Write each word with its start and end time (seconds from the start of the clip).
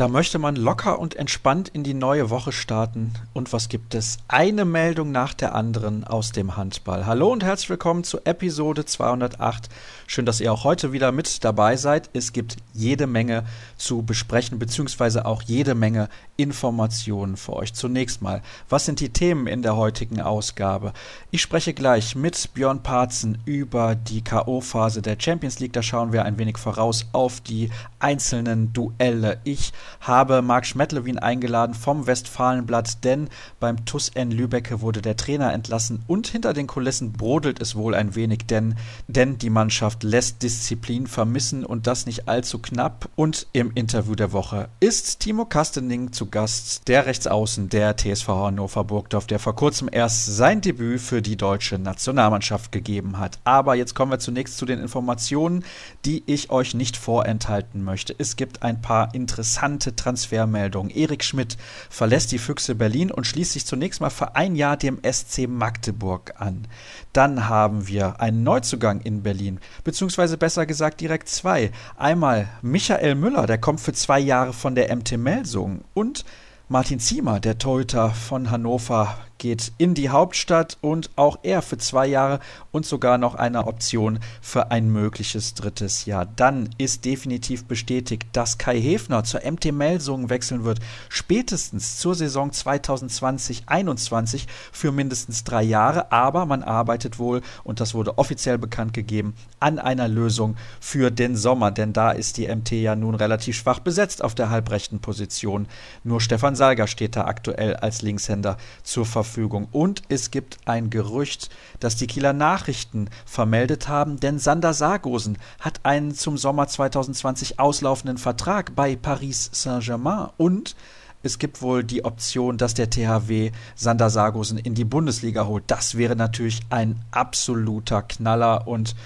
Da 0.00 0.08
möchte 0.08 0.38
man 0.38 0.56
locker 0.56 0.98
und 0.98 1.16
entspannt 1.16 1.68
in 1.68 1.84
die 1.84 1.92
neue 1.92 2.30
Woche 2.30 2.52
starten. 2.52 3.12
Und 3.34 3.52
was 3.52 3.68
gibt 3.68 3.94
es? 3.94 4.16
Eine 4.28 4.64
Meldung 4.64 5.12
nach 5.12 5.34
der 5.34 5.54
anderen 5.54 6.04
aus 6.04 6.32
dem 6.32 6.56
Handball. 6.56 7.04
Hallo 7.04 7.30
und 7.30 7.44
herzlich 7.44 7.68
willkommen 7.68 8.02
zu 8.02 8.24
Episode 8.24 8.86
208. 8.86 9.68
Schön, 10.06 10.24
dass 10.24 10.40
ihr 10.40 10.54
auch 10.54 10.64
heute 10.64 10.92
wieder 10.92 11.12
mit 11.12 11.44
dabei 11.44 11.76
seid. 11.76 12.08
Es 12.14 12.32
gibt 12.32 12.56
jede 12.72 13.06
Menge 13.06 13.44
zu 13.76 14.00
besprechen, 14.00 14.58
beziehungsweise 14.58 15.26
auch 15.26 15.42
jede 15.42 15.74
Menge 15.74 16.08
Informationen 16.38 17.36
für 17.36 17.52
euch. 17.52 17.74
Zunächst 17.74 18.22
mal, 18.22 18.40
was 18.70 18.86
sind 18.86 19.00
die 19.00 19.10
Themen 19.10 19.46
in 19.46 19.60
der 19.60 19.76
heutigen 19.76 20.22
Ausgabe? 20.22 20.94
Ich 21.30 21.42
spreche 21.42 21.74
gleich 21.74 22.16
mit 22.16 22.54
Björn 22.54 22.82
Parzen 22.82 23.36
über 23.44 23.96
die 23.96 24.24
K.O.-Phase 24.24 25.02
der 25.02 25.18
Champions 25.20 25.60
League. 25.60 25.74
Da 25.74 25.82
schauen 25.82 26.14
wir 26.14 26.24
ein 26.24 26.38
wenig 26.38 26.56
voraus 26.56 27.06
auf 27.12 27.42
die 27.42 27.68
einzelnen 27.98 28.72
Duelle. 28.72 29.40
Ich 29.44 29.74
habe 30.00 30.42
Marc 30.42 30.66
Schmettlewin 30.66 31.18
eingeladen 31.18 31.74
vom 31.74 32.06
Westfalenblatt, 32.06 33.04
denn 33.04 33.28
beim 33.58 33.84
TUS 33.84 34.10
N 34.10 34.30
Lübecke 34.30 34.80
wurde 34.80 35.02
der 35.02 35.16
Trainer 35.16 35.52
entlassen 35.52 36.02
und 36.06 36.26
hinter 36.26 36.52
den 36.52 36.66
Kulissen 36.66 37.12
brodelt 37.12 37.60
es 37.60 37.74
wohl 37.74 37.94
ein 37.94 38.14
wenig, 38.14 38.46
denn, 38.46 38.76
denn 39.08 39.38
die 39.38 39.50
Mannschaft 39.50 40.02
lässt 40.02 40.42
Disziplin 40.42 41.06
vermissen 41.06 41.64
und 41.64 41.86
das 41.86 42.06
nicht 42.06 42.28
allzu 42.28 42.58
knapp. 42.58 43.08
Und 43.16 43.46
im 43.52 43.72
Interview 43.74 44.14
der 44.14 44.32
Woche 44.32 44.68
ist 44.80 45.20
Timo 45.20 45.44
Kastening 45.44 46.12
zu 46.12 46.26
Gast, 46.26 46.88
der 46.88 47.06
Rechtsaußen 47.06 47.68
der 47.68 47.96
TSV 47.96 48.28
Hannover 48.28 48.84
Burgdorf, 48.84 49.26
der 49.26 49.38
vor 49.38 49.56
kurzem 49.56 49.88
erst 49.90 50.26
sein 50.26 50.60
Debüt 50.60 51.00
für 51.00 51.22
die 51.22 51.36
deutsche 51.36 51.78
Nationalmannschaft 51.78 52.72
gegeben 52.72 53.18
hat. 53.18 53.38
Aber 53.44 53.74
jetzt 53.74 53.94
kommen 53.94 54.12
wir 54.12 54.18
zunächst 54.18 54.58
zu 54.58 54.66
den 54.66 54.80
Informationen, 54.80 55.64
die 56.04 56.22
ich 56.26 56.50
euch 56.50 56.74
nicht 56.74 56.96
vorenthalten 56.96 57.82
möchte. 57.82 58.14
Es 58.18 58.36
gibt 58.36 58.62
ein 58.62 58.80
paar 58.82 59.14
interessante 59.14 59.79
interessante 59.80 59.96
Transfermeldung. 59.96 60.90
Erik 60.90 61.24
Schmidt 61.24 61.56
verlässt 61.88 62.32
die 62.32 62.38
Füchse 62.38 62.74
Berlin 62.74 63.10
und 63.10 63.26
schließt 63.26 63.52
sich 63.52 63.66
zunächst 63.66 64.00
mal 64.00 64.10
für 64.10 64.36
ein 64.36 64.54
Jahr 64.56 64.76
dem 64.76 65.00
SC 65.02 65.48
Magdeburg 65.48 66.34
an. 66.38 66.66
Dann 67.12 67.48
haben 67.48 67.88
wir 67.88 68.20
einen 68.20 68.42
Neuzugang 68.42 69.00
in 69.00 69.22
Berlin, 69.22 69.58
beziehungsweise 69.84 70.36
besser 70.36 70.66
gesagt 70.66 71.00
direkt 71.00 71.28
zwei. 71.28 71.70
Einmal 71.96 72.48
Michael 72.62 73.14
Müller, 73.14 73.46
der 73.46 73.58
kommt 73.58 73.80
für 73.80 73.92
zwei 73.92 74.20
Jahre 74.20 74.52
von 74.52 74.74
der 74.74 74.94
MT 74.94 75.16
Melsung 75.16 75.82
und 75.94 76.24
Martin 76.68 77.00
Ziemer, 77.00 77.40
der 77.40 77.58
Torhüter 77.58 78.10
von 78.10 78.50
Hannover, 78.50 79.18
geht 79.40 79.72
in 79.78 79.94
die 79.94 80.10
Hauptstadt 80.10 80.78
und 80.82 81.10
auch 81.16 81.40
er 81.42 81.62
für 81.62 81.78
zwei 81.78 82.06
Jahre 82.06 82.38
und 82.70 82.86
sogar 82.86 83.18
noch 83.18 83.34
eine 83.34 83.66
Option 83.66 84.20
für 84.40 84.70
ein 84.70 84.92
mögliches 84.92 85.54
drittes 85.54 86.04
Jahr. 86.04 86.26
Dann 86.26 86.68
ist 86.78 87.04
definitiv 87.04 87.64
bestätigt, 87.64 88.28
dass 88.32 88.58
Kai 88.58 88.80
Hefner 88.80 89.24
zur 89.24 89.40
MT 89.50 89.72
Melsungen 89.72 90.30
wechseln 90.30 90.64
wird, 90.64 90.78
spätestens 91.08 91.96
zur 91.96 92.14
Saison 92.14 92.50
2020-21 92.50 94.46
für 94.70 94.92
mindestens 94.92 95.42
drei 95.42 95.62
Jahre. 95.62 96.12
Aber 96.12 96.46
man 96.46 96.62
arbeitet 96.62 97.18
wohl, 97.18 97.40
und 97.64 97.80
das 97.80 97.94
wurde 97.94 98.18
offiziell 98.18 98.58
bekannt 98.58 98.92
gegeben, 98.92 99.34
an 99.58 99.78
einer 99.78 100.06
Lösung 100.06 100.56
für 100.80 101.10
den 101.10 101.34
Sommer, 101.34 101.70
denn 101.70 101.94
da 101.94 102.10
ist 102.10 102.36
die 102.36 102.46
MT 102.46 102.72
ja 102.72 102.94
nun 102.94 103.14
relativ 103.14 103.56
schwach 103.56 103.80
besetzt 103.80 104.22
auf 104.22 104.34
der 104.34 104.50
halbrechten 104.50 105.00
Position. 105.00 105.66
Nur 106.04 106.20
Stefan 106.20 106.56
Salger 106.56 106.86
steht 106.86 107.16
da 107.16 107.24
aktuell 107.24 107.76
als 107.76 108.02
Linkshänder 108.02 108.58
zur 108.82 109.06
Verfügung. 109.06 109.29
Verfügung. 109.30 109.68
Und 109.70 110.02
es 110.08 110.30
gibt 110.30 110.58
ein 110.66 110.90
Gerücht, 110.90 111.50
das 111.78 111.94
die 111.96 112.08
Kieler 112.08 112.32
Nachrichten 112.32 113.08
vermeldet 113.24 113.88
haben, 113.88 114.18
denn 114.18 114.38
Sander 114.40 114.74
Sargosen 114.74 115.38
hat 115.60 115.80
einen 115.84 116.14
zum 116.14 116.36
Sommer 116.36 116.66
2020 116.66 117.60
auslaufenden 117.60 118.18
Vertrag 118.18 118.74
bei 118.74 118.96
Paris 118.96 119.48
Saint-Germain 119.52 120.30
und 120.36 120.74
es 121.22 121.38
gibt 121.38 121.62
wohl 121.62 121.84
die 121.84 122.04
Option, 122.04 122.56
dass 122.56 122.74
der 122.74 122.90
THW 122.90 123.52
Sander 123.76 124.10
Sargosen 124.10 124.58
in 124.58 124.74
die 124.74 124.86
Bundesliga 124.86 125.46
holt. 125.46 125.64
Das 125.66 125.96
wäre 125.96 126.16
natürlich 126.16 126.60
ein 126.70 127.00
absoluter 127.10 128.02
Knaller 128.02 128.66
und 128.66 128.96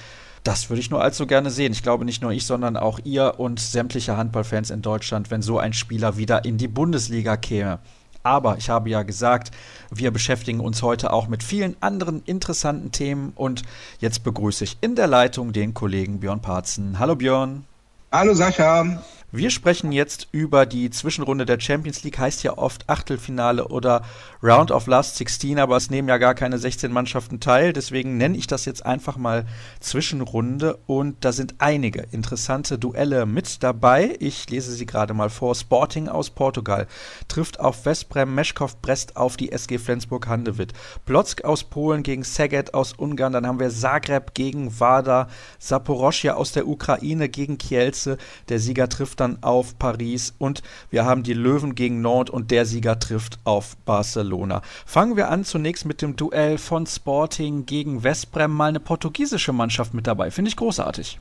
das 0.45 0.71
würde 0.71 0.81
ich 0.81 0.91
nur 0.91 1.03
allzu 1.03 1.27
gerne 1.27 1.51
sehen. 1.51 1.73
Ich 1.73 1.83
glaube 1.83 2.05
nicht 2.05 2.23
nur 2.23 2.31
ich, 2.31 2.47
sondern 2.47 2.77
auch 2.77 3.01
ihr 3.05 3.35
und 3.39 3.59
sämtliche 3.61 4.17
Handballfans 4.17 4.71
in 4.71 4.81
Deutschland, 4.81 5.31
wenn 5.31 5.43
so 5.43 5.59
ein 5.59 5.73
Spieler 5.73 6.17
wieder 6.17 6.45
in 6.45 6.57
die 6.57 6.69
Bundesliga 6.69 7.37
käme. 7.37 7.81
Aber 8.25 8.57
ich 8.57 8.71
habe 8.71 8.89
ja 8.89 9.03
gesagt, 9.03 9.51
wir 9.91 10.11
beschäftigen 10.11 10.61
uns 10.61 10.83
heute 10.83 11.13
auch 11.13 11.29
mit 11.29 11.43
vielen 11.43 11.77
anderen 11.81 12.23
interessanten 12.25 12.91
Themen 12.91 13.33
und 13.37 13.63
jetzt 14.01 14.25
begrüße 14.25 14.65
ich 14.65 14.79
in 14.81 14.97
der 14.97 15.07
Leitung 15.07 15.53
den 15.53 15.75
Kollegen 15.75 16.21
Björn 16.21 16.41
Parzen. 16.41 16.99
Hallo 16.99 17.17
Björn. 17.17 17.65
Hallo 18.11 18.33
Sascha. 18.33 19.03
Wir 19.37 19.51
sprechen 19.51 19.91
jetzt 19.91 20.29
über 20.31 20.65
die 20.65 20.91
Zwischenrunde 20.91 21.45
der 21.45 21.59
Champions 21.59 22.05
League, 22.05 22.21
heißt 22.21 22.45
ja 22.45 22.57
oft 22.57 22.89
Achtelfinale 22.89 23.67
oder 23.67 24.03
Round 24.45 24.71
of 24.71 24.87
Last 24.87 25.17
16, 25.17 25.59
aber 25.59 25.77
es 25.77 25.91
nehmen 25.91 26.07
ja 26.07 26.19
gar 26.19 26.37
keine 26.37 26.57
16 26.57 26.93
Mannschaften 26.93 27.41
teil, 27.41 27.73
deswegen 27.73 28.17
nenne 28.17 28.37
ich 28.37 28.47
das 28.47 28.65
jetzt 28.65 28.87
einfach 28.87 29.17
mal 29.17 29.45
Zwischenrunde 29.81 30.79
und 30.87 31.25
da 31.25 31.33
sind 31.33 31.57
einige 31.59 32.07
interessante 32.13 32.79
Duelle 32.79 33.27
mit 33.27 33.65
dabei. 33.65 34.15
Ich 34.21 34.49
lese 34.51 34.71
sie 34.71 34.87
gerade 34.87 35.15
mal 35.15 35.31
vor. 35.31 35.57
Sporting 35.57 36.07
aus 36.07 36.31
Portugal 36.31 36.87
trifft 37.27 37.59
auf 37.59 37.87
Westbrem 37.87 38.33
Meschkow 38.37 38.77
Brest 38.83 39.17
auf 39.17 39.37
die 39.37 39.51
SG 39.51 39.79
Flensburg-Handewitt. 39.79 40.75
Plock 41.07 41.43
aus 41.43 41.65
Polen 41.65 42.05
gegen 42.05 42.23
Szeged 42.23 42.73
aus 42.73 42.93
Ungarn, 42.93 43.33
dann 43.33 43.49
haben 43.49 43.59
wir 43.59 43.71
Zagreb 43.71 44.35
gegen 44.35 44.79
Wada, 44.79 45.27
Saporoschja 45.59 46.35
aus 46.35 46.53
der 46.53 46.69
Ukraine 46.69 47.29
gegen 47.29 47.59
Kielce. 47.59 48.17
Der 48.49 48.61
Sieger 48.61 48.89
trifft 48.89 49.19
dann 49.19 49.24
dann 49.25 49.43
auf 49.43 49.79
Paris 49.79 50.35
und 50.39 50.63
wir 50.91 51.05
haben 51.05 51.23
die 51.23 51.35
Löwen 51.35 51.75
gegen 51.75 52.01
Nord 52.01 52.31
und 52.31 52.51
der 52.51 52.67
Sieger 52.67 52.99
trifft 52.99 53.39
auf 53.45 53.77
Barcelona. 53.79 54.63
Fangen 54.87 55.17
wir 55.17 55.31
an 55.31 55.45
zunächst 55.45 55.87
mit 55.87 56.03
dem 56.03 56.17
Duell 56.17 56.59
von 56.59 56.87
Sporting 56.87 57.67
gegen 57.67 58.05
Westbrem, 58.05 58.53
mal 58.53 58.69
eine 58.69 58.81
portugiesische 58.81 59.53
Mannschaft 59.53 59.95
mit 59.95 60.07
dabei. 60.07 60.31
Finde 60.31 60.51
ich 60.51 60.57
großartig. 60.57 61.19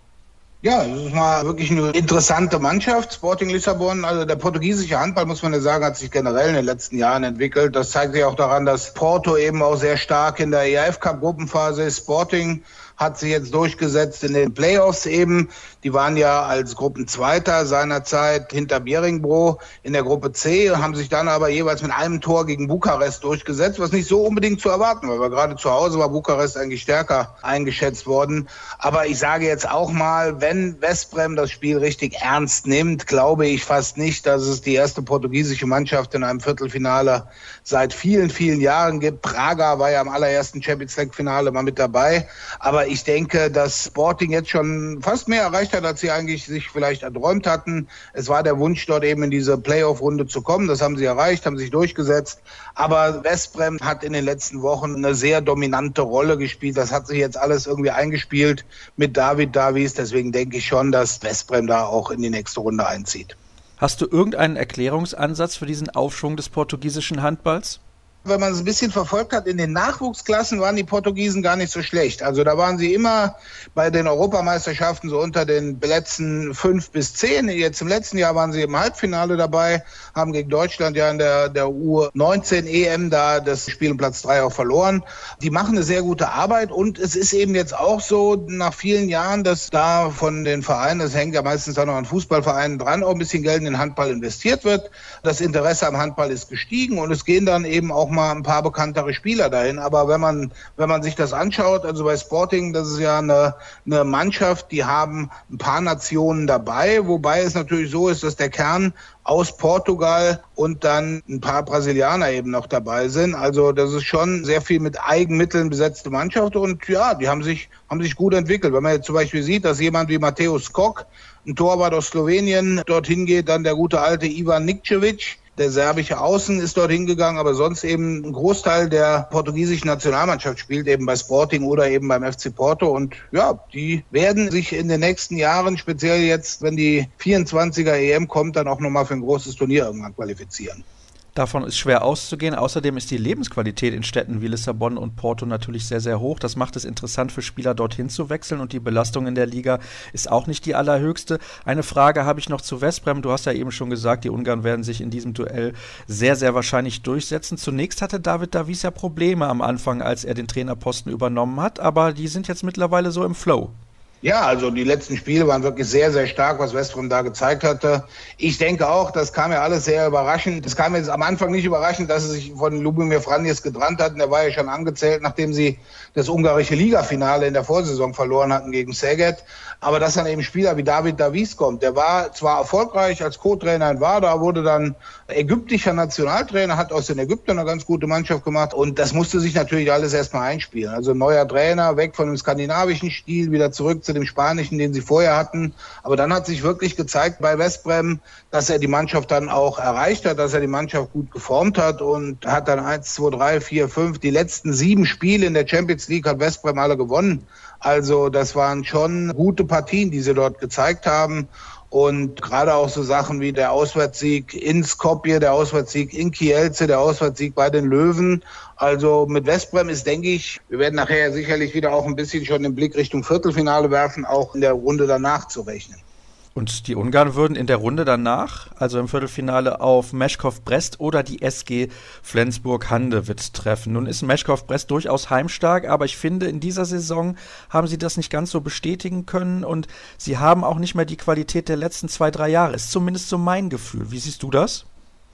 Ja, 0.63 0.86
das 0.86 1.02
ist 1.02 1.13
mal 1.13 1.46
wirklich 1.46 1.72
eine 1.72 1.90
interessante 1.90 2.58
Mannschaft, 2.58 3.13
Sporting 3.13 3.50
Lissabon. 3.50 4.06
Also 4.06 4.24
der 4.24 4.38
portugiesische 4.38 4.97
Handball, 4.97 5.25
muss 5.25 5.44
man 5.44 5.52
ja 5.52 5.59
sagen, 5.59 5.84
hat 5.84 5.97
sich 5.97 6.09
generell 6.09 6.47
in 6.47 6.56
den 6.56 6.63
letzten 6.63 6.97
Jahren 6.97 7.25
entwickelt. 7.25 7.75
Das 7.75 7.92
zeigt 7.92 8.13
sich 8.13 8.24
auch 8.24 8.36
daran, 8.36 8.66
dass 8.66 8.94
Porto 8.94 9.36
eben 9.36 9.62
auch 9.62 9.75
sehr 9.75 9.97
stark 9.97 10.40
in 10.40 10.52
der 10.52 10.63
EAF 10.63 11.02
Cup 11.02 11.19
Gruppenphase 11.19 11.84
ist. 11.84 11.97
Sporting 11.97 12.63
hat 12.98 13.18
sich 13.18 13.31
jetzt 13.31 13.54
durchgesetzt 13.54 14.24
in 14.24 14.34
den 14.34 14.54
Playoffs 14.54 15.06
eben. 15.06 15.50
Die 15.84 15.94
waren 15.94 16.16
ja 16.18 16.44
als 16.44 16.76
Gruppenzweiter 16.76 17.66
seinerzeit 17.66 18.52
hinter 18.52 18.80
Bieringbro 18.80 19.59
in 19.81 19.94
der 19.94 20.04
Gruppe 20.04 20.31
C, 20.31 20.70
haben 20.72 20.96
sich 20.96 21.09
dann 21.09 21.28
aber 21.28 21.50
jeweils 21.50 21.81
mit 21.81 21.92
einem 21.92 22.22
Tor 22.22 22.46
gegen 22.46 22.68
Bukarest 22.68 23.24
durchgesetzt, 23.24 23.80
was 23.80 23.92
nicht 23.92 24.08
so 24.08 24.22
unbedingt 24.22 24.62
zu 24.62 24.70
erwarten 24.70 25.09
war, 25.09 25.20
weil 25.20 25.30
gerade 25.30 25.56
zu 25.56 25.70
Hause 25.70 26.00
war 26.00 26.09
Bukarest 26.09 26.58
eigentlich 26.58 26.81
stärker 26.81 27.36
eingeschätzt 27.42 28.08
worden. 28.08 28.48
Aber 28.80 29.08
ich 29.08 29.20
sage 29.20 29.46
jetzt 29.46 29.70
auch 29.70 29.92
mal, 29.92 30.40
wenn 30.40 30.81
Westbrem 30.81 31.36
das 31.36 31.52
Spiel 31.52 31.78
richtig 31.78 32.16
ernst 32.22 32.68
nimmt, 32.68 33.08
glaube 33.08 33.48
ich 33.48 33.66
fast 33.66 33.98
nicht, 33.98 34.25
dass 34.25 34.44
es 34.44 34.62
die 34.62 34.75
erste 34.75 35.02
portugiesische 35.02 35.66
Mannschaft 35.66 36.14
in 36.14 36.24
einem 36.24 36.40
Viertelfinale 36.40 37.28
seit 37.64 37.94
vielen, 37.94 38.30
vielen 38.30 38.62
Jahren 38.62 39.00
gibt. 39.00 39.22
Praga 39.22 39.80
war 39.80 39.92
ja 39.92 40.02
im 40.02 40.10
allerersten 40.10 40.62
Champions 40.62 40.96
League 40.98 41.16
Finale 41.16 41.52
mal 41.52 41.64
mit 41.64 41.80
dabei. 41.80 42.28
Aber 42.60 42.82
ich 42.88 43.03
denke, 43.03 43.51
dass 43.51 43.85
Sporting 43.85 44.31
jetzt 44.31 44.49
schon 44.49 45.01
fast 45.01 45.27
mehr 45.27 45.44
erreicht 45.44 45.73
hat, 45.73 45.85
als 45.85 46.01
sie 46.01 46.11
eigentlich 46.11 46.45
sich 46.45 46.69
vielleicht 46.69 47.03
erträumt 47.03 47.47
hatten. 47.47 47.88
Es 48.13 48.29
war 48.29 48.44
der 48.44 48.59
Wunsch, 48.59 48.85
dort 48.85 49.03
eben 49.03 49.23
in 49.23 49.31
diese 49.31 49.57
Playoff-Runde 49.57 50.27
zu 50.27 50.41
kommen. 50.41 50.67
Das 50.67 50.81
haben 50.81 50.97
sie 50.97 51.05
erreicht, 51.05 51.45
haben 51.45 51.57
sich 51.57 51.71
durchgesetzt. 51.71 52.41
Aber 52.75 53.23
Westbrem 53.23 53.79
hat 53.81 54.03
in 54.03 54.13
den 54.13 54.25
letzten 54.25 54.61
Wochen 54.61 54.95
eine 54.95 55.16
sehr 55.16 55.41
dominante 55.41 56.01
Rolle 56.01 56.38
gespielt. 56.38 56.77
Das 56.77 56.91
hat 56.91 57.07
sich 57.07 57.17
jetzt 57.17 57.38
alles 57.38 57.67
irgendwie 57.67 57.91
eingespielt 57.91 58.66
mit 58.97 59.17
David 59.17 59.55
Davies. 59.55 59.94
Deswegen 59.94 60.31
denke 60.31 60.57
ich 60.57 60.65
schon, 60.65 60.91
dass 60.91 61.21
Westbrem 61.23 61.67
da 61.67 61.85
auch 61.85 62.11
in 62.11 62.21
die 62.21 62.29
nächste 62.29 62.59
Runde 62.59 62.88
einzieht. 62.88 63.35
Hast 63.77 64.01
du 64.01 64.05
irgendeinen 64.05 64.55
Erklärungsansatz 64.55 65.55
für 65.55 65.65
diesen 65.65 65.89
Aufschwung 65.89 66.38
des 66.38 66.50
portugiesischen 66.50 67.21
Handballs? 67.21 67.79
Wenn 68.25 68.40
man 68.40 68.54
es 68.54 68.60
ein 68.60 68.66
bisschen 68.66 68.92
verfolgt 68.92 69.34
hat, 69.34 69.48
in 69.48 69.58
den 69.58 69.74
Nachwuchsklassen 69.74 70.62
waren 70.62 70.78
die 70.78 70.84
Portugiesen 70.84 71.44
gar 71.44 71.58
nicht 71.58 71.72
so 71.72 71.81
schlecht. 71.81 72.24
Also 72.24 72.44
da 72.44 72.58
waren 72.58 72.78
sie 72.78 72.94
immer 72.94 73.36
bei 73.75 73.90
den 73.90 74.08
Europameisterschaften 74.08 75.10
so 75.10 75.20
unter 75.20 75.46
den 75.46 75.80
Plätzen 75.80 76.54
fünf 76.54 76.92
bis 76.92 77.14
zehn. 77.14 77.50
Jetzt 77.50 77.81
im 77.81 77.90
letzten 77.90 78.18
Jahr 78.18 78.34
waren 78.36 78.54
sie 78.54 78.62
im 78.62 78.78
Halbfinale 78.80 79.36
dabei, 79.36 79.84
haben 80.16 80.31
gegen 80.31 80.50
Deutschland 80.50 80.96
ja 80.96 81.10
in 81.10 81.18
der, 81.18 81.50
der 81.50 81.66
U19 81.66 82.66
EM 82.66 83.10
da 83.10 83.42
das 83.42 83.70
Spiel 83.70 83.92
um 83.92 83.98
Platz 83.98 84.22
drei 84.22 84.42
auch 84.42 84.54
verloren. 84.54 85.04
Die 85.42 85.50
machen 85.50 85.75
eine 85.75 85.84
sehr 85.84 86.02
gute 86.02 86.30
Arbeit 86.30 86.72
und 86.72 87.00
es 87.00 87.18
ist 87.18 87.34
eben 87.34 87.56
jetzt 87.56 87.78
auch 87.78 88.00
so 88.00 88.46
nach 88.48 88.74
vielen 88.74 89.10
Jahren, 89.10 89.44
dass 89.44 89.70
da 89.70 90.10
von 90.10 90.46
den 90.46 90.64
Vereinen, 90.64 91.00
das 91.02 91.14
hängt 91.14 91.36
ja 91.36 91.42
meistens 91.42 91.78
auch 91.78 91.86
noch 91.86 91.96
an 91.96 92.06
Fußballvereinen 92.06 92.80
dran, 92.80 93.04
auch 93.04 93.12
ein 93.12 93.20
bisschen 93.20 93.44
Geld 93.44 93.58
in 93.58 93.66
den 93.66 93.80
Handball 93.80 94.12
investiert 94.12 94.64
wird. 94.64 94.92
Das 95.24 95.42
Interesse 95.42 95.88
am 95.88 95.98
Handball 95.98 96.31
ist 96.31 96.50
gestiegen 96.50 97.00
und 97.00 97.12
es 97.12 97.25
gehen 97.25 97.46
dann 97.46 97.66
eben 97.66 97.92
auch 97.92 98.12
mal 98.13 98.31
ein 98.31 98.44
paar 98.44 98.63
bekanntere 98.63 99.13
Spieler 99.13 99.50
dahin. 99.50 99.80
Aber 99.80 100.07
wenn 100.07 100.21
man, 100.21 100.54
wenn 100.77 100.89
man 100.89 101.04
sich 101.04 101.15
das 101.15 101.33
anschaut, 101.33 101.86
also 101.86 102.04
bei 102.04 102.15
Sporting, 102.18 102.74
das 102.74 102.89
ist 102.89 103.00
ja 103.00 103.19
eine, 103.19 103.56
eine 103.86 104.04
Mannschaft, 104.04 104.71
die 104.71 104.86
haben 104.86 105.30
ein 105.51 105.57
paar 105.57 105.81
Nationen 105.81 106.48
dabei, 106.48 107.06
wobei 107.06 107.42
es 107.42 107.54
natürlich 107.54 107.92
so 107.92 108.10
ist, 108.10 108.24
dass 108.24 108.36
der 108.36 108.50
Kern 108.50 108.94
aus 109.24 109.56
Portugal 109.56 110.44
und 110.56 110.83
dann 110.83 111.24
ein 111.30 111.39
paar 111.39 111.63
Brasilianer 111.63 112.31
eben 112.31 112.51
noch 112.51 112.68
dabei 112.68 113.07
sind. 113.07 113.36
Also 113.36 113.71
das 113.71 113.94
ist 113.94 114.04
schon 114.04 114.44
sehr 114.44 114.62
viel 114.62 114.80
mit 114.80 114.98
Eigenmitteln 115.01 115.69
besetzte 115.69 116.10
Mannschaft 116.10 116.56
und 116.56 116.88
ja, 116.88 117.13
die 117.13 117.30
haben 117.30 117.44
sich, 117.44 117.69
haben 117.89 118.01
sich 118.01 118.15
gut 118.15 118.33
entwickelt. 118.33 118.74
Wenn 118.74 118.83
man 118.83 118.94
jetzt 118.94 119.06
zum 119.06 119.15
Beispiel 119.15 119.44
sieht, 119.44 119.65
dass 119.65 119.80
jemand 119.80 120.10
wie 120.10 120.18
Mateusz 120.18 120.71
Kok, 120.71 121.06
ein 121.45 121.56
Torwart 121.56 121.94
aus 121.94 122.07
Slowenien, 122.07 122.81
dorthin 122.86 123.25
geht, 123.25 123.50
dann 123.50 123.63
der 123.63 123.75
gute 123.75 124.00
alte 124.00 124.25
Ivan 124.25 124.65
Nikcevic, 124.65 125.38
der 125.57 125.69
serbische 125.69 126.19
Außen 126.19 126.59
ist 126.59 126.77
dort 126.77 126.91
hingegangen, 126.91 127.39
aber 127.39 127.53
sonst 127.53 127.83
eben 127.83 128.25
ein 128.25 128.33
Großteil 128.33 128.89
der 128.89 129.27
portugiesischen 129.31 129.88
Nationalmannschaft 129.88 130.59
spielt 130.59 130.88
eben 130.88 131.05
bei 131.05 131.15
Sporting 131.15 131.63
oder 131.63 131.88
eben 131.89 132.07
beim 132.07 132.23
FC 132.23 132.53
Porto. 132.53 132.88
Und 132.89 133.15
ja, 133.31 133.59
die 133.73 134.03
werden 134.09 134.50
sich 134.50 134.73
in 134.73 134.88
den 134.88 135.00
nächsten 135.00 135.38
Jahren, 135.38 135.77
speziell 135.77 136.21
jetzt, 136.21 136.61
wenn 136.61 136.75
die 136.75 137.07
24er 137.21 137.94
EM 137.94 138.27
kommt, 138.27 138.55
dann 138.55 138.67
auch 138.67 138.79
nochmal 138.79 139.05
für 139.05 139.13
ein 139.13 139.21
großes 139.21 139.55
Turnier 139.55 139.85
irgendwann 139.85 140.15
qualifizieren. 140.15 140.83
Davon 141.33 141.63
ist 141.63 141.77
schwer 141.77 142.03
auszugehen. 142.03 142.53
Außerdem 142.53 142.95
ist 142.95 143.09
die 143.09 143.18
Lebensqualität 143.18 143.94
in 143.95 144.03
Städten 144.03 144.41
wie 144.41 144.47
Lissabon 144.47 144.97
und 144.97 145.15
Porto 145.15 145.47
natürlich 145.47 145.88
sehr, 145.88 146.00
sehr 146.00 146.19
hoch. 146.19 146.38
Das 146.38 146.56
macht 146.56 146.75
es 146.75 146.85
interessant 146.85 147.31
für 147.31 147.41
Spieler 147.41 147.74
dorthin 147.74 148.09
zu 148.09 148.30
wechseln 148.30 148.62
und 148.62 148.71
die 148.71 148.80
Belastung 148.80 149.25
in 149.25 149.33
der 149.33 149.47
Liga 149.47 149.80
ist 150.13 150.31
auch 150.31 150.45
nicht 150.45 150.63
die 150.68 150.75
allerhöchste. 150.75 151.39
Eine 151.65 151.81
Frage 151.81 152.24
habe 152.25 152.39
ich 152.39 152.50
noch 152.50 152.62
zu 152.62 152.81
Westbrem. 152.81 153.24
Du 153.24 153.31
hast 153.31 153.47
ja 153.47 153.51
eben 153.51 153.71
schon 153.71 153.89
gesagt, 153.89 154.25
die 154.25 154.30
Ungarn 154.30 154.63
werden 154.63 154.83
sich 154.83 155.01
in 155.01 155.09
diesem 155.09 155.33
Duell 155.33 155.74
sehr, 156.06 156.35
sehr 156.35 156.53
wahrscheinlich 156.53 157.01
durchsetzen. 157.01 157.57
Zunächst 157.57 158.03
hatte 158.03 158.19
David 158.19 158.53
Davies 158.53 158.83
ja 158.83 158.91
Probleme 158.91 159.47
am 159.47 159.63
Anfang, 159.63 160.03
als 160.03 160.25
er 160.25 160.36
den 160.36 160.47
Trainerposten 160.47 161.12
übernommen 161.12 161.59
hat, 161.62 161.79
aber 161.79 162.13
die 162.13 162.27
sind 162.27 162.47
jetzt 162.47 162.63
mittlerweile 162.63 163.12
so 163.12 163.25
im 163.25 163.33
Flow. 163.33 163.71
Ja, 164.24 164.44
also 164.44 164.72
die 164.72 164.86
letzten 164.86 165.18
Spiele 165.18 165.48
waren 165.50 165.64
wirklich 165.64 165.86
sehr, 165.86 166.10
sehr 166.14 166.28
stark, 166.28 166.58
was 166.58 166.74
Westbrom 166.74 167.10
da 167.10 167.24
gezeigt 167.24 167.66
hatte. 167.66 168.06
Ich 168.38 168.58
denke 168.58 168.88
auch, 168.88 169.12
das 169.12 169.34
kam 169.34 169.52
ja 169.52 169.62
alles 169.62 169.84
sehr 169.84 170.08
überraschend. 170.08 170.66
Es 170.66 170.78
kam 170.78 170.96
jetzt 170.96 171.10
am 171.10 171.22
Anfang 171.22 171.52
nicht 171.52 171.66
überraschend, 171.66 172.10
dass 172.10 172.24
sie 172.24 172.30
sich 172.30 172.54
von 172.54 172.80
Lubomir 172.80 173.20
Franjes 173.20 173.62
getrennt 173.62 174.02
hatten. 174.02 174.20
Der 174.20 174.31
war 174.31 174.48
ja 174.48 174.54
schon 174.54 174.70
angezählt, 174.70 175.22
nachdem 175.24 175.52
sie 175.52 175.78
das 176.14 176.30
ungarische 176.30 176.74
Ligafinale 176.74 177.48
in 177.48 177.54
der 177.54 177.66
Vorsaison 177.66 178.14
verloren 178.14 178.54
hatten 178.54 178.72
gegen 178.72 178.94
Szeged. 178.94 179.44
Aber 179.83 180.00
dass 180.00 180.13
dann 180.13 180.25
eben 180.27 180.44
Spieler 180.44 180.77
wie 180.77 180.83
David 180.83 181.19
Davies 181.19 181.57
kommt, 181.57 181.83
der 181.83 181.95
war 181.95 182.31
zwar 182.31 182.59
erfolgreich 182.59 183.21
als 183.21 183.38
Co-Trainer 183.38 183.91
in 183.91 184.00
Wada, 184.00 184.39
wurde 184.39 184.63
dann 184.63 184.95
ägyptischer 185.27 185.91
Nationaltrainer, 185.91 186.77
hat 186.77 186.94
aus 186.94 187.07
den 187.07 187.19
Ägyptern 187.19 187.59
eine 187.59 187.68
ganz 187.68 187.85
gute 187.85 188.07
Mannschaft 188.07 188.45
gemacht 188.45 188.74
und 188.74 188.97
das 188.97 189.13
musste 189.13 189.41
sich 189.41 189.53
natürlich 189.56 189.91
alles 189.91 190.13
erstmal 190.13 190.44
einspielen. 190.44 190.94
Also 190.94 191.13
neuer 191.13 191.45
Trainer, 191.47 191.97
weg 191.97 192.15
von 192.15 192.27
dem 192.27 192.38
skandinavischen 192.38 193.12
Stil, 193.12 193.51
wieder 193.51 193.74
zurück 193.74 194.06
zu 194.06 194.13
dem 194.13 194.25
spanischen, 194.25 194.77
den 194.77 194.94
sie 194.94 195.01
vorher 195.01 195.35
hatten. 195.35 195.74
Aber 196.01 196.15
dann 196.15 196.33
hat 196.33 196.45
sich 196.45 196.63
wirklich 196.63 196.95
gezeigt 196.95 197.39
bei 197.41 197.57
Westbrem, 197.57 198.19
dass 198.51 198.69
er 198.69 198.79
die 198.79 198.88
Mannschaft 198.88 199.31
dann 199.31 199.50
auch 199.50 199.79
erreicht 199.79 200.25
hat, 200.25 200.39
dass 200.39 200.53
er 200.53 200.62
die 200.62 200.68
Mannschaft 200.68 201.12
gut 201.12 201.29
geformt 201.31 201.77
hat 201.77 202.01
und 202.01 202.45
hat 202.45 202.69
dann 202.69 202.79
eins, 202.79 203.13
zwei, 203.13 203.31
drei, 203.31 203.59
vier, 203.59 203.89
fünf, 203.89 204.19
die 204.19 204.29
letzten 204.29 204.74
sieben 204.74 205.06
Spiele 205.06 205.45
in 205.45 205.53
der 205.53 205.68
Champions 205.68 206.07
League 206.07 206.27
hat 206.27 206.39
Westbrem 206.39 206.77
alle 206.77 206.95
gewonnen. 206.95 207.45
Also 207.83 208.30
das 208.30 208.56
waren 208.56 208.85
schon 208.85 209.33
gute 209.35 209.65
Partien, 209.65 210.09
die 210.09 210.21
sie 210.21 210.33
dort 210.33 210.59
gezeigt 210.59 211.06
haben. 211.06 211.50
Und 211.89 212.41
gerade 212.41 212.74
auch 212.74 212.88
so 212.88 213.03
Sachen 213.03 213.41
wie 213.41 213.51
der 213.51 213.74
Auswärtssieg 213.74 214.53
in 214.53 214.85
Skopje, 214.85 215.41
der 215.41 215.51
Auswärtssieg 215.53 216.13
in 216.13 216.31
Kielce, 216.31 216.88
der 216.88 217.01
Auswärtssieg 217.01 217.53
bei 217.53 217.69
den 217.69 217.85
Löwen. 217.85 218.41
Also 218.77 219.27
mit 219.27 219.45
Westbrem 219.45 219.89
ist, 219.89 220.07
denke 220.07 220.30
ich, 220.30 220.62
wir 220.69 220.80
werden 220.80 220.95
nachher 220.95 221.33
sicherlich 221.33 221.75
wieder 221.75 221.91
auch 221.94 222.06
ein 222.06 222.15
bisschen 222.15 222.45
schon 222.45 222.63
den 222.63 222.74
Blick 222.74 222.95
Richtung 222.95 223.24
Viertelfinale 223.24 223.91
werfen, 223.91 224.24
auch 224.24 224.56
in 224.56 224.62
der 224.62 224.74
Runde 224.74 225.06
danach 225.06 225.50
zu 225.50 225.62
rechnen. 225.62 226.00
Und 226.55 226.88
die 226.88 226.95
Ungarn 226.95 227.33
würden 227.33 227.55
in 227.55 227.65
der 227.65 227.77
Runde 227.77 228.05
danach, 228.05 228.67
also 228.77 229.00
im 229.00 229.07
Viertelfinale, 229.07 229.81
auf 229.81 230.13
Meschkow 230.13 230.61
Brest 230.61 231.00
oder 231.00 231.23
die 231.23 231.41
SG 231.41 231.88
Flensburg 232.21 232.91
Handewitt 232.91 233.55
treffen. 233.55 233.94
Nun 233.94 234.05
ist 234.05 234.21
Meschkow 234.21 234.63
Brest 234.67 234.91
durchaus 234.91 235.31
heimstark, 235.31 235.89
aber 235.89 236.05
ich 236.05 236.15
finde, 236.15 236.45
in 236.45 236.59
dieser 236.59 236.85
Saison 236.85 237.38
haben 237.69 237.88
sie 237.88 237.97
das 237.97 238.17
nicht 238.17 238.29
ganz 238.29 238.51
so 238.51 238.61
bestätigen 238.61 239.25
können 239.25 239.63
und 239.63 239.88
sie 240.19 240.38
haben 240.38 240.63
auch 240.63 240.77
nicht 240.77 240.94
mehr 240.94 241.05
die 241.05 241.17
Qualität 241.17 241.69
der 241.69 241.77
letzten 241.77 242.07
zwei, 242.07 242.29
drei 242.29 242.50
Jahre. 242.50 242.75
Ist 242.75 242.91
zumindest 242.91 243.29
so 243.29 243.39
mein 243.39 243.71
Gefühl. 243.71 244.11
Wie 244.11 244.19
siehst 244.19 244.44
du 244.44 244.51
das? 244.51 244.85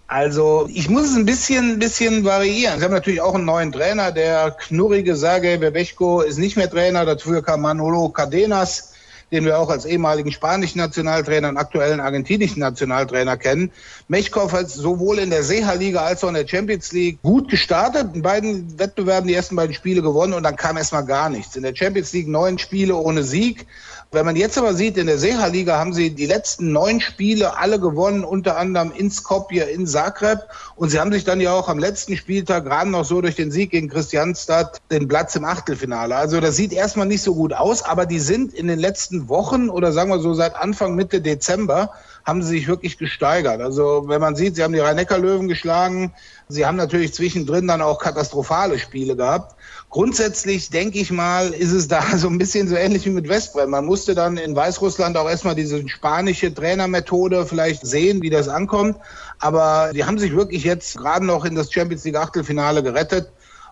Also 0.07 0.69
ich 0.73 0.89
muss 0.89 1.11
es 1.11 1.17
ein 1.17 1.25
bisschen, 1.25 1.73
ein 1.73 1.79
bisschen 1.79 2.23
variieren. 2.23 2.79
Sie 2.79 2.85
haben 2.85 2.93
natürlich 2.93 3.21
auch 3.21 3.35
einen 3.35 3.45
neuen 3.45 3.73
Trainer. 3.73 4.13
Der 4.13 4.51
knurrige 4.51 5.17
Sergej 5.17 5.57
Bebechko 5.57 6.21
ist 6.21 6.37
nicht 6.37 6.55
mehr 6.55 6.69
Trainer. 6.69 7.05
Dafür 7.05 7.43
kam 7.43 7.61
Manolo 7.61 8.07
Cardenas 8.09 8.93
den 9.31 9.45
wir 9.45 9.59
auch 9.59 9.69
als 9.69 9.85
ehemaligen 9.85 10.31
spanischen 10.31 10.79
Nationaltrainer 10.79 11.49
und 11.49 11.57
aktuellen 11.57 11.99
argentinischen 11.99 12.59
Nationaltrainer 12.59 13.37
kennen. 13.37 13.71
Mechkov 14.07 14.51
hat 14.53 14.69
sowohl 14.69 15.19
in 15.19 15.29
der 15.29 15.43
Seha-Liga 15.43 16.01
als 16.01 16.23
auch 16.23 16.29
in 16.29 16.33
der 16.33 16.47
Champions 16.47 16.91
League 16.91 17.21
gut 17.21 17.49
gestartet, 17.49 18.15
in 18.15 18.21
beiden 18.21 18.79
Wettbewerben 18.79 19.27
die 19.27 19.35
ersten 19.35 19.55
beiden 19.55 19.73
Spiele 19.73 20.01
gewonnen 20.01 20.33
und 20.33 20.43
dann 20.43 20.55
kam 20.55 20.77
erstmal 20.77 21.05
gar 21.05 21.29
nichts. 21.29 21.55
In 21.55 21.63
der 21.63 21.75
Champions 21.75 22.13
League 22.13 22.27
neun 22.27 22.57
Spiele 22.57 22.95
ohne 22.95 23.23
Sieg. 23.23 23.65
Wenn 24.11 24.25
man 24.25 24.35
jetzt 24.35 24.57
aber 24.57 24.73
sieht, 24.73 24.97
in 24.97 25.05
der 25.05 25.19
Seha-Liga 25.19 25.77
haben 25.77 25.93
sie 25.93 26.09
die 26.09 26.25
letzten 26.25 26.71
neun 26.71 26.99
Spiele 26.99 27.57
alle 27.57 27.79
gewonnen, 27.79 28.23
unter 28.23 28.57
anderem 28.57 28.91
in 28.91 29.11
Skopje, 29.11 29.65
in 29.65 29.85
Zagreb. 29.85 30.39
Und 30.75 30.89
sie 30.89 30.99
haben 30.99 31.11
sich 31.11 31.25
dann 31.25 31.39
ja 31.39 31.53
auch 31.53 31.69
am 31.69 31.77
letzten 31.77 32.17
Spieltag 32.17 32.65
gerade 32.65 32.89
noch 32.89 33.05
so 33.05 33.21
durch 33.21 33.35
den 33.35 33.51
Sieg 33.51 33.69
gegen 33.69 33.87
Christianstadt 33.87 34.81
den 34.89 35.07
Platz 35.07 35.35
im 35.35 35.45
Achtelfinale. 35.45 36.15
Also 36.15 36.39
das 36.39 36.55
sieht 36.55 36.73
erstmal 36.73 37.05
nicht 37.05 37.21
so 37.21 37.35
gut 37.35 37.53
aus, 37.53 37.83
aber 37.83 38.07
die 38.07 38.19
sind 38.19 38.55
in 38.55 38.67
den 38.67 38.79
letzten 38.79 39.29
Wochen 39.29 39.69
oder 39.69 39.91
sagen 39.91 40.09
wir 40.09 40.19
so 40.19 40.33
seit 40.33 40.55
Anfang 40.55 40.95
Mitte 40.95 41.21
Dezember 41.21 41.91
haben 42.25 42.41
sie 42.41 42.49
sich 42.49 42.67
wirklich 42.67 42.97
gesteigert. 42.97 43.61
Also 43.61 44.05
wenn 44.07 44.21
man 44.21 44.35
sieht, 44.35 44.55
sie 44.55 44.63
haben 44.63 44.73
die 44.73 44.79
Rhein-Neckar-Löwen 44.79 45.47
geschlagen. 45.47 46.13
Sie 46.47 46.65
haben 46.65 46.77
natürlich 46.77 47.13
zwischendrin 47.13 47.67
dann 47.67 47.81
auch 47.81 47.99
katastrophale 47.99 48.79
Spiele 48.79 49.15
gehabt. 49.15 49.55
Grundsätzlich 49.89 50.69
denke 50.69 50.99
ich 50.99 51.11
mal, 51.11 51.51
ist 51.51 51.71
es 51.71 51.87
da 51.87 52.03
so 52.17 52.27
ein 52.27 52.37
bisschen 52.37 52.67
so 52.67 52.75
ähnlich 52.75 53.05
wie 53.05 53.09
mit 53.09 53.27
Westbrem. 53.27 53.71
Man 53.71 53.85
musste 53.85 54.13
dann 54.13 54.37
in 54.37 54.55
Weißrussland 54.55 55.17
auch 55.17 55.27
erstmal 55.27 55.55
diese 55.55 55.87
spanische 55.89 56.53
Trainermethode 56.53 57.45
vielleicht 57.45 57.85
sehen, 57.85 58.21
wie 58.21 58.29
das 58.29 58.47
ankommt. 58.47 58.97
Aber 59.39 59.89
sie 59.93 60.05
haben 60.05 60.19
sich 60.19 60.35
wirklich 60.35 60.63
jetzt 60.63 60.97
gerade 60.97 61.25
noch 61.25 61.43
in 61.43 61.55
das 61.55 61.71
Champions 61.71 62.03
League 62.03 62.17
Achtelfinale 62.17 62.83
gerettet. 62.83 63.31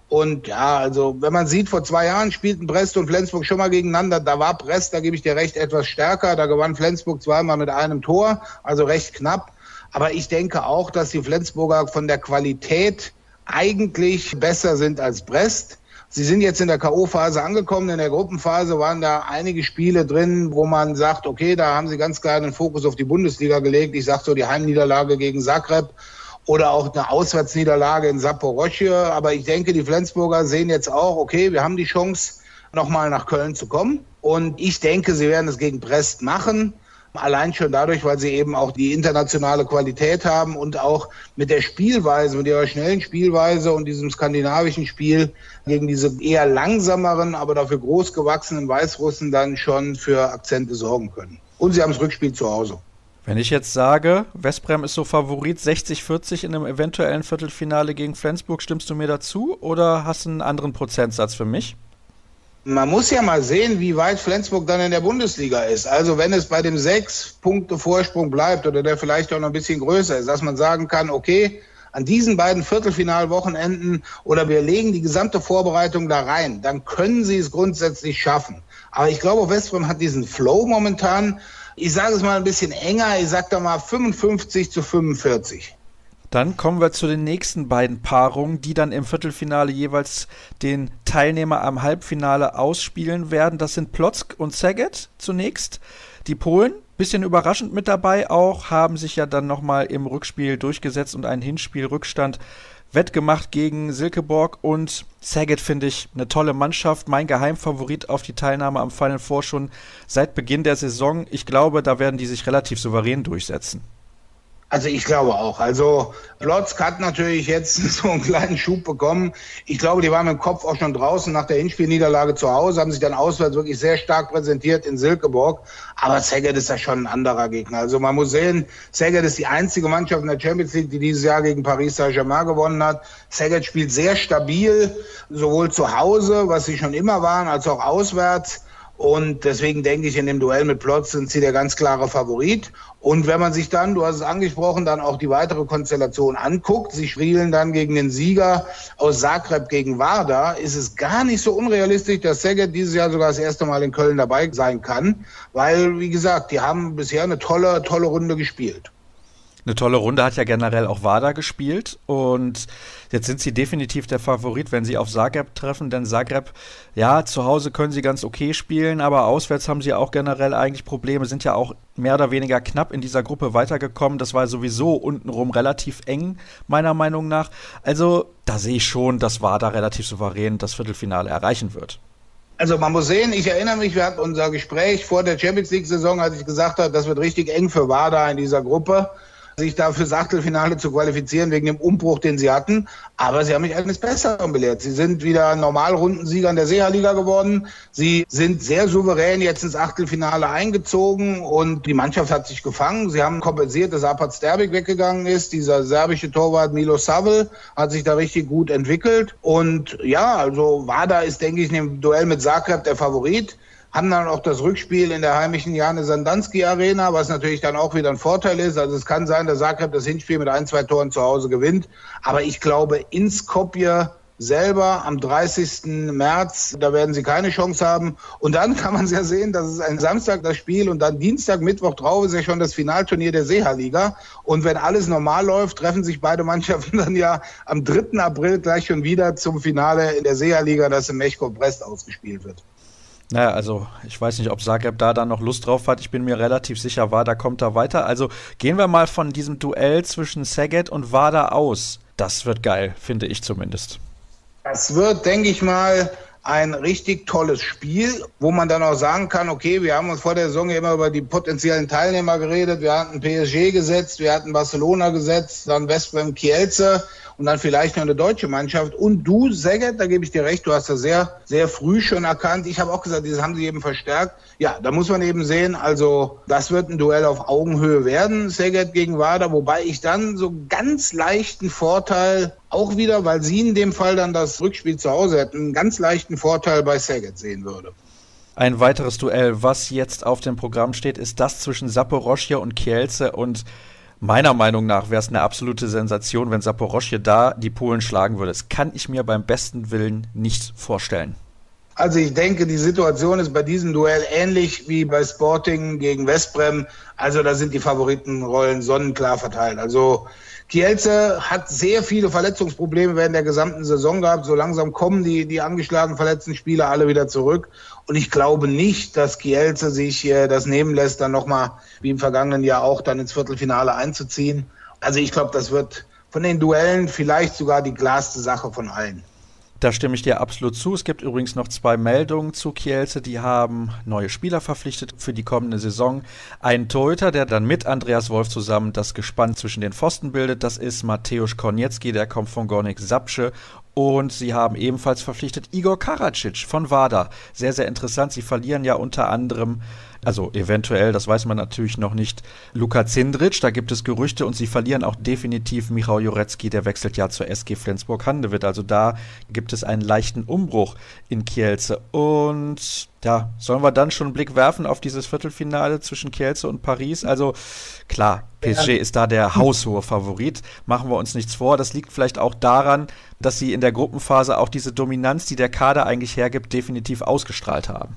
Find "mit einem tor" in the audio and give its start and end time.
7.57-8.41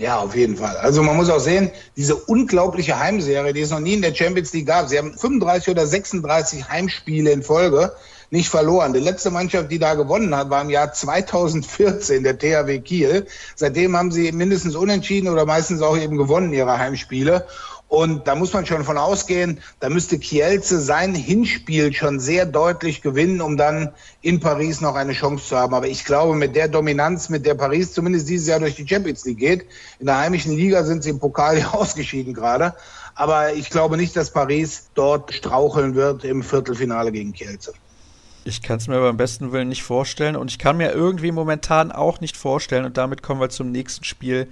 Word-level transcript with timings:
Ja, 0.00 0.18
auf 0.20 0.34
jeden 0.34 0.56
Fall. 0.56 0.78
Also 0.78 1.02
man 1.02 1.14
muss 1.14 1.28
auch 1.28 1.40
sehen, 1.40 1.70
diese 1.94 2.14
unglaubliche 2.14 2.98
Heimserie, 2.98 3.52
die 3.52 3.60
es 3.60 3.70
noch 3.70 3.80
nie 3.80 3.92
in 3.92 4.00
der 4.00 4.14
Champions 4.14 4.50
League 4.54 4.66
gab. 4.66 4.88
Sie 4.88 4.96
haben 4.96 5.12
35 5.12 5.68
oder 5.68 5.86
36 5.86 6.70
Heimspiele 6.70 7.30
in 7.30 7.42
Folge 7.42 7.92
nicht 8.30 8.48
verloren. 8.48 8.94
Die 8.94 9.00
letzte 9.00 9.30
Mannschaft, 9.30 9.70
die 9.70 9.78
da 9.78 9.92
gewonnen 9.92 10.34
hat, 10.34 10.48
war 10.48 10.62
im 10.62 10.70
Jahr 10.70 10.94
2014 10.94 12.22
der 12.22 12.38
THW 12.38 12.78
Kiel. 12.80 13.26
Seitdem 13.56 13.94
haben 13.94 14.10
sie 14.10 14.32
mindestens 14.32 14.74
unentschieden 14.74 15.28
oder 15.28 15.44
meistens 15.44 15.82
auch 15.82 15.98
eben 15.98 16.16
gewonnen 16.16 16.54
ihre 16.54 16.78
Heimspiele. 16.78 17.46
Und 17.90 18.28
da 18.28 18.36
muss 18.36 18.52
man 18.52 18.64
schon 18.64 18.84
von 18.84 18.96
ausgehen, 18.96 19.58
da 19.80 19.88
müsste 19.88 20.16
Kielce 20.16 20.80
sein 20.80 21.12
Hinspiel 21.12 21.92
schon 21.92 22.20
sehr 22.20 22.46
deutlich 22.46 23.02
gewinnen, 23.02 23.40
um 23.40 23.56
dann 23.56 23.90
in 24.22 24.38
Paris 24.38 24.80
noch 24.80 24.94
eine 24.94 25.12
Chance 25.12 25.48
zu 25.48 25.56
haben. 25.56 25.74
Aber 25.74 25.88
ich 25.88 26.04
glaube, 26.04 26.36
mit 26.36 26.54
der 26.54 26.68
Dominanz, 26.68 27.28
mit 27.30 27.44
der 27.44 27.54
Paris 27.54 27.92
zumindest 27.92 28.28
dieses 28.28 28.46
Jahr 28.46 28.60
durch 28.60 28.76
die 28.76 28.86
Champions 28.86 29.24
League 29.24 29.38
geht, 29.38 29.66
in 29.98 30.06
der 30.06 30.18
heimischen 30.18 30.56
Liga 30.56 30.84
sind 30.84 31.02
sie 31.02 31.10
im 31.10 31.18
Pokal 31.18 31.58
ja 31.58 31.72
ausgeschieden 31.72 32.32
gerade. 32.32 32.76
Aber 33.16 33.52
ich 33.54 33.70
glaube 33.70 33.96
nicht, 33.96 34.14
dass 34.14 34.30
Paris 34.30 34.90
dort 34.94 35.34
straucheln 35.34 35.96
wird 35.96 36.22
im 36.22 36.44
Viertelfinale 36.44 37.10
gegen 37.10 37.32
Kielce. 37.32 37.72
Ich 38.44 38.62
kann 38.62 38.76
es 38.76 38.86
mir 38.86 39.00
beim 39.00 39.16
besten 39.16 39.50
Willen 39.50 39.68
nicht 39.68 39.82
vorstellen 39.82 40.36
und 40.36 40.48
ich 40.48 40.60
kann 40.60 40.76
mir 40.76 40.92
irgendwie 40.92 41.32
momentan 41.32 41.90
auch 41.90 42.20
nicht 42.20 42.36
vorstellen 42.36 42.84
und 42.84 42.96
damit 42.96 43.24
kommen 43.24 43.40
wir 43.40 43.50
zum 43.50 43.72
nächsten 43.72 44.04
Spiel 44.04 44.46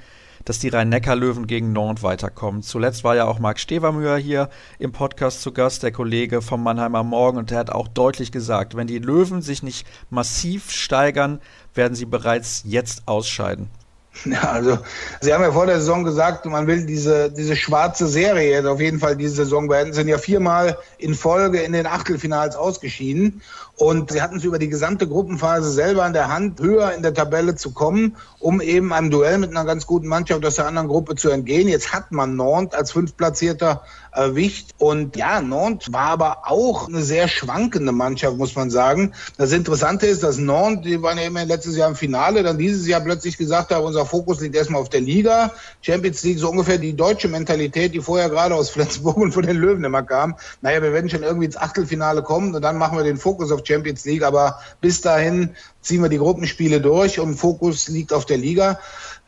dass 0.45 0.59
die 0.59 0.69
Rhein-Neckar-Löwen 0.69 1.47
gegen 1.47 1.73
Nantes 1.73 2.03
weiterkommen. 2.03 2.63
Zuletzt 2.63 3.05
war 3.05 3.17
ja 3.17 3.25
auch 3.25 3.39
Marc 3.39 3.59
Stevermüher 3.59 4.17
hier 4.17 4.49
im 4.79 4.93
Podcast 4.93 5.43
zu 5.43 5.53
Gast, 5.53 5.83
der 5.83 5.93
Kollege 5.93 6.43
vom 6.43 6.63
Mannheimer 6.63 7.03
Morgen, 7.03 7.39
und 7.39 7.51
der 7.51 7.59
hat 7.59 7.71
auch 7.71 7.89
deutlich 7.89 8.33
gesagt, 8.33 8.77
wenn 8.77 8.87
die 8.87 8.99
Löwen 8.99 9.43
sich 9.43 9.63
nicht 9.63 9.87
massiv 10.11 10.71
steigern, 10.71 11.41
werden 11.75 11.95
sie 11.95 12.07
bereits 12.07 12.63
jetzt 12.65 13.03
ausscheiden. 13.07 13.71
Ja, 14.25 14.51
also 14.51 14.79
Sie 15.21 15.33
haben 15.33 15.43
ja 15.43 15.53
vor 15.53 15.67
der 15.67 15.81
Saison 15.81 16.05
gesagt, 16.05 16.45
man 16.47 16.67
will 16.67 16.87
diese, 16.87 17.31
diese 17.31 17.57
schwarze 17.57 18.07
Serie 18.07 18.51
jetzt 18.51 18.67
auf 18.67 18.81
jeden 18.81 18.99
Fall 18.99 19.17
diese 19.17 19.37
Saison 19.37 19.69
beenden. 19.69 19.93
Sind 19.93 20.09
ja 20.09 20.19
viermal 20.19 20.79
in 20.99 21.15
Folge 21.15 21.61
in 21.61 21.73
den 21.73 21.87
Achtelfinals 21.87 22.57
ausgeschieden. 22.57 23.43
Und 23.79 24.11
sie 24.11 24.21
hatten 24.21 24.39
es 24.39 24.45
über 24.45 24.59
die 24.59 24.69
gesamte 24.69 25.07
Gruppenphase 25.07 25.71
selber 25.71 26.05
in 26.05 26.13
der 26.13 26.29
Hand, 26.29 26.61
höher 26.61 26.93
in 26.95 27.03
der 27.03 27.15
Tabelle 27.15 27.55
zu 27.55 27.71
kommen, 27.71 28.17
um 28.41 28.61
eben 28.61 28.93
einem 28.93 29.11
Duell 29.11 29.39
mit 29.39 29.51
einer 29.51 29.65
ganz 29.65 29.87
guten 29.87 30.09
Mannschaft 30.09 30.45
aus 30.45 30.57
der 30.57 30.67
anderen 30.67 30.89
Gruppe 30.89 31.15
zu 31.15 31.31
entgehen. 31.31 31.69
Jetzt 31.69 31.93
hat 31.93 32.11
man 32.11 32.35
Nantes 32.35 32.77
als 32.77 32.91
Fünftplatzierter 32.91 33.83
erwischt. 34.11 34.71
Und 34.79 35.17
ja, 35.17 35.41
Nantes 35.41 35.93
war 35.93 36.07
aber 36.07 36.39
auch 36.47 36.89
eine 36.89 37.03
sehr 37.03 37.29
schwankende 37.29 37.93
Mannschaft, 37.93 38.37
muss 38.37 38.57
man 38.57 38.69
sagen. 38.69 39.13
Das 39.37 39.53
Interessante 39.53 40.07
ist, 40.07 40.25
dass 40.25 40.39
Nantes, 40.39 40.85
die 40.85 41.01
waren 41.01 41.17
ja 41.17 41.25
immer 41.25 41.45
letztes 41.45 41.77
Jahr 41.77 41.89
im 41.89 41.95
Finale, 41.95 42.43
dann 42.43 42.59
dieses 42.59 42.87
Jahr 42.89 43.01
plötzlich 43.01 43.39
gesagt 43.39 43.73
haben, 43.73 43.85
unser 43.85 44.07
Fokus 44.07 44.41
liegt 44.41 44.57
erstmal 44.57 44.83
auf 44.83 44.89
der 44.89 45.03
Liga. 45.03 45.53
Champions 45.83 46.25
League, 46.25 46.41
so 46.41 46.51
ungefähr 46.51 46.79
die 46.79 46.97
deutsche 46.97 47.29
Mentalität, 47.29 47.95
die 47.95 48.01
vorher 48.01 48.29
gerade 48.29 48.57
aus 48.57 48.71
Flensburg 48.71 49.19
und 49.19 49.33
von 49.33 49.47
den 49.47 49.57
Löwen 49.57 49.85
immer 49.85 50.03
kam. 50.03 50.35
Naja, 50.63 50.83
wir 50.83 50.93
werden 50.93 51.09
schon 51.09 51.23
irgendwie 51.23 51.47
ins 51.47 51.57
Achtelfinale 51.57 52.25
kommen 52.25 52.53
und 52.55 52.63
dann 52.63 52.77
machen 52.77 52.99
wir 52.99 53.05
den 53.05 53.19
Fokus 53.19 53.53
auf 53.53 53.63
Champions 53.69 54.05
League. 54.05 54.25
Aber 54.25 54.59
bis 54.81 55.01
dahin 55.01 55.51
ziehen 55.83 56.03
wir 56.03 56.09
die 56.09 56.19
Gruppenspiele 56.19 56.81
durch 56.81 57.21
und 57.21 57.37
Fokus 57.37 57.89
liegt 57.89 58.13
auf 58.13 58.27
der 58.27 58.39
Liga. 58.39 58.79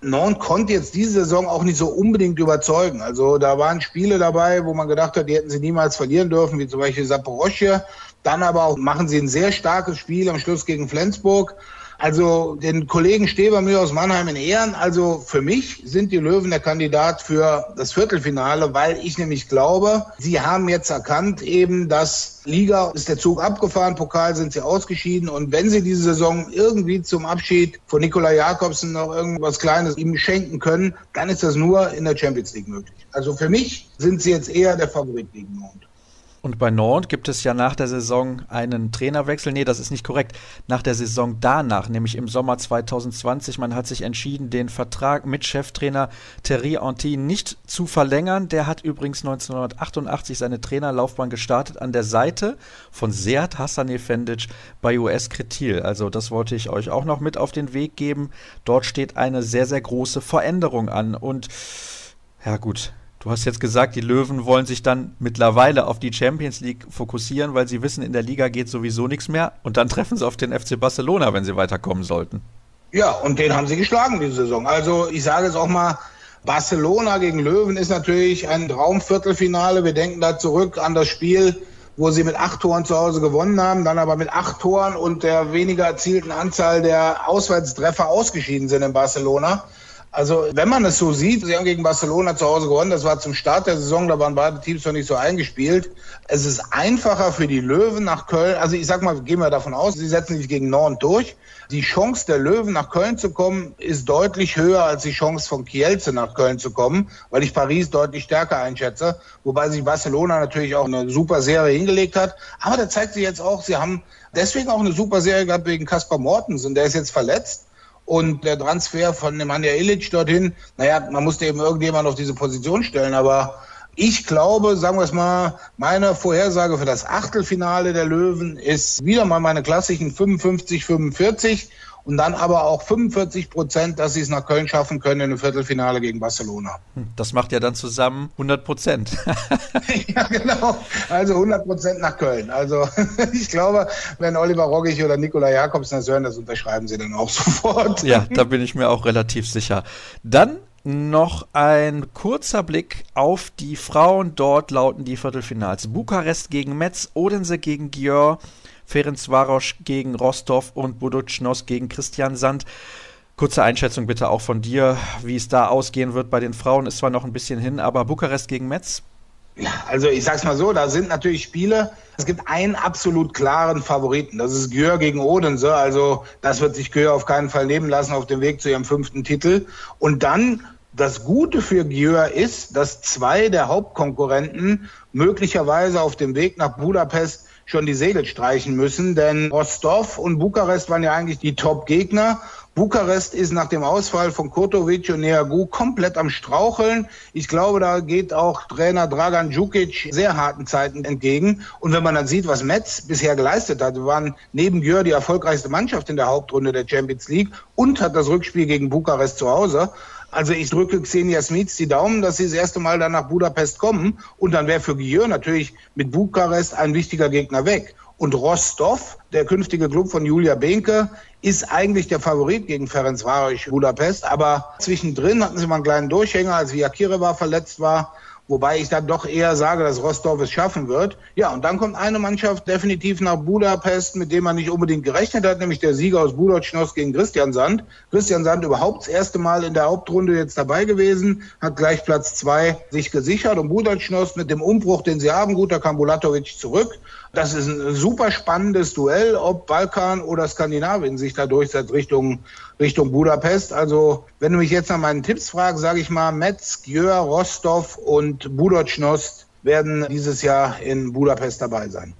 Nantes 0.02 0.44
konnte 0.44 0.72
jetzt 0.72 0.94
diese 0.94 1.12
Saison 1.12 1.46
auch 1.46 1.62
nicht 1.62 1.76
so 1.76 1.88
unbedingt 1.88 2.38
überzeugen. 2.38 3.02
Also 3.02 3.38
da 3.38 3.58
waren 3.58 3.80
Spiele 3.80 4.18
dabei, 4.18 4.64
wo 4.64 4.72
man 4.72 4.88
gedacht 4.88 5.16
hat, 5.16 5.28
die 5.28 5.36
hätten 5.36 5.50
sie 5.50 5.60
niemals 5.60 5.96
verlieren 5.96 6.30
dürfen, 6.30 6.58
wie 6.58 6.66
zum 6.66 6.80
Beispiel 6.80 7.04
Saporosche. 7.04 7.84
Dann 8.22 8.42
aber 8.42 8.64
auch 8.64 8.76
machen 8.76 9.08
sie 9.08 9.18
ein 9.18 9.28
sehr 9.28 9.52
starkes 9.52 9.98
Spiel 9.98 10.28
am 10.28 10.38
Schluss 10.38 10.64
gegen 10.66 10.88
Flensburg. 10.88 11.54
Also 12.00 12.54
den 12.54 12.86
Kollegen 12.86 13.28
Stebermühe 13.28 13.78
aus 13.78 13.92
Mannheim 13.92 14.28
in 14.28 14.36
Ehren. 14.36 14.74
Also 14.74 15.22
für 15.24 15.42
mich 15.42 15.82
sind 15.84 16.12
die 16.12 16.16
Löwen 16.16 16.48
der 16.48 16.60
Kandidat 16.60 17.20
für 17.20 17.74
das 17.76 17.92
Viertelfinale, 17.92 18.72
weil 18.72 18.98
ich 19.04 19.18
nämlich 19.18 19.50
glaube, 19.50 20.06
sie 20.18 20.40
haben 20.40 20.70
jetzt 20.70 20.88
erkannt 20.88 21.42
eben, 21.42 21.90
dass 21.90 22.39
Liga 22.50 22.90
ist 22.94 23.08
der 23.08 23.18
Zug 23.18 23.42
abgefahren, 23.42 23.94
Pokal 23.94 24.36
sind 24.36 24.52
sie 24.52 24.60
ausgeschieden 24.60 25.28
und 25.28 25.52
wenn 25.52 25.70
sie 25.70 25.82
diese 25.82 26.02
Saison 26.02 26.50
irgendwie 26.52 27.02
zum 27.02 27.26
Abschied 27.26 27.80
von 27.86 28.00
Nikola 28.00 28.32
Jakobsen 28.32 28.92
noch 28.92 29.14
irgendwas 29.14 29.58
Kleines 29.58 29.96
ihm 29.96 30.16
schenken 30.16 30.58
können, 30.58 30.94
dann 31.12 31.28
ist 31.28 31.42
das 31.42 31.54
nur 31.54 31.90
in 31.92 32.04
der 32.04 32.16
Champions 32.16 32.54
League 32.54 32.68
möglich. 32.68 33.06
Also 33.12 33.36
für 33.36 33.48
mich 33.48 33.90
sind 33.98 34.20
sie 34.20 34.30
jetzt 34.30 34.48
eher 34.48 34.76
der 34.76 34.88
Favorit 34.88 35.32
gegen 35.32 35.54
Mond. 35.54 35.89
Und 36.42 36.58
bei 36.58 36.70
Nantes 36.70 37.08
gibt 37.08 37.28
es 37.28 37.44
ja 37.44 37.52
nach 37.52 37.74
der 37.74 37.86
Saison 37.86 38.42
einen 38.48 38.92
Trainerwechsel. 38.92 39.52
Nee, 39.52 39.64
das 39.64 39.78
ist 39.78 39.90
nicht 39.90 40.04
korrekt. 40.04 40.32
Nach 40.68 40.82
der 40.82 40.94
Saison 40.94 41.36
danach, 41.40 41.90
nämlich 41.90 42.16
im 42.16 42.28
Sommer 42.28 42.56
2020, 42.56 43.58
man 43.58 43.74
hat 43.74 43.86
sich 43.86 44.02
entschieden, 44.02 44.48
den 44.48 44.70
Vertrag 44.70 45.26
mit 45.26 45.44
Cheftrainer 45.44 46.08
Thierry 46.42 46.78
Anti 46.78 47.18
nicht 47.18 47.58
zu 47.66 47.86
verlängern. 47.86 48.48
Der 48.48 48.66
hat 48.66 48.82
übrigens 48.82 49.20
1988 49.20 50.38
seine 50.38 50.62
Trainerlaufbahn 50.62 51.28
gestartet 51.28 51.76
an 51.80 51.92
der 51.92 52.04
Seite 52.04 52.56
von 52.90 53.12
Seat 53.12 53.58
Hassanefendic 53.58 54.46
bei 54.80 54.98
US 54.98 55.28
Kretil. 55.28 55.82
Also 55.82 56.08
das 56.08 56.30
wollte 56.30 56.54
ich 56.54 56.70
euch 56.70 56.88
auch 56.88 57.04
noch 57.04 57.20
mit 57.20 57.36
auf 57.36 57.52
den 57.52 57.74
Weg 57.74 57.96
geben. 57.96 58.30
Dort 58.64 58.86
steht 58.86 59.18
eine 59.18 59.42
sehr, 59.42 59.66
sehr 59.66 59.82
große 59.82 60.22
Veränderung 60.22 60.88
an. 60.88 61.14
Und 61.14 61.48
ja 62.46 62.56
gut, 62.56 62.94
Du 63.22 63.30
hast 63.30 63.44
jetzt 63.44 63.60
gesagt, 63.60 63.96
die 63.96 64.00
Löwen 64.00 64.46
wollen 64.46 64.64
sich 64.64 64.82
dann 64.82 65.14
mittlerweile 65.18 65.86
auf 65.86 65.98
die 65.98 66.10
Champions 66.10 66.60
League 66.60 66.86
fokussieren, 66.88 67.52
weil 67.52 67.68
sie 67.68 67.82
wissen, 67.82 68.02
in 68.02 68.14
der 68.14 68.22
Liga 68.22 68.48
geht 68.48 68.70
sowieso 68.70 69.08
nichts 69.08 69.28
mehr. 69.28 69.52
Und 69.62 69.76
dann 69.76 69.90
treffen 69.90 70.16
sie 70.16 70.26
auf 70.26 70.38
den 70.38 70.58
FC 70.58 70.80
Barcelona, 70.80 71.34
wenn 71.34 71.44
sie 71.44 71.54
weiterkommen 71.54 72.02
sollten. 72.02 72.40
Ja, 72.92 73.10
und 73.10 73.38
den 73.38 73.54
haben 73.54 73.66
sie 73.66 73.76
geschlagen 73.76 74.20
diese 74.20 74.36
Saison. 74.36 74.66
Also 74.66 75.06
ich 75.10 75.22
sage 75.22 75.46
es 75.48 75.54
auch 75.54 75.66
mal, 75.66 75.98
Barcelona 76.46 77.18
gegen 77.18 77.40
Löwen 77.40 77.76
ist 77.76 77.90
natürlich 77.90 78.48
ein 78.48 78.70
Traumviertelfinale. 78.70 79.84
Wir 79.84 79.92
denken 79.92 80.22
da 80.22 80.38
zurück 80.38 80.78
an 80.78 80.94
das 80.94 81.08
Spiel, 81.08 81.60
wo 81.98 82.10
sie 82.10 82.24
mit 82.24 82.36
acht 82.36 82.60
Toren 82.60 82.86
zu 82.86 82.96
Hause 82.96 83.20
gewonnen 83.20 83.60
haben, 83.60 83.84
dann 83.84 83.98
aber 83.98 84.16
mit 84.16 84.30
acht 84.30 84.60
Toren 84.60 84.96
und 84.96 85.24
der 85.24 85.52
weniger 85.52 85.84
erzielten 85.84 86.30
Anzahl 86.30 86.80
der 86.80 87.28
Auswärtstreffer 87.28 88.08
ausgeschieden 88.08 88.70
sind 88.70 88.80
in 88.80 88.94
Barcelona. 88.94 89.64
Also 90.12 90.46
wenn 90.54 90.68
man 90.68 90.84
es 90.84 90.98
so 90.98 91.12
sieht, 91.12 91.46
sie 91.46 91.56
haben 91.56 91.64
gegen 91.64 91.84
Barcelona 91.84 92.34
zu 92.34 92.44
Hause 92.44 92.66
gewonnen, 92.66 92.90
das 92.90 93.04
war 93.04 93.20
zum 93.20 93.32
Start 93.32 93.68
der 93.68 93.76
Saison, 93.76 94.08
da 94.08 94.18
waren 94.18 94.34
beide 94.34 94.60
Teams 94.60 94.84
noch 94.84 94.92
nicht 94.92 95.06
so 95.06 95.14
eingespielt. 95.14 95.88
Es 96.26 96.44
ist 96.44 96.60
einfacher 96.72 97.32
für 97.32 97.46
die 97.46 97.60
Löwen 97.60 98.02
nach 98.02 98.26
Köln, 98.26 98.56
also 98.56 98.74
ich 98.74 98.88
sag 98.88 99.02
mal, 99.02 99.20
gehen 99.20 99.38
wir 99.38 99.50
davon 99.50 99.72
aus, 99.72 99.94
sie 99.94 100.08
setzen 100.08 100.36
sich 100.36 100.48
gegen 100.48 100.68
Norden 100.68 100.96
durch. 100.98 101.36
Die 101.70 101.82
Chance 101.82 102.26
der 102.26 102.38
Löwen 102.38 102.72
nach 102.72 102.90
Köln 102.90 103.18
zu 103.18 103.30
kommen, 103.30 103.76
ist 103.78 104.08
deutlich 104.08 104.56
höher 104.56 104.82
als 104.82 105.04
die 105.04 105.12
Chance 105.12 105.48
von 105.48 105.64
Kielce 105.64 106.12
nach 106.12 106.34
Köln 106.34 106.58
zu 106.58 106.72
kommen, 106.72 107.08
weil 107.30 107.44
ich 107.44 107.54
Paris 107.54 107.90
deutlich 107.90 108.24
stärker 108.24 108.58
einschätze, 108.58 109.20
wobei 109.44 109.68
sich 109.68 109.84
Barcelona 109.84 110.40
natürlich 110.40 110.74
auch 110.74 110.86
eine 110.86 111.08
super 111.08 111.40
Serie 111.40 111.78
hingelegt 111.78 112.16
hat. 112.16 112.34
Aber 112.58 112.76
da 112.76 112.88
zeigt 112.88 113.14
sich 113.14 113.22
jetzt 113.22 113.40
auch, 113.40 113.62
sie 113.62 113.76
haben 113.76 114.02
deswegen 114.34 114.70
auch 114.70 114.80
eine 114.80 114.92
super 114.92 115.20
Serie 115.20 115.46
gehabt 115.46 115.66
wegen 115.66 115.86
Kaspar 115.86 116.18
Mortensen, 116.18 116.74
der 116.74 116.86
ist 116.86 116.94
jetzt 116.94 117.12
verletzt. 117.12 117.66
Und 118.10 118.42
der 118.42 118.58
Transfer 118.58 119.14
von 119.14 119.36
Nemanja 119.36 119.72
Ilic 119.72 120.10
dorthin, 120.10 120.52
naja, 120.76 120.98
man 121.12 121.22
musste 121.22 121.46
eben 121.46 121.60
irgendjemand 121.60 122.08
auf 122.08 122.16
diese 122.16 122.34
Position 122.34 122.82
stellen, 122.82 123.14
aber 123.14 123.62
ich 123.94 124.26
glaube, 124.26 124.76
sagen 124.76 124.98
wir 124.98 125.04
es 125.04 125.12
mal, 125.12 125.60
meine 125.76 126.16
Vorhersage 126.16 126.76
für 126.76 126.84
das 126.84 127.06
Achtelfinale 127.06 127.92
der 127.92 128.06
Löwen 128.06 128.56
ist 128.56 129.04
wieder 129.04 129.24
mal 129.26 129.38
meine 129.38 129.62
klassischen 129.62 130.10
55, 130.10 130.84
45 130.84 131.70
und 132.04 132.16
dann 132.16 132.34
aber 132.34 132.64
auch 132.64 132.82
45 132.82 133.50
Prozent, 133.50 133.98
dass 133.98 134.14
sie 134.14 134.20
es 134.20 134.28
nach 134.28 134.46
Köln 134.46 134.68
schaffen 134.68 135.00
können 135.00 135.20
in 135.20 135.30
einem 135.30 135.38
Viertelfinale 135.38 136.00
gegen 136.00 136.20
Barcelona. 136.20 136.76
Hm, 136.94 137.08
das 137.16 137.32
macht 137.32 137.52
ja 137.52 137.60
dann 137.60 137.74
zusammen 137.74 138.30
100 138.32 138.64
Prozent. 138.64 139.10
ja, 140.14 140.22
genau. 140.24 140.76
Also 141.08 141.34
100 141.34 141.64
Prozent 141.64 142.00
nach 142.00 142.16
Köln. 142.16 142.50
Also 142.50 142.88
ich 143.32 143.48
glaube, 143.48 143.88
wenn 144.18 144.36
Oliver 144.36 144.64
Roggich 144.64 145.02
oder 145.04 145.16
Nikola 145.16 145.50
Jakobsen 145.50 145.98
das 145.98 146.08
hören, 146.08 146.24
das 146.24 146.38
unterschreiben 146.38 146.88
sie 146.88 146.98
dann 146.98 147.14
auch 147.14 147.28
sofort. 147.28 148.02
ja, 148.02 148.26
da 148.30 148.44
bin 148.44 148.60
ich 148.60 148.74
mir 148.74 148.88
auch 148.88 149.04
relativ 149.04 149.48
sicher. 149.48 149.84
Dann 150.22 150.56
noch 150.84 151.46
ein 151.52 152.12
kurzer 152.14 152.62
Blick 152.62 153.04
auf 153.14 153.50
die 153.58 153.76
Frauen. 153.76 154.34
Dort 154.34 154.70
lauten 154.70 155.04
die 155.04 155.16
Viertelfinals. 155.16 155.88
Bukarest 155.88 156.50
gegen 156.50 156.78
Metz, 156.78 157.10
Odense 157.14 157.58
gegen 157.58 157.90
Gior, 157.90 158.38
Ferencvaros 158.90 159.74
gegen 159.84 160.16
Rostov 160.16 160.72
und 160.74 160.98
Buducnos 160.98 161.64
gegen 161.64 161.88
Christian 161.88 162.34
Sand. 162.34 162.64
Kurze 163.36 163.62
Einschätzung 163.62 164.06
bitte 164.06 164.28
auch 164.28 164.40
von 164.40 164.62
dir, 164.62 164.96
wie 165.22 165.36
es 165.36 165.48
da 165.48 165.68
ausgehen 165.68 166.12
wird 166.12 166.28
bei 166.28 166.40
den 166.40 166.52
Frauen. 166.52 166.86
Ist 166.86 166.98
zwar 166.98 167.10
noch 167.10 167.24
ein 167.24 167.32
bisschen 167.32 167.60
hin, 167.60 167.78
aber 167.78 168.04
Bukarest 168.04 168.48
gegen 168.48 168.66
Metz? 168.66 169.02
Ja, 169.56 169.70
also 169.88 170.08
ich 170.08 170.24
sag's 170.24 170.42
mal 170.42 170.56
so, 170.56 170.72
da 170.72 170.88
sind 170.88 171.08
natürlich 171.08 171.44
Spiele. 171.44 171.92
Es 172.18 172.26
gibt 172.26 172.48
einen 172.48 172.74
absolut 172.74 173.32
klaren 173.32 173.80
Favoriten. 173.80 174.38
Das 174.38 174.52
ist 174.52 174.72
Gür 174.72 174.98
gegen 174.98 175.20
Odense. 175.20 175.72
Also 175.72 176.24
das 176.40 176.60
wird 176.60 176.74
sich 176.74 176.90
Gür 176.90 177.14
auf 177.14 177.26
keinen 177.26 177.48
Fall 177.48 177.66
nehmen 177.66 177.88
lassen 177.88 178.12
auf 178.12 178.26
dem 178.26 178.40
Weg 178.40 178.60
zu 178.60 178.70
ihrem 178.70 178.84
fünften 178.84 179.22
Titel. 179.22 179.66
Und 180.00 180.24
dann 180.24 180.66
das 180.92 181.24
Gute 181.24 181.62
für 181.62 181.84
Gjör 181.84 182.32
ist, 182.32 182.76
dass 182.76 183.02
zwei 183.02 183.48
der 183.48 183.68
Hauptkonkurrenten 183.68 184.90
möglicherweise 185.12 186.00
auf 186.00 186.16
dem 186.16 186.34
Weg 186.34 186.58
nach 186.58 186.76
Budapest 186.76 187.46
schon 187.70 187.86
die 187.86 187.94
Segel 187.94 188.24
streichen 188.24 188.74
müssen, 188.74 189.14
denn 189.14 189.50
Rostov 189.50 190.18
und 190.18 190.38
Bukarest 190.38 190.90
waren 190.90 191.04
ja 191.04 191.12
eigentlich 191.12 191.38
die 191.38 191.54
Top-Gegner. 191.54 192.40
Bukarest 192.74 193.34
ist 193.34 193.52
nach 193.52 193.68
dem 193.68 193.84
Ausfall 193.84 194.32
von 194.32 194.50
Kotovic 194.50 195.08
und 195.10 195.20
Neagu 195.20 195.66
komplett 195.66 196.16
am 196.16 196.30
Straucheln. 196.30 197.08
Ich 197.32 197.46
glaube, 197.46 197.78
da 197.80 198.00
geht 198.00 198.32
auch 198.32 198.66
Trainer 198.68 199.06
Dragan 199.06 199.50
Djukic 199.50 200.08
sehr 200.12 200.36
harten 200.36 200.66
Zeiten 200.66 201.04
entgegen. 201.04 201.62
Und 201.80 201.92
wenn 201.92 202.02
man 202.02 202.14
dann 202.14 202.26
sieht, 202.26 202.46
was 202.46 202.62
Metz 202.62 203.02
bisher 203.02 203.36
geleistet 203.36 203.82
hat, 203.82 203.96
waren 204.04 204.34
neben 204.52 204.80
Gör 204.80 205.04
die 205.04 205.10
erfolgreichste 205.10 205.68
Mannschaft 205.68 206.10
in 206.10 206.16
der 206.16 206.26
Hauptrunde 206.26 206.72
der 206.72 206.86
Champions 206.88 207.28
League 207.28 207.50
und 207.74 208.00
hat 208.00 208.16
das 208.16 208.28
Rückspiel 208.28 208.66
gegen 208.66 208.88
Bukarest 208.88 209.38
zu 209.38 209.48
Hause. 209.48 209.90
Also 210.30 210.52
ich 210.52 210.70
drücke 210.70 211.00
Xenia 211.00 211.42
Smits 211.42 211.76
die 211.76 211.88
Daumen, 211.88 212.22
dass 212.22 212.36
sie 212.36 212.44
das 212.44 212.52
erste 212.52 212.78
Mal 212.78 212.98
dann 212.98 213.12
nach 213.12 213.28
Budapest 213.28 213.78
kommen. 213.78 214.18
Und 214.38 214.52
dann 214.52 214.66
wäre 214.66 214.80
für 214.80 214.96
Gieur 214.96 215.26
natürlich 215.28 215.74
mit 215.94 216.10
Bukarest 216.10 216.74
ein 216.74 216.94
wichtiger 216.94 217.28
Gegner 217.28 217.64
weg. 217.64 217.94
Und 218.16 218.34
Rostov, 218.34 219.16
der 219.32 219.46
künftige 219.46 219.88
Club 219.88 220.10
von 220.10 220.26
Julia 220.26 220.54
Behnke, 220.54 221.08
ist 221.40 221.72
eigentlich 221.72 222.06
der 222.06 222.20
Favorit 222.20 222.66
gegen 222.66 222.86
Ferenc 222.86 223.24
Varosh 223.24 223.70
Budapest. 223.70 224.24
Aber 224.24 224.74
zwischendrin 224.78 225.42
hatten 225.42 225.58
sie 225.58 225.66
mal 225.66 225.76
einen 225.76 225.84
kleinen 225.84 226.08
Durchhänger, 226.10 226.54
als 226.54 226.72
Viakireva 226.72 227.34
verletzt 227.34 227.80
war. 227.80 228.14
Wobei 228.50 228.80
ich 228.80 228.88
dann 228.88 229.06
doch 229.06 229.26
eher 229.26 229.54
sage, 229.54 229.84
dass 229.84 230.02
Rostov 230.02 230.40
es 230.40 230.50
schaffen 230.50 230.88
wird. 230.88 231.16
Ja, 231.36 231.54
und 231.54 231.64
dann 231.64 231.78
kommt 231.78 231.94
eine 231.94 232.18
Mannschaft 232.18 232.66
definitiv 232.66 233.20
nach 233.20 233.36
Budapest, 233.36 234.16
mit 234.16 234.32
dem 234.32 234.42
man 234.42 234.56
nicht 234.56 234.70
unbedingt 234.70 235.04
gerechnet 235.04 235.46
hat, 235.46 235.60
nämlich 235.60 235.78
der 235.78 235.94
Sieger 235.94 236.20
aus 236.20 236.34
Budocnos 236.34 236.96
gegen 236.96 237.12
Christian 237.12 237.52
Sand. 237.52 237.84
Christian 238.10 238.42
Sand 238.42 238.64
überhaupt 238.64 239.02
das 239.02 239.08
erste 239.08 239.38
Mal 239.38 239.62
in 239.62 239.72
der 239.72 239.84
Hauptrunde 239.84 240.36
jetzt 240.36 240.58
dabei 240.58 240.84
gewesen, 240.84 241.44
hat 241.60 241.76
gleich 241.76 242.04
Platz 242.04 242.34
zwei 242.34 242.76
sich 242.90 243.12
gesichert 243.12 243.56
und 243.56 243.68
Budocnos 243.68 244.34
mit 244.34 244.50
dem 244.50 244.62
Umbruch, 244.62 245.02
den 245.02 245.20
sie 245.20 245.30
haben, 245.30 245.54
gut, 245.54 245.70
da 245.70 245.78
kam 245.78 245.96
Bulatovic 245.96 246.58
zurück. 246.58 246.98
Das 247.32 247.54
ist 247.54 247.68
ein 247.68 247.94
super 247.94 248.32
spannendes 248.32 248.94
Duell, 248.94 249.36
ob 249.36 249.68
Balkan 249.68 250.20
oder 250.20 250.48
Skandinavien 250.48 251.16
sich 251.16 251.34
da 251.34 251.46
durchsetzt 251.46 251.92
Richtung, 251.92 252.40
Richtung 252.80 253.12
Budapest. 253.12 253.72
Also, 253.72 254.24
wenn 254.38 254.52
du 254.52 254.58
mich 254.58 254.70
jetzt 254.70 254.88
nach 254.88 254.98
meinen 254.98 255.22
Tipps 255.22 255.50
fragst, 255.50 255.82
sage 255.82 256.00
ich 256.00 256.10
mal, 256.10 256.32
Metz, 256.32 256.82
Gjör, 256.82 257.16
Rostov 257.16 257.96
und 257.98 258.56
Budocnost 258.56 259.46
werden 259.62 260.06
dieses 260.10 260.42
Jahr 260.42 260.80
in 260.80 261.12
Budapest 261.12 261.60
dabei 261.60 261.88
sein. 261.88 262.14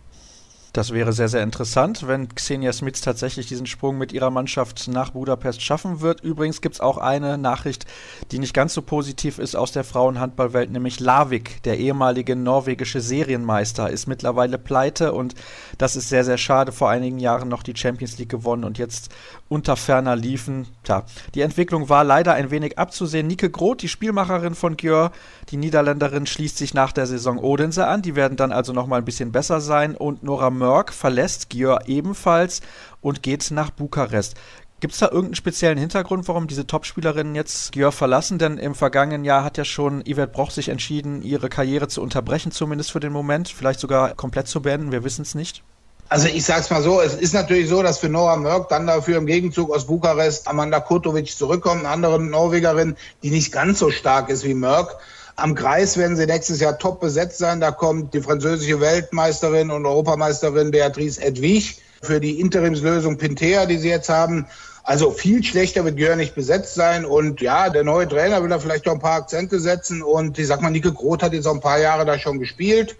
Das 0.72 0.92
wäre 0.92 1.12
sehr, 1.12 1.28
sehr 1.28 1.42
interessant, 1.42 2.06
wenn 2.06 2.28
Xenia 2.28 2.72
Smits 2.72 3.00
tatsächlich 3.00 3.46
diesen 3.46 3.66
Sprung 3.66 3.98
mit 3.98 4.12
ihrer 4.12 4.30
Mannschaft 4.30 4.86
nach 4.86 5.10
Budapest 5.10 5.62
schaffen 5.62 6.00
wird. 6.00 6.20
Übrigens 6.20 6.60
gibt 6.60 6.76
es 6.76 6.80
auch 6.80 6.96
eine 6.96 7.38
Nachricht, 7.38 7.86
die 8.30 8.38
nicht 8.38 8.54
ganz 8.54 8.74
so 8.74 8.82
positiv 8.82 9.40
ist 9.40 9.56
aus 9.56 9.72
der 9.72 9.82
Frauenhandballwelt, 9.82 10.70
nämlich 10.70 11.00
Lavik, 11.00 11.60
der 11.64 11.78
ehemalige 11.78 12.36
norwegische 12.36 13.00
Serienmeister, 13.00 13.90
ist 13.90 14.06
mittlerweile 14.06 14.58
pleite 14.58 15.12
und 15.12 15.34
das 15.78 15.96
ist 15.96 16.08
sehr, 16.08 16.24
sehr 16.24 16.38
schade. 16.38 16.70
Vor 16.70 16.88
einigen 16.88 17.18
Jahren 17.18 17.48
noch 17.48 17.64
die 17.64 17.76
Champions 17.76 18.18
League 18.18 18.28
gewonnen 18.28 18.62
und 18.62 18.78
jetzt 18.78 19.10
unter 19.48 19.74
ferner 19.74 20.14
liefen. 20.14 20.68
Tja, 20.84 21.04
die 21.34 21.40
Entwicklung 21.40 21.88
war 21.88 22.04
leider 22.04 22.34
ein 22.34 22.52
wenig 22.52 22.78
abzusehen. 22.78 23.26
Nike 23.26 23.50
Groth, 23.50 23.82
die 23.82 23.88
Spielmacherin 23.88 24.54
von 24.54 24.76
Gjör, 24.76 25.10
die 25.48 25.56
Niederländerin, 25.56 26.26
schließt 26.26 26.56
sich 26.56 26.74
nach 26.74 26.92
der 26.92 27.08
Saison 27.08 27.38
Odense 27.38 27.88
an. 27.88 28.02
Die 28.02 28.14
werden 28.14 28.36
dann 28.36 28.52
also 28.52 28.72
nochmal 28.72 29.00
ein 29.00 29.04
bisschen 29.04 29.32
besser 29.32 29.60
sein 29.60 29.96
und 29.96 30.22
Nora 30.22 30.59
Mörk 30.60 30.92
verlässt 30.92 31.48
Gior 31.48 31.80
ebenfalls 31.86 32.60
und 33.00 33.22
geht 33.22 33.50
nach 33.50 33.70
Bukarest. 33.70 34.36
Gibt 34.80 34.92
es 34.92 35.00
da 35.00 35.06
irgendeinen 35.06 35.34
speziellen 35.34 35.78
Hintergrund, 35.78 36.28
warum 36.28 36.46
diese 36.46 36.66
Topspielerinnen 36.66 37.34
jetzt 37.34 37.72
Gior 37.72 37.92
verlassen? 37.92 38.38
Denn 38.38 38.58
im 38.58 38.74
vergangenen 38.74 39.24
Jahr 39.24 39.42
hat 39.42 39.58
ja 39.58 39.64
schon 39.64 40.02
Yvette 40.02 40.28
Broch 40.28 40.50
sich 40.50 40.68
entschieden, 40.68 41.22
ihre 41.22 41.48
Karriere 41.48 41.88
zu 41.88 42.02
unterbrechen, 42.02 42.52
zumindest 42.52 42.92
für 42.92 43.00
den 43.00 43.12
Moment, 43.12 43.48
vielleicht 43.48 43.80
sogar 43.80 44.14
komplett 44.14 44.48
zu 44.48 44.62
beenden, 44.62 44.92
wir 44.92 45.02
wissen 45.02 45.22
es 45.22 45.34
nicht. 45.34 45.62
Also 46.10 46.28
ich 46.28 46.44
sag's 46.44 46.70
mal 46.70 46.82
so, 46.82 47.00
es 47.00 47.14
ist 47.14 47.34
natürlich 47.34 47.68
so, 47.68 47.82
dass 47.82 47.98
für 47.98 48.08
Nora 48.08 48.36
Mörk 48.36 48.68
dann 48.68 48.86
dafür 48.86 49.16
im 49.16 49.26
Gegenzug 49.26 49.70
aus 49.70 49.86
Bukarest 49.86 50.48
Amanda 50.48 50.80
Kurtovic 50.80 51.28
zurückkommt, 51.28 51.80
eine 51.80 51.88
andere 51.88 52.20
Norwegerin, 52.20 52.96
die 53.22 53.30
nicht 53.30 53.52
ganz 53.52 53.78
so 53.78 53.90
stark 53.90 54.28
ist 54.28 54.44
wie 54.44 54.54
Mörk. 54.54 54.98
Am 55.40 55.54
Kreis 55.54 55.96
werden 55.96 56.16
sie 56.16 56.26
nächstes 56.26 56.60
Jahr 56.60 56.78
top 56.78 57.00
besetzt 57.00 57.38
sein. 57.38 57.60
Da 57.60 57.70
kommt 57.70 58.12
die 58.12 58.20
französische 58.20 58.78
Weltmeisterin 58.78 59.70
und 59.70 59.86
Europameisterin 59.86 60.70
Beatrice 60.70 61.18
Edwig 61.18 61.78
für 62.02 62.20
die 62.20 62.40
Interimslösung 62.40 63.16
Pintea, 63.16 63.64
die 63.64 63.78
sie 63.78 63.88
jetzt 63.88 64.10
haben. 64.10 64.46
Also 64.82 65.10
viel 65.10 65.42
schlechter 65.42 65.82
wird 65.84 65.96
Gör 65.96 66.16
nicht 66.16 66.34
besetzt 66.34 66.74
sein. 66.74 67.06
Und 67.06 67.40
ja, 67.40 67.70
der 67.70 67.84
neue 67.84 68.06
Trainer 68.06 68.42
will 68.42 68.50
da 68.50 68.58
vielleicht 68.58 68.84
noch 68.84 68.92
ein 68.92 69.00
paar 69.00 69.16
Akzente 69.16 69.60
setzen. 69.60 70.02
Und 70.02 70.38
ich 70.38 70.46
sag 70.46 70.60
mal, 70.60 70.70
Nike 70.70 70.92
Groth 70.92 71.22
hat 71.22 71.32
jetzt 71.32 71.46
auch 71.46 71.54
ein 71.54 71.60
paar 71.60 71.80
Jahre 71.80 72.04
da 72.04 72.18
schon 72.18 72.38
gespielt. 72.38 72.96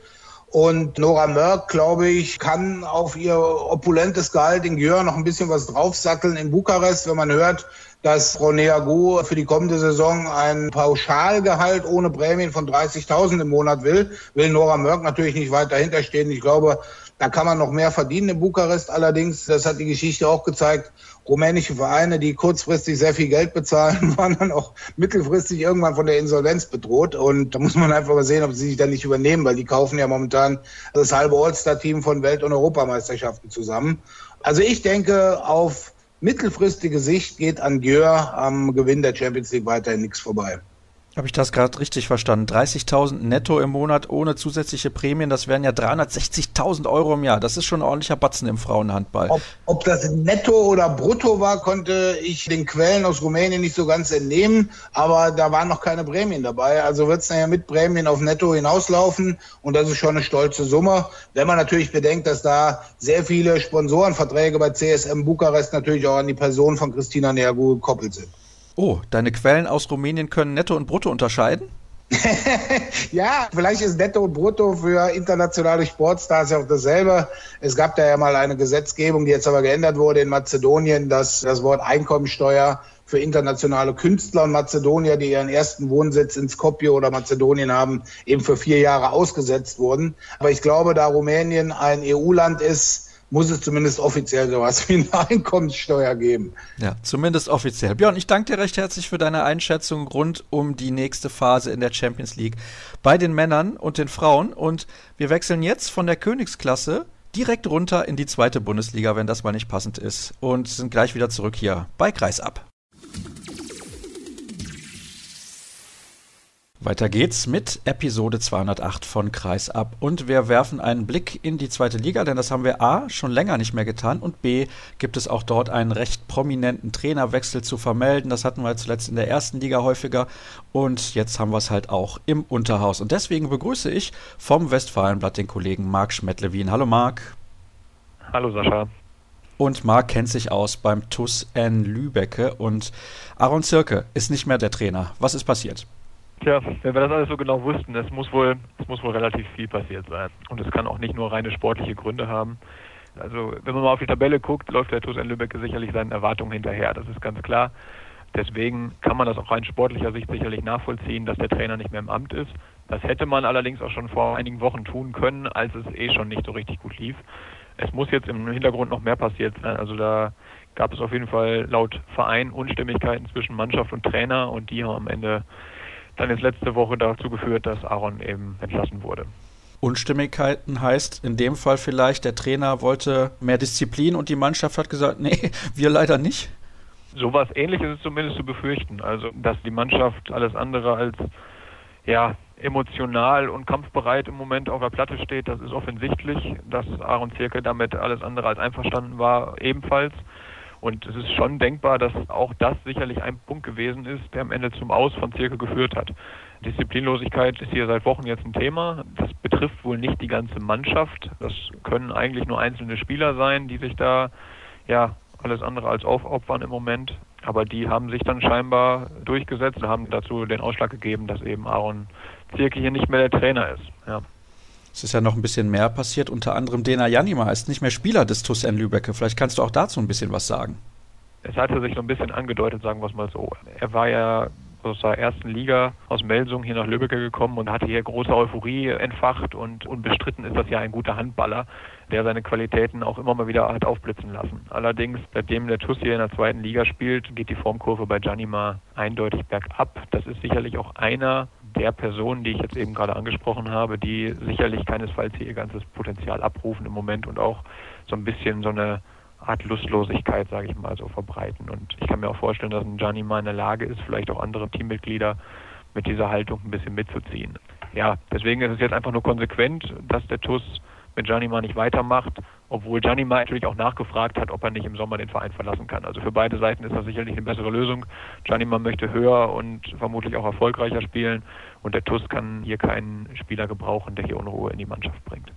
Und 0.53 0.99
Nora 0.99 1.29
Mörk, 1.29 1.69
glaube 1.69 2.09
ich, 2.09 2.41
kann 2.41 2.83
auf 2.83 3.17
ihr 3.17 3.39
opulentes 3.39 4.33
Gehalt 4.33 4.65
in 4.65 4.77
Gjör 4.77 5.05
noch 5.05 5.15
ein 5.15 5.23
bisschen 5.23 5.49
was 5.49 5.67
draufsatteln 5.67 6.37
in 6.37 6.51
Bukarest, 6.51 7.09
wenn 7.09 7.17
man 7.17 7.31
hört, 7.31 7.67
dass 8.03 8.33
Frau 8.33 8.51
Neagu 8.51 9.23
für 9.23 9.37
die 9.37 9.45
kommende 9.45 9.79
Saison 9.79 10.27
ein 10.27 10.71
Pauschalgehalt 10.71 11.85
ohne 11.85 12.11
Prämien 12.11 12.51
von 12.51 12.69
30.000 12.69 13.43
im 13.43 13.49
Monat 13.49 13.85
will, 13.85 14.11
will 14.35 14.49
Nora 14.49 14.77
Mörk 14.77 15.05
natürlich 15.05 15.37
nicht 15.37 15.53
weiter 15.53 15.77
hinterstehen. 15.77 16.31
Ich 16.33 16.41
glaube, 16.41 16.81
da 17.21 17.29
kann 17.29 17.45
man 17.45 17.59
noch 17.59 17.71
mehr 17.71 17.91
verdienen 17.91 18.31
in 18.31 18.41
Bukarest. 18.41 18.89
Allerdings, 18.89 19.45
das 19.45 19.67
hat 19.67 19.79
die 19.79 19.85
Geschichte 19.85 20.27
auch 20.27 20.43
gezeigt, 20.43 20.91
rumänische 21.29 21.75
Vereine, 21.75 22.19
die 22.19 22.33
kurzfristig 22.33 22.99
sehr 22.99 23.13
viel 23.13 23.29
Geld 23.29 23.53
bezahlen, 23.53 24.15
waren 24.17 24.39
dann 24.39 24.51
auch 24.51 24.73
mittelfristig 24.97 25.61
irgendwann 25.61 25.95
von 25.95 26.07
der 26.07 26.19
Insolvenz 26.19 26.65
bedroht. 26.65 27.15
Und 27.15 27.55
da 27.55 27.59
muss 27.59 27.75
man 27.75 27.93
einfach 27.93 28.15
mal 28.15 28.25
sehen, 28.25 28.43
ob 28.43 28.55
sie 28.55 28.69
sich 28.69 28.79
dann 28.79 28.89
nicht 28.89 29.05
übernehmen, 29.05 29.45
weil 29.45 29.55
die 29.55 29.67
kaufen 29.67 29.99
ja 29.99 30.09
momentan 30.09 30.61
das 30.95 31.13
halbe 31.13 31.37
All-Star-Team 31.37 32.03
von 32.03 32.23
Welt- 32.23 32.43
und 32.43 32.55
Europameisterschaften 32.55 33.51
zusammen. 33.51 33.99
Also 34.43 34.63
ich 34.63 34.81
denke, 34.81 35.45
auf 35.45 35.93
mittelfristige 36.23 37.01
Sicht 37.01 37.37
geht 37.37 37.61
an 37.61 37.83
Gjör 37.83 38.33
am 38.33 38.73
Gewinn 38.73 39.03
der 39.03 39.15
Champions 39.15 39.53
League 39.53 39.67
weiterhin 39.67 40.01
nichts 40.01 40.21
vorbei. 40.21 40.61
Habe 41.17 41.27
ich 41.27 41.33
das 41.33 41.51
gerade 41.51 41.81
richtig 41.81 42.07
verstanden? 42.07 42.47
30.000 42.47 43.15
netto 43.15 43.59
im 43.59 43.71
Monat 43.71 44.09
ohne 44.11 44.37
zusätzliche 44.37 44.91
Prämien, 44.91 45.29
das 45.29 45.49
wären 45.49 45.65
ja 45.65 45.71
360.000 45.71 46.89
Euro 46.89 47.15
im 47.15 47.25
Jahr. 47.25 47.41
Das 47.41 47.57
ist 47.57 47.65
schon 47.65 47.81
ein 47.81 47.89
ordentlicher 47.89 48.15
Batzen 48.15 48.47
im 48.47 48.57
Frauenhandball. 48.57 49.29
Ob, 49.29 49.41
ob, 49.67 49.85
das 49.85 50.09
netto 50.09 50.53
oder 50.53 50.89
brutto 50.89 51.41
war, 51.41 51.61
konnte 51.63 52.17
ich 52.23 52.45
den 52.45 52.65
Quellen 52.65 53.05
aus 53.05 53.23
Rumänien 53.23 53.61
nicht 53.61 53.75
so 53.75 53.87
ganz 53.87 54.13
entnehmen, 54.13 54.71
aber 54.93 55.33
da 55.33 55.51
waren 55.51 55.67
noch 55.67 55.81
keine 55.81 56.05
Prämien 56.05 56.45
dabei. 56.45 56.85
Also 56.85 57.09
wird 57.09 57.23
es 57.23 57.29
ja 57.29 57.49
mit 57.49 57.67
Prämien 57.67 58.07
auf 58.07 58.21
netto 58.21 58.55
hinauslaufen 58.55 59.37
und 59.63 59.75
das 59.75 59.89
ist 59.89 59.97
schon 59.97 60.11
eine 60.11 60.23
stolze 60.23 60.65
Summe. 60.65 61.07
Wenn 61.35 61.49
man 61.49 61.57
natürlich 61.57 61.91
bedenkt, 61.91 62.29
dass 62.29 62.43
da 62.43 62.85
sehr 62.99 63.25
viele 63.25 63.61
Sponsorenverträge 63.61 64.61
bei 64.61 64.71
CSM 64.71 65.25
Bukarest 65.25 65.73
natürlich 65.73 66.07
auch 66.07 66.19
an 66.19 66.29
die 66.29 66.35
Person 66.35 66.77
von 66.77 66.95
Christina 66.95 67.33
Nergu 67.33 67.75
gekoppelt 67.75 68.15
sind. 68.15 68.29
Oh, 68.83 69.03
deine 69.11 69.31
Quellen 69.31 69.67
aus 69.67 69.91
Rumänien 69.91 70.31
können 70.31 70.55
Netto 70.55 70.75
und 70.75 70.87
Brutto 70.87 71.11
unterscheiden? 71.11 71.69
ja, 73.13 73.47
vielleicht 73.55 73.83
ist 73.83 73.99
Netto 73.99 74.25
und 74.25 74.33
Brutto 74.33 74.75
für 74.75 75.11
internationale 75.11 75.85
Sportstars 75.85 76.49
ja 76.49 76.61
auch 76.61 76.67
dasselbe. 76.67 77.29
Es 77.61 77.77
gab 77.77 77.95
da 77.97 78.07
ja 78.07 78.17
mal 78.17 78.35
eine 78.37 78.57
Gesetzgebung, 78.57 79.27
die 79.27 79.33
jetzt 79.33 79.47
aber 79.47 79.61
geändert 79.61 79.99
wurde 79.99 80.21
in 80.21 80.31
Mazedonien, 80.31 81.11
dass 81.11 81.43
das 81.43 81.63
Wort 81.63 81.83
Einkommensteuer 81.83 82.81
für 83.05 83.19
internationale 83.19 83.93
Künstler 83.93 84.45
und 84.45 84.53
Mazedonier, 84.53 85.19
die 85.19 85.33
ihren 85.33 85.51
ersten 85.51 85.91
Wohnsitz 85.91 86.37
in 86.37 86.49
Skopje 86.49 86.91
oder 86.91 87.11
Mazedonien 87.11 87.71
haben, 87.71 88.03
eben 88.25 88.41
für 88.41 88.57
vier 88.57 88.79
Jahre 88.79 89.11
ausgesetzt 89.11 89.79
wurden. 89.79 90.15
Aber 90.39 90.51
ich 90.51 90.63
glaube, 90.63 90.95
da 90.95 91.05
Rumänien 91.05 91.71
ein 91.71 92.01
EU-Land 92.03 92.63
ist, 92.63 93.10
muss 93.31 93.51
es 93.51 93.61
zumindest 93.61 94.01
offiziell 94.01 94.51
sowas 94.51 94.89
wie 94.89 94.95
eine 94.95 95.29
Einkommenssteuer 95.29 96.15
geben. 96.17 96.53
Ja, 96.79 96.97
zumindest 97.03 97.49
offiziell. 97.49 97.95
Björn, 97.95 98.17
ich 98.17 98.27
danke 98.27 98.53
dir 98.53 98.59
recht 98.61 98.77
herzlich 98.77 99.09
für 99.09 99.19
deine 99.19 99.45
Einschätzung 99.45 100.09
rund 100.09 100.45
um 100.51 100.77
die 100.77 100.91
nächste 100.91 101.31
Phase 101.31 101.71
in 101.71 101.81
der 101.81 101.93
Champions 101.93 102.37
League 102.37 102.57
bei 103.03 103.19
den 103.19 103.33
Männern 103.33 103.77
und 103.77 103.99
den 103.99 104.09
Frauen. 104.09 104.53
Und 104.53 104.87
wir 105.17 105.31
wechseln 105.31 105.63
jetzt 105.63 105.91
von 105.91 106.07
der 106.07 106.17
Königsklasse 106.17 107.07
direkt 107.37 107.67
runter 107.69 108.09
in 108.09 108.17
die 108.17 108.27
zweite 108.27 108.61
Bundesliga, 108.61 109.15
wenn 109.15 109.27
das 109.27 109.45
mal 109.45 109.53
nicht 109.53 109.69
passend 109.69 109.99
ist. 109.99 110.35
Und 110.41 110.69
sind 110.69 110.91
gleich 110.91 111.15
wieder 111.15 111.31
zurück 111.31 111.57
hier 111.57 111.87
bei 111.97 112.13
Kreisab. 112.13 112.70
Weiter 116.83 117.11
geht's 117.11 117.47
mit 117.47 117.83
Episode 117.85 118.41
208 118.41 119.05
von 119.05 119.33
Kreisab 119.33 119.97
und 120.01 120.29
wir 120.29 120.49
werfen 120.49 120.81
einen 120.81 121.07
Blick 121.07 121.39
in 121.43 121.59
die 121.59 121.69
zweite 121.69 121.99
Liga, 121.99 122.25
denn 122.25 122.39
das 122.39 122.51
haben 122.51 122.65
wir 122.65 122.81
A 122.81 123.07
schon 123.11 123.31
länger 123.31 123.59
nicht 123.59 123.75
mehr 123.75 123.85
getan 123.85 124.19
und 124.19 124.41
B 124.41 124.67
gibt 124.97 125.19
es 125.19 125.29
auch 125.29 125.43
dort 125.43 125.69
einen 125.69 125.93
recht 125.93 126.27
prominenten 126.27 126.91
Trainerwechsel 126.91 127.61
zu 127.61 127.77
vermelden. 127.77 128.31
Das 128.31 128.47
hatten 128.47 128.63
wir 128.63 128.79
zuletzt 128.79 129.11
in 129.11 129.17
der 129.17 129.29
ersten 129.29 129.61
Liga 129.61 129.83
häufiger 129.83 130.27
und 130.73 131.15
jetzt 131.15 131.39
haben 131.39 131.51
wir 131.51 131.59
es 131.59 131.71
halt 131.71 131.91
auch 131.91 132.19
im 132.25 132.45
Unterhaus. 132.45 133.03
Und 133.03 133.13
deswegen 133.13 133.51
begrüße 133.51 133.91
ich 133.91 134.13
vom 134.39 134.71
Westfalenblatt 134.71 135.37
den 135.37 135.49
Kollegen 135.49 135.87
Marc 135.91 136.15
Schmettlewin. 136.15 136.71
Hallo 136.71 136.87
Marc. 136.87 137.37
Hallo 138.33 138.53
Sascha. 138.53 138.89
Und 139.59 139.85
Marc 139.85 140.09
kennt 140.09 140.31
sich 140.31 140.51
aus 140.51 140.79
beim 140.79 141.11
TUS 141.11 141.47
N 141.53 141.85
Lübecke 141.85 142.55
und 142.55 142.91
Aaron 143.37 143.63
Zirke 143.63 144.07
ist 144.15 144.31
nicht 144.31 144.47
mehr 144.47 144.57
der 144.57 144.71
Trainer. 144.71 145.13
Was 145.19 145.35
ist 145.35 145.45
passiert? 145.45 145.87
Tja, 146.41 146.61
wenn 146.83 146.95
wir 146.95 147.01
das 147.03 147.11
alles 147.13 147.29
so 147.29 147.37
genau 147.37 147.63
wussten, 147.63 147.95
es 147.95 148.11
muss 148.11 148.33
wohl, 148.33 148.57
es 148.79 148.89
muss 148.89 149.03
wohl 149.03 149.11
relativ 149.11 149.47
viel 149.57 149.69
passiert 149.69 150.07
sein. 150.09 150.31
Und 150.49 150.59
es 150.61 150.71
kann 150.71 150.87
auch 150.87 150.99
nicht 150.99 151.15
nur 151.15 151.31
reine 151.31 151.51
sportliche 151.51 151.95
Gründe 151.95 152.29
haben. 152.29 152.59
Also 153.19 153.55
wenn 153.63 153.75
man 153.75 153.85
mal 153.85 153.93
auf 153.93 153.99
die 153.99 154.07
Tabelle 154.07 154.41
guckt, 154.41 154.71
läuft 154.71 154.91
der 154.91 155.03
TuS 155.03 155.19
in 155.19 155.29
Lübeck 155.29 155.55
sicherlich 155.61 155.93
seinen 155.93 156.13
Erwartungen 156.13 156.53
hinterher. 156.53 156.95
Das 156.95 157.07
ist 157.09 157.21
ganz 157.21 157.43
klar. 157.43 157.73
Deswegen 158.35 158.95
kann 159.03 159.17
man 159.17 159.27
das 159.27 159.37
auch 159.37 159.51
rein 159.51 159.65
sportlicher 159.65 160.13
Sicht 160.13 160.31
sicherlich 160.31 160.63
nachvollziehen, 160.63 161.27
dass 161.27 161.37
der 161.37 161.49
Trainer 161.49 161.77
nicht 161.77 161.91
mehr 161.91 162.01
im 162.01 162.09
Amt 162.09 162.33
ist. 162.33 162.51
Das 162.89 163.03
hätte 163.03 163.27
man 163.27 163.45
allerdings 163.45 163.83
auch 163.83 163.91
schon 163.91 164.09
vor 164.09 164.37
einigen 164.37 164.61
Wochen 164.61 164.85
tun 164.85 165.13
können, 165.13 165.47
als 165.47 165.75
es 165.75 165.87
eh 165.95 166.13
schon 166.15 166.29
nicht 166.29 166.47
so 166.47 166.53
richtig 166.53 166.81
gut 166.81 166.97
lief. 166.99 167.17
Es 167.77 167.93
muss 167.93 168.11
jetzt 168.13 168.29
im 168.29 168.47
Hintergrund 168.49 168.91
noch 168.91 169.01
mehr 169.01 169.17
passiert 169.17 169.55
sein. 169.63 169.77
Also 169.77 169.97
da 169.97 170.33
gab 170.75 170.93
es 170.93 171.01
auf 171.01 171.13
jeden 171.13 171.27
Fall 171.27 171.67
laut 171.69 172.01
Verein 172.15 172.51
Unstimmigkeiten 172.51 173.27
zwischen 173.27 173.57
Mannschaft 173.57 173.93
und 173.93 174.05
Trainer 174.05 174.51
und 174.51 174.71
die 174.71 174.85
haben 174.85 174.95
am 174.95 175.09
Ende 175.09 175.45
dann 176.21 176.31
jetzt 176.31 176.43
letzte 176.43 176.75
Woche 176.75 176.99
dazu 176.99 177.31
geführt, 177.31 177.67
dass 177.67 177.83
Aaron 177.85 178.21
eben 178.21 178.57
entlassen 178.61 179.03
wurde. 179.03 179.25
Unstimmigkeiten 179.81 180.83
heißt 180.83 181.25
in 181.25 181.39
dem 181.39 181.57
Fall 181.57 181.79
vielleicht, 181.79 182.27
der 182.27 182.35
Trainer 182.35 182.83
wollte 182.83 183.31
mehr 183.41 183.57
Disziplin 183.57 184.15
und 184.15 184.29
die 184.29 184.37
Mannschaft 184.37 184.77
hat 184.77 184.91
gesagt, 184.91 185.21
nee, 185.21 185.51
wir 185.75 185.89
leider 185.91 186.19
nicht. 186.19 186.51
Sowas 187.17 187.49
ähnliches 187.55 187.97
ist 187.97 188.03
zumindest 188.03 188.37
zu 188.37 188.45
befürchten. 188.45 189.01
Also, 189.01 189.31
dass 189.35 189.57
die 189.65 189.71
Mannschaft 189.71 190.31
alles 190.31 190.55
andere 190.55 190.95
als 190.95 191.17
ja, 192.07 192.37
emotional 192.57 193.49
und 193.49 193.67
kampfbereit 193.67 194.29
im 194.29 194.35
Moment 194.35 194.69
auf 194.69 194.81
der 194.81 194.91
Platte 194.91 195.19
steht, 195.19 195.49
das 195.49 195.61
ist 195.61 195.73
offensichtlich. 195.73 196.57
Dass 196.69 196.87
Aaron 197.01 197.33
Zirke 197.33 197.63
damit 197.63 197.95
alles 197.95 198.23
andere 198.23 198.49
als 198.49 198.59
einverstanden 198.59 199.19
war, 199.19 199.61
ebenfalls. 199.61 200.13
Und 200.81 201.05
es 201.07 201.15
ist 201.15 201.33
schon 201.33 201.59
denkbar, 201.59 201.99
dass 201.99 202.13
auch 202.29 202.55
das 202.55 202.77
sicherlich 202.85 203.23
ein 203.23 203.39
Punkt 203.47 203.65
gewesen 203.65 204.07
ist, 204.07 204.23
der 204.33 204.43
am 204.43 204.53
Ende 204.53 204.71
zum 204.73 204.91
Aus 204.91 205.13
von 205.15 205.33
Zirke 205.33 205.59
geführt 205.59 205.95
hat. 205.95 206.11
Disziplinlosigkeit 206.65 207.61
ist 207.61 207.71
hier 207.71 207.87
seit 207.87 208.05
Wochen 208.05 208.27
jetzt 208.27 208.45
ein 208.45 208.53
Thema. 208.53 209.05
Das 209.17 209.33
betrifft 209.35 209.85
wohl 209.85 209.99
nicht 209.99 210.21
die 210.21 210.27
ganze 210.27 210.59
Mannschaft. 210.59 211.31
Das 211.41 211.53
können 211.83 212.13
eigentlich 212.13 212.47
nur 212.47 212.61
einzelne 212.61 212.97
Spieler 212.97 213.35
sein, 213.35 213.69
die 213.69 213.77
sich 213.79 213.95
da 213.97 214.31
ja 214.87 215.17
alles 215.43 215.63
andere 215.63 215.89
als 215.89 216.05
aufopfern 216.05 216.63
im 216.63 216.71
Moment. 216.71 217.17
Aber 217.43 217.65
die 217.65 217.89
haben 217.89 218.11
sich 218.11 218.23
dann 218.23 218.41
scheinbar 218.41 219.11
durchgesetzt 219.25 219.79
und 219.79 219.89
haben 219.89 220.11
dazu 220.11 220.45
den 220.45 220.61
Ausschlag 220.61 220.91
gegeben, 220.91 221.27
dass 221.27 221.41
eben 221.43 221.67
Aaron 221.67 222.07
Zirke 222.57 222.81
hier 222.81 222.91
nicht 222.91 223.09
mehr 223.09 223.29
der 223.29 223.41
Trainer 223.41 223.71
ist. 223.71 223.83
Ja. 224.07 224.21
Es 224.93 225.05
ist 225.05 225.13
ja 225.13 225.21
noch 225.21 225.35
ein 225.35 225.43
bisschen 225.43 225.71
mehr 225.71 225.89
passiert, 225.89 226.31
unter 226.31 226.57
anderem 226.57 226.83
Dena 226.83 227.07
Janima 227.07 227.51
ist 227.51 227.69
nicht 227.69 227.81
mehr 227.81 227.91
Spieler 227.91 228.25
des 228.25 228.43
TuS 228.43 228.65
N 228.65 228.77
Lübecke. 228.77 229.15
Vielleicht 229.15 229.39
kannst 229.39 229.59
du 229.59 229.63
auch 229.63 229.71
dazu 229.71 230.01
ein 230.01 230.09
bisschen 230.09 230.33
was 230.33 230.47
sagen. 230.47 230.77
Es 231.43 231.57
hatte 231.57 231.81
sich 231.81 231.95
so 231.95 232.01
ein 232.01 232.07
bisschen 232.07 232.31
angedeutet, 232.31 232.83
sagen 232.83 233.01
wir 233.01 233.07
es 233.07 233.15
mal 233.15 233.31
so. 233.31 233.51
Er 233.79 233.93
war 233.93 234.09
ja 234.09 234.49
aus 234.83 235.01
der 235.01 235.19
ersten 235.19 235.49
Liga 235.49 235.93
aus 236.09 236.23
Melsung 236.23 236.63
hier 236.63 236.75
nach 236.75 236.87
Lübeck 236.87 237.11
gekommen 237.11 237.59
und 237.59 237.71
hatte 237.71 237.87
hier 237.87 238.03
große 238.03 238.35
Euphorie 238.35 238.89
entfacht 238.89 239.55
und 239.55 239.87
unbestritten 239.87 240.45
ist 240.45 240.57
das 240.57 240.69
ja 240.69 240.79
ein 240.79 240.91
guter 240.91 241.17
Handballer, 241.17 241.67
der 242.11 242.25
seine 242.25 242.43
Qualitäten 242.43 243.03
auch 243.03 243.19
immer 243.19 243.35
mal 243.35 243.47
wieder 243.47 243.69
hat 243.69 243.85
aufblitzen 243.85 244.33
lassen. 244.33 244.61
Allerdings, 244.71 245.19
seitdem 245.35 245.69
der 245.69 245.79
TuS 245.79 245.99
hier 245.99 246.13
in 246.13 246.19
der 246.19 246.31
zweiten 246.31 246.63
Liga 246.63 246.85
spielt, 246.85 247.35
geht 247.37 247.51
die 247.51 247.55
Formkurve 247.55 248.07
bei 248.07 248.19
Janima 248.23 248.81
eindeutig 248.95 249.43
bergab. 249.47 249.99
Das 250.11 250.27
ist 250.27 250.41
sicherlich 250.41 250.79
auch 250.79 250.95
einer 250.95 251.49
der 251.77 251.93
Personen, 251.93 252.45
die 252.45 252.53
ich 252.53 252.59
jetzt 252.61 252.77
eben 252.77 252.95
gerade 252.95 253.17
angesprochen 253.17 253.71
habe, 253.71 253.99
die 253.99 254.35
sicherlich 254.47 254.85
keinesfalls 254.87 255.35
hier 255.37 255.49
ihr 255.49 255.55
ganzes 255.55 255.85
Potenzial 255.95 256.43
abrufen 256.43 256.87
im 256.87 256.93
Moment 256.93 257.27
und 257.27 257.39
auch 257.39 257.63
so 258.09 258.17
ein 258.17 258.25
bisschen 258.25 258.63
so 258.63 258.71
eine 258.71 259.01
Art 259.39 259.65
Lustlosigkeit, 259.65 260.49
sage 260.51 260.69
ich 260.69 260.77
mal, 260.77 260.97
so 260.97 261.09
verbreiten. 261.09 261.71
Und 261.71 261.97
ich 261.99 262.07
kann 262.07 262.21
mir 262.21 262.29
auch 262.29 262.37
vorstellen, 262.37 262.71
dass 262.71 262.85
ein 262.85 262.99
Gianni 262.99 263.23
mal 263.23 263.39
in 263.39 263.47
der 263.47 263.55
Lage 263.55 263.87
ist, 263.87 264.01
vielleicht 264.03 264.31
auch 264.31 264.41
andere 264.41 264.69
Teammitglieder 264.69 265.37
mit 265.95 266.07
dieser 266.07 266.31
Haltung 266.31 266.61
ein 266.65 266.71
bisschen 266.71 266.95
mitzuziehen. 266.95 267.59
Ja, 267.93 268.17
deswegen 268.33 268.61
ist 268.63 268.73
es 268.73 268.81
jetzt 268.81 268.93
einfach 268.93 269.13
nur 269.13 269.23
konsequent, 269.23 269.93
dass 270.09 270.27
der 270.29 270.41
TUS 270.41 270.63
mit 271.21 271.29
Janima 271.29 271.61
nicht 271.61 271.77
weitermacht, 271.77 272.39
obwohl 272.71 273.01
Janima 273.05 273.41
natürlich 273.41 273.67
auch 273.67 273.75
nachgefragt 273.75 274.39
hat, 274.39 274.51
ob 274.51 274.65
er 274.65 274.71
nicht 274.71 274.87
im 274.87 274.97
Sommer 274.97 275.19
den 275.19 275.29
Verein 275.29 275.53
verlassen 275.53 275.87
kann. 275.87 276.05
Also 276.07 276.21
für 276.23 276.33
beide 276.33 276.59
Seiten 276.59 276.83
ist 276.85 276.95
das 276.95 277.05
sicherlich 277.05 277.33
eine 277.33 277.43
bessere 277.43 277.71
Lösung. 277.71 278.07
Janima 278.47 278.79
möchte 278.79 279.13
höher 279.13 279.53
und 279.53 279.83
vermutlich 279.99 280.35
auch 280.37 280.47
erfolgreicher 280.47 281.03
spielen 281.03 281.43
und 281.83 281.95
der 281.95 282.03
TUS 282.05 282.27
kann 282.31 282.63
hier 282.65 282.79
keinen 282.79 283.29
Spieler 283.37 283.67
gebrauchen, 283.67 284.15
der 284.15 284.25
hier 284.25 284.39
Unruhe 284.39 284.71
in 284.73 284.79
die 284.79 284.87
Mannschaft 284.87 285.23
bringt. 285.27 285.53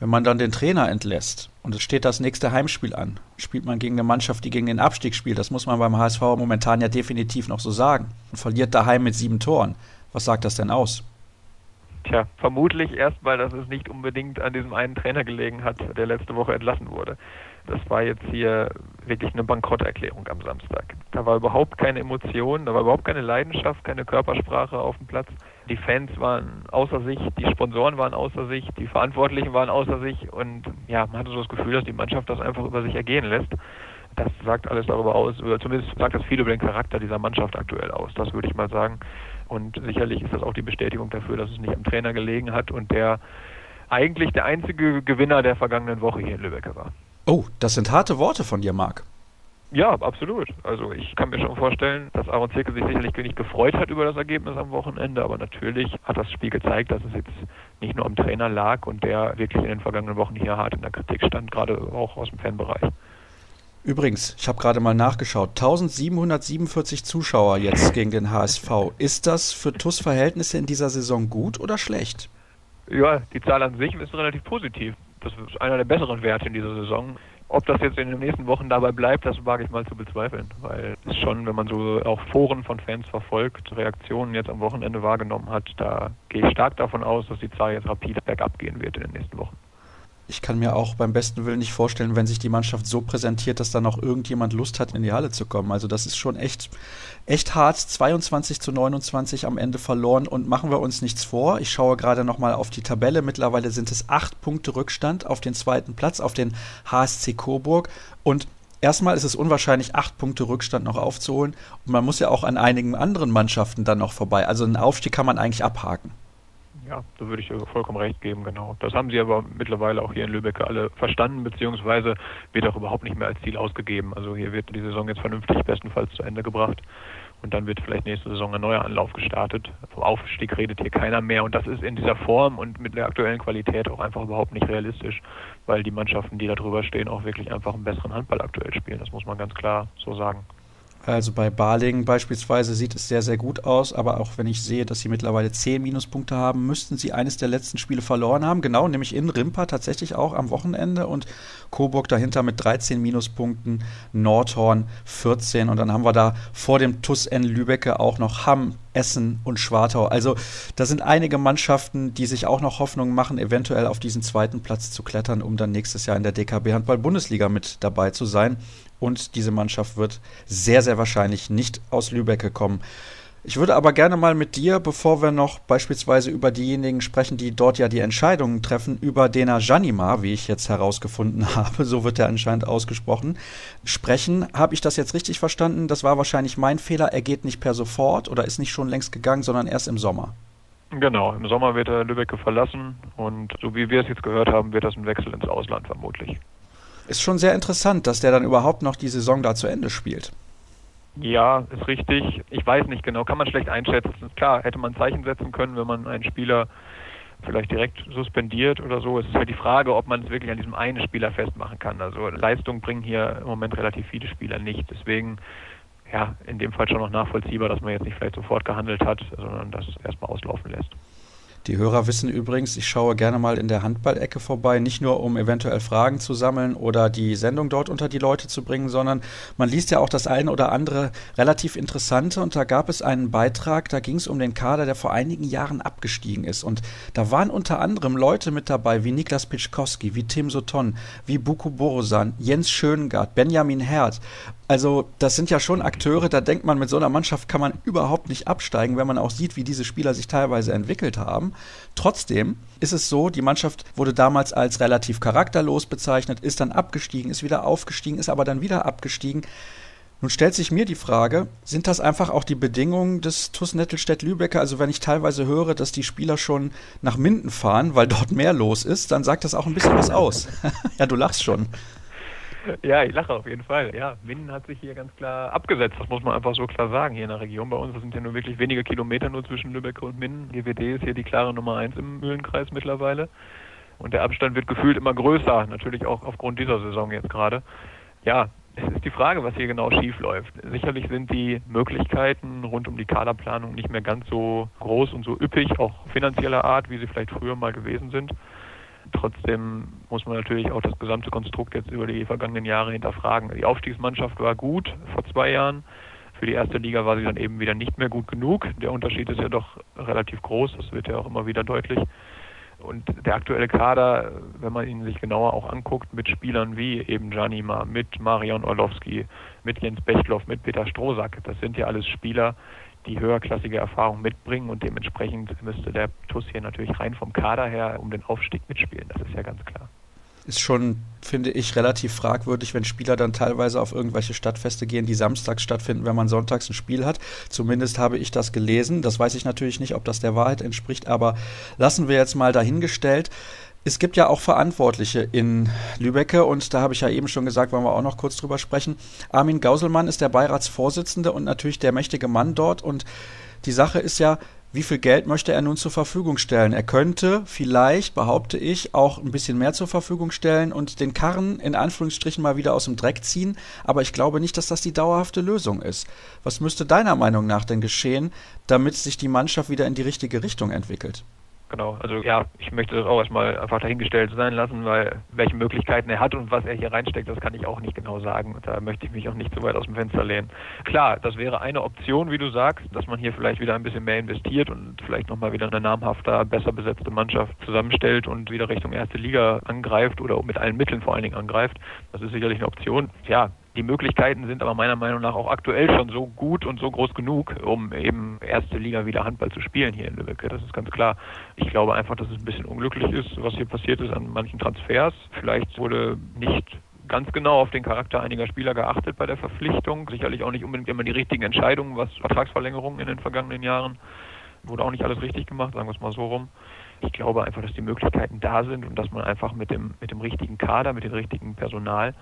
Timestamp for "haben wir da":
155.92-156.34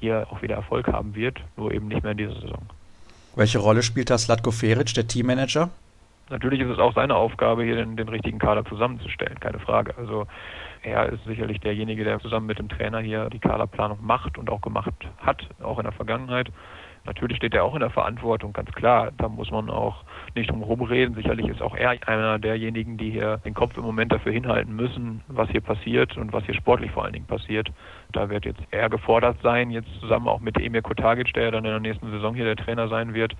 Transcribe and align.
hier 0.00 0.26
auch 0.30 0.42
wieder 0.42 0.56
Erfolg 0.56 0.88
haben 0.88 1.14
wird, 1.14 1.38
nur 1.56 1.72
eben 1.72 1.88
nicht 1.88 2.02
mehr 2.02 2.12
in 2.12 2.18
dieser 2.18 2.34
Saison. 2.34 2.62
Welche 3.36 3.58
Rolle 3.58 3.82
spielt 3.82 4.10
da 4.10 4.18
Slatko 4.18 4.50
Feric, 4.50 4.92
der 4.94 5.06
Teammanager? 5.06 5.70
Natürlich 6.30 6.60
ist 6.60 6.70
es 6.70 6.78
auch 6.78 6.94
seine 6.94 7.16
Aufgabe, 7.16 7.64
hier 7.64 7.76
den, 7.76 7.96
den 7.96 8.08
richtigen 8.08 8.38
Kader 8.38 8.64
zusammenzustellen, 8.64 9.38
keine 9.40 9.58
Frage. 9.58 9.94
Also 9.96 10.26
er 10.82 11.10
ist 11.10 11.24
sicherlich 11.24 11.60
derjenige, 11.60 12.04
der 12.04 12.20
zusammen 12.20 12.46
mit 12.46 12.58
dem 12.58 12.68
Trainer 12.68 13.00
hier 13.00 13.28
die 13.30 13.38
Kaderplanung 13.38 13.98
macht 14.00 14.38
und 14.38 14.48
auch 14.48 14.60
gemacht 14.60 14.94
hat, 15.18 15.46
auch 15.62 15.78
in 15.78 15.84
der 15.84 15.92
Vergangenheit. 15.92 16.50
Natürlich 17.06 17.38
steht 17.38 17.54
er 17.54 17.64
auch 17.64 17.74
in 17.74 17.80
der 17.80 17.90
Verantwortung, 17.90 18.52
ganz 18.52 18.70
klar. 18.72 19.10
Da 19.16 19.28
muss 19.28 19.50
man 19.50 19.70
auch 19.70 20.04
nicht 20.34 20.50
drum 20.50 20.62
rumreden. 20.62 21.14
Sicherlich 21.14 21.48
ist 21.48 21.62
auch 21.62 21.74
er 21.74 21.96
einer 22.06 22.38
derjenigen, 22.38 22.96
die 22.96 23.10
hier 23.10 23.38
den 23.38 23.54
Kopf 23.54 23.76
im 23.76 23.84
Moment 23.84 24.12
dafür 24.12 24.32
hinhalten 24.32 24.76
müssen, 24.76 25.22
was 25.28 25.48
hier 25.48 25.60
passiert 25.60 26.16
und 26.16 26.32
was 26.32 26.44
hier 26.44 26.54
sportlich 26.54 26.90
vor 26.90 27.04
allen 27.04 27.14
Dingen 27.14 27.26
passiert. 27.26 27.70
Da 28.12 28.28
wird 28.28 28.44
jetzt 28.44 28.60
er 28.70 28.90
gefordert 28.90 29.38
sein, 29.42 29.70
jetzt 29.70 29.88
zusammen 30.00 30.28
auch 30.28 30.40
mit 30.40 30.58
Emir 30.60 30.82
Kotagic, 30.82 31.32
der 31.34 31.50
dann 31.50 31.64
in 31.64 31.70
der 31.70 31.80
nächsten 31.80 32.10
Saison 32.10 32.34
hier 32.34 32.44
der 32.44 32.56
Trainer 32.56 32.88
sein 32.88 33.14
wird, 33.14 33.34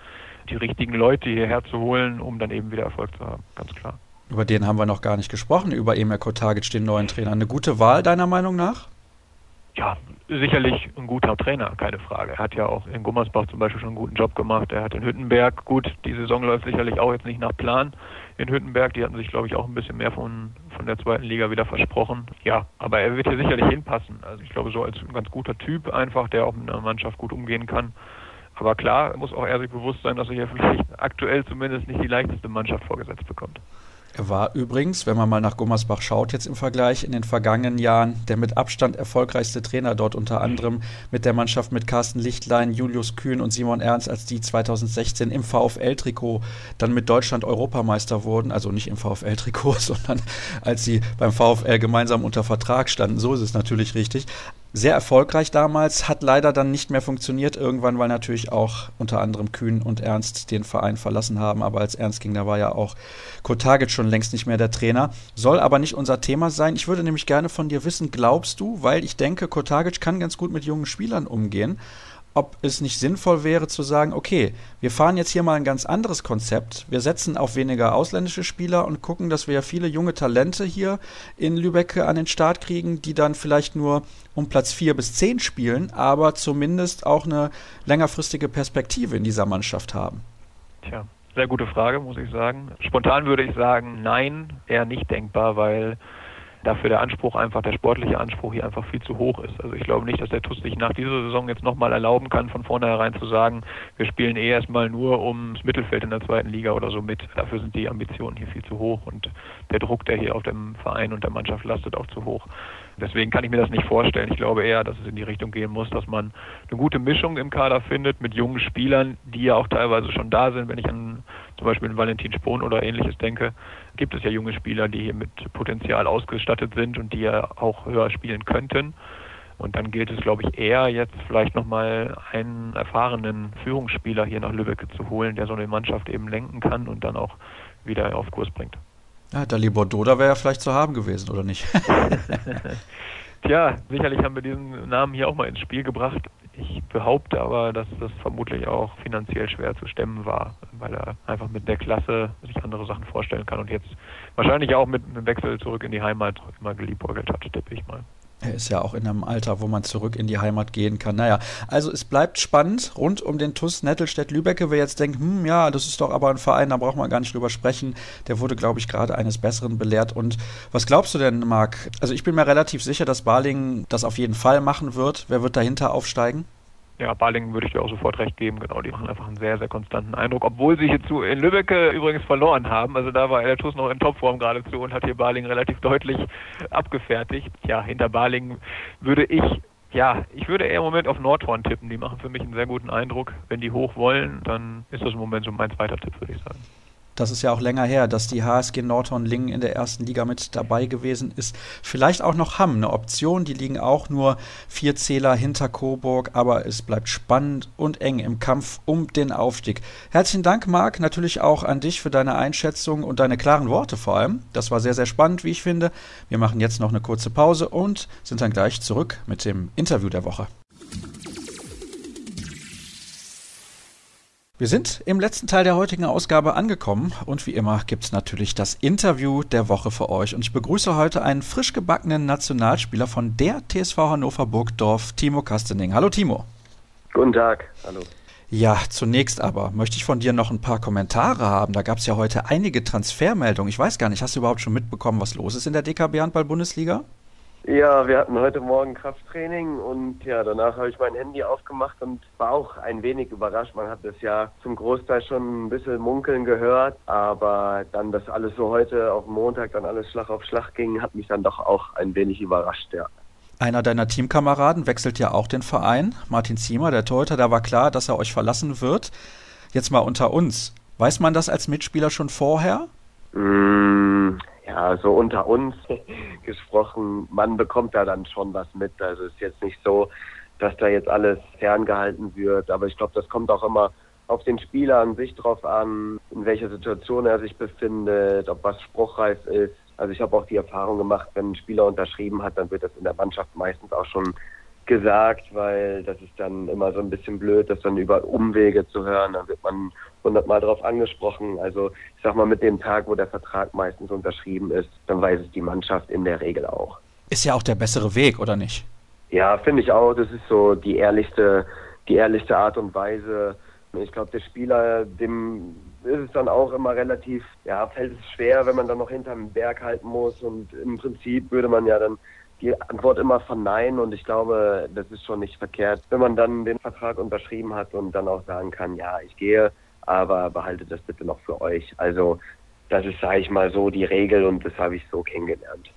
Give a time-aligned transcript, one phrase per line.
[0.49, 3.99] die richtigen Leute hierher zu holen, um dann eben wieder Erfolg zu haben, ganz klar.
[4.31, 7.33] Über den haben wir noch gar nicht gesprochen, über Emir Kotagic, den neuen Trainer.
[7.33, 8.87] Eine gute Wahl deiner Meinung nach?
[9.77, 9.97] Ja,
[10.39, 12.33] sicherlich ein guter Trainer, keine Frage.
[12.33, 14.71] Er hat ja auch in Gummersbach zum Beispiel schon einen guten Job gemacht.
[14.73, 17.93] Er hat in Hüttenberg, gut, die Saison läuft sicherlich auch jetzt nicht nach Plan
[18.39, 18.95] in Hüttenberg.
[18.95, 21.65] Die hatten sich, glaube ich, auch ein bisschen mehr von, von der zweiten Liga wieder
[21.65, 22.27] versprochen.
[22.45, 24.21] Ja, aber er wird hier sicherlich hinpassen.
[24.23, 27.19] Also ich glaube, so als ein ganz guter Typ einfach, der auch mit einer Mannschaft
[27.19, 27.93] gut umgehen kann.
[28.55, 32.03] Aber klar, muss auch er sich bewusst sein, dass er hier vielleicht aktuell zumindest nicht
[32.03, 33.59] die leichteste Mannschaft vorgesetzt bekommt.
[34.17, 37.79] Er war übrigens, wenn man mal nach Gummersbach schaut, jetzt im Vergleich in den vergangenen
[37.79, 42.73] Jahren der mit Abstand erfolgreichste Trainer dort unter anderem mit der Mannschaft mit Carsten Lichtlein,
[42.73, 46.43] Julius Kühn und Simon Ernst, als die 2016 im VfL-Trikot
[46.79, 48.51] dann mit Deutschland Europameister wurden.
[48.51, 50.21] Also nicht im VfL-Trikot, sondern
[50.63, 53.19] als sie beim VfL gemeinsam unter Vertrag standen.
[53.19, 54.27] So ist es natürlich richtig
[54.73, 59.51] sehr erfolgreich damals, hat leider dann nicht mehr funktioniert irgendwann, weil natürlich auch unter anderem
[59.51, 61.63] Kühn und Ernst den Verein verlassen haben.
[61.63, 62.95] Aber als Ernst ging, da war ja auch
[63.43, 65.11] Kotagic schon längst nicht mehr der Trainer.
[65.35, 66.77] Soll aber nicht unser Thema sein.
[66.77, 70.37] Ich würde nämlich gerne von dir wissen, glaubst du, weil ich denke, Kotagic kann ganz
[70.37, 71.79] gut mit jungen Spielern umgehen,
[72.35, 75.85] ob es nicht sinnvoll wäre zu sagen, okay, wir fahren jetzt hier mal ein ganz
[75.85, 76.87] anderes Konzept.
[76.89, 81.01] Wir setzen auf weniger ausländische Spieler und gucken, dass wir ja viele junge Talente hier
[81.37, 84.03] in Lübeck an den Start kriegen, die dann vielleicht nur
[84.35, 87.51] um Platz 4 bis 10 spielen, aber zumindest auch eine
[87.85, 90.21] längerfristige Perspektive in dieser Mannschaft haben.
[90.83, 91.05] Tja,
[91.35, 92.71] sehr gute Frage, muss ich sagen.
[92.81, 95.97] Spontan würde ich sagen, nein, eher nicht denkbar, weil
[96.65, 99.59] dafür der Anspruch einfach, der sportliche Anspruch hier einfach viel zu hoch ist.
[99.63, 102.49] Also ich glaube nicht, dass der TUS sich nach dieser Saison jetzt nochmal erlauben kann,
[102.49, 103.63] von vornherein zu sagen,
[103.97, 107.23] wir spielen eh erstmal nur ums Mittelfeld in der zweiten Liga oder so mit.
[107.37, 109.31] Dafür sind die Ambitionen hier viel zu hoch und
[109.71, 112.47] der Druck, der hier auf dem Verein und der Mannschaft lastet, auch zu hoch.
[112.99, 114.31] Deswegen kann ich mir das nicht vorstellen.
[114.31, 116.33] Ich glaube eher, dass es in die Richtung gehen muss, dass man
[116.71, 120.53] eine gute Mischung im Kader findet mit jungen Spielern, die ja auch teilweise schon da
[120.53, 120.69] sind.
[120.69, 121.23] Wenn ich an
[121.57, 123.53] zum Beispiel an Valentin Spohn oder ähnliches denke,
[123.97, 127.87] gibt es ja junge Spieler, die hier mit Potenzial ausgestattet sind und die ja auch
[127.87, 128.95] höher spielen könnten.
[129.59, 134.53] Und dann gilt es, glaube ich, eher jetzt vielleicht nochmal einen erfahrenen Führungsspieler hier nach
[134.53, 137.37] Lübeck zu holen, der so eine Mannschaft eben lenken kann und dann auch
[137.85, 138.77] wieder auf Kurs bringt.
[139.33, 141.65] Ja, Dali Bordeaux, da wäre ja vielleicht zu haben gewesen, oder nicht?
[143.43, 146.21] Tja, sicherlich haben wir diesen Namen hier auch mal ins Spiel gebracht.
[146.53, 151.49] Ich behaupte aber, dass das vermutlich auch finanziell schwer zu stemmen war, weil er einfach
[151.49, 153.89] mit der Klasse sich andere Sachen vorstellen kann und jetzt
[154.35, 158.05] wahrscheinlich auch mit einem Wechsel zurück in die Heimat immer geliebäugelt hat, tippe ich mal.
[158.43, 161.17] Er ist ja auch in einem Alter, wo man zurück in die Heimat gehen kann.
[161.17, 164.71] Naja, also es bleibt spannend rund um den TUS Nettelstedt-Lübecke.
[164.71, 167.21] Wer jetzt denkt, hm, ja, das ist doch aber ein Verein, da braucht man gar
[167.21, 167.95] nicht drüber sprechen.
[168.29, 170.17] Der wurde, glaube ich, gerade eines Besseren belehrt.
[170.17, 170.39] Und
[170.73, 171.91] was glaubst du denn, Marc?
[172.01, 175.27] Also ich bin mir relativ sicher, dass Barling das auf jeden Fall machen wird.
[175.29, 176.47] Wer wird dahinter aufsteigen?
[177.01, 178.61] Ja, Balingen würde ich dir auch sofort recht geben.
[178.61, 180.45] Genau, die machen einfach einen sehr, sehr konstanten Eindruck.
[180.45, 182.95] Obwohl sie hierzu in Lübeck übrigens verloren haben.
[182.97, 186.19] Also da war der TuS noch in Topform geradezu und hat hier Balingen relativ deutlich
[186.71, 187.51] abgefertigt.
[187.67, 188.59] Ja, hinter Balingen
[189.01, 189.43] würde ich
[189.93, 191.89] ja, ich würde eher im Moment auf Nordhorn tippen.
[191.89, 193.33] Die machen für mich einen sehr guten Eindruck.
[193.49, 196.43] Wenn die hoch wollen, dann ist das im Moment so mein zweiter Tipp, würde ich
[196.43, 196.61] sagen.
[197.15, 200.57] Das ist ja auch länger her, dass die HSG Nordhorn-Lingen in der ersten Liga mit
[200.57, 201.55] dabei gewesen ist.
[201.83, 203.45] Vielleicht auch noch Hamm, eine Option.
[203.45, 204.37] Die liegen auch nur
[204.69, 209.83] vier Zähler hinter Coburg, aber es bleibt spannend und eng im Kampf um den Aufstieg.
[210.11, 214.17] Herzlichen Dank, Marc, natürlich auch an dich für deine Einschätzung und deine klaren Worte vor
[214.17, 214.43] allem.
[214.53, 215.93] Das war sehr, sehr spannend, wie ich finde.
[216.29, 220.09] Wir machen jetzt noch eine kurze Pause und sind dann gleich zurück mit dem Interview
[220.09, 220.47] der Woche.
[224.61, 228.55] Wir sind im letzten Teil der heutigen Ausgabe angekommen und wie immer gibt es natürlich
[228.55, 230.35] das Interview der Woche für euch.
[230.35, 235.95] Und ich begrüße heute einen frisch gebackenen Nationalspieler von der TSV Hannover Burgdorf, Timo Kastening.
[235.95, 236.45] Hallo Timo.
[237.15, 238.01] Guten Tag, hallo.
[238.51, 241.73] Ja, zunächst aber möchte ich von dir noch ein paar Kommentare haben.
[241.73, 243.71] Da gab es ja heute einige Transfermeldungen.
[243.71, 246.21] Ich weiß gar nicht, hast du überhaupt schon mitbekommen, was los ist in der DKB
[246.21, 247.05] Handball-Bundesliga?
[247.65, 252.21] Ja, wir hatten heute Morgen Krafttraining und ja, danach habe ich mein Handy aufgemacht und
[252.39, 253.75] war auch ein wenig überrascht.
[253.75, 258.57] Man hat das ja zum Großteil schon ein bisschen munkeln gehört, aber dann, dass alles
[258.57, 261.95] so heute auf Montag dann alles Schlag auf Schlag ging, hat mich dann doch auch
[261.97, 263.07] ein wenig überrascht, ja.
[263.59, 267.91] Einer deiner Teamkameraden wechselt ja auch den Verein, Martin Ziemer, der Torhüter, da war klar,
[267.91, 269.11] dass er euch verlassen wird.
[269.73, 270.75] Jetzt mal unter uns.
[270.97, 272.89] Weiß man das als Mitspieler schon vorher?
[273.33, 274.39] Mmh,
[274.71, 275.75] ja, so unter uns
[276.45, 278.93] gesprochen, man bekommt da dann schon was mit.
[279.03, 280.09] Also es ist jetzt nicht so,
[280.59, 282.71] dass da jetzt alles ferngehalten wird.
[282.71, 283.93] Aber ich glaube, das kommt auch immer
[284.29, 288.81] auf den Spieler an sich drauf an, in welcher Situation er sich befindet, ob was
[288.83, 289.75] spruchreif ist.
[289.97, 292.97] Also ich habe auch die Erfahrung gemacht, wenn ein Spieler unterschrieben hat, dann wird das
[292.97, 294.33] in der Mannschaft meistens auch schon
[294.91, 299.05] gesagt, weil das ist dann immer so ein bisschen blöd, das dann über Umwege zu
[299.05, 299.35] hören.
[299.35, 299.93] Dann wird man
[300.25, 301.61] hundertmal darauf angesprochen.
[301.61, 305.41] Also ich sag mal, mit dem Tag, wo der Vertrag meistens unterschrieben ist, dann weiß
[305.43, 306.99] es die Mannschaft in der Regel auch.
[307.31, 308.85] Ist ja auch der bessere Weg, oder nicht?
[309.31, 310.13] Ja, finde ich auch.
[310.15, 311.65] Das ist so die ehrlichste,
[312.09, 313.55] die ehrlichste Art und Weise.
[313.93, 318.67] Ich glaube, der Spieler, dem ist es dann auch immer relativ, ja, fällt es schwer,
[318.67, 320.43] wenn man dann noch hinterm Berg halten muss.
[320.43, 322.19] Und im Prinzip würde man ja dann
[322.61, 326.65] die Antwort immer verneinen und ich glaube, das ist schon nicht verkehrt, wenn man dann
[326.65, 331.01] den Vertrag unterschrieben hat und dann auch sagen kann, ja, ich gehe, aber behaltet das
[331.03, 331.93] bitte noch für euch.
[331.97, 332.39] Also
[332.89, 335.91] das ist, sage ich mal, so die Regel und das habe ich so kennengelernt.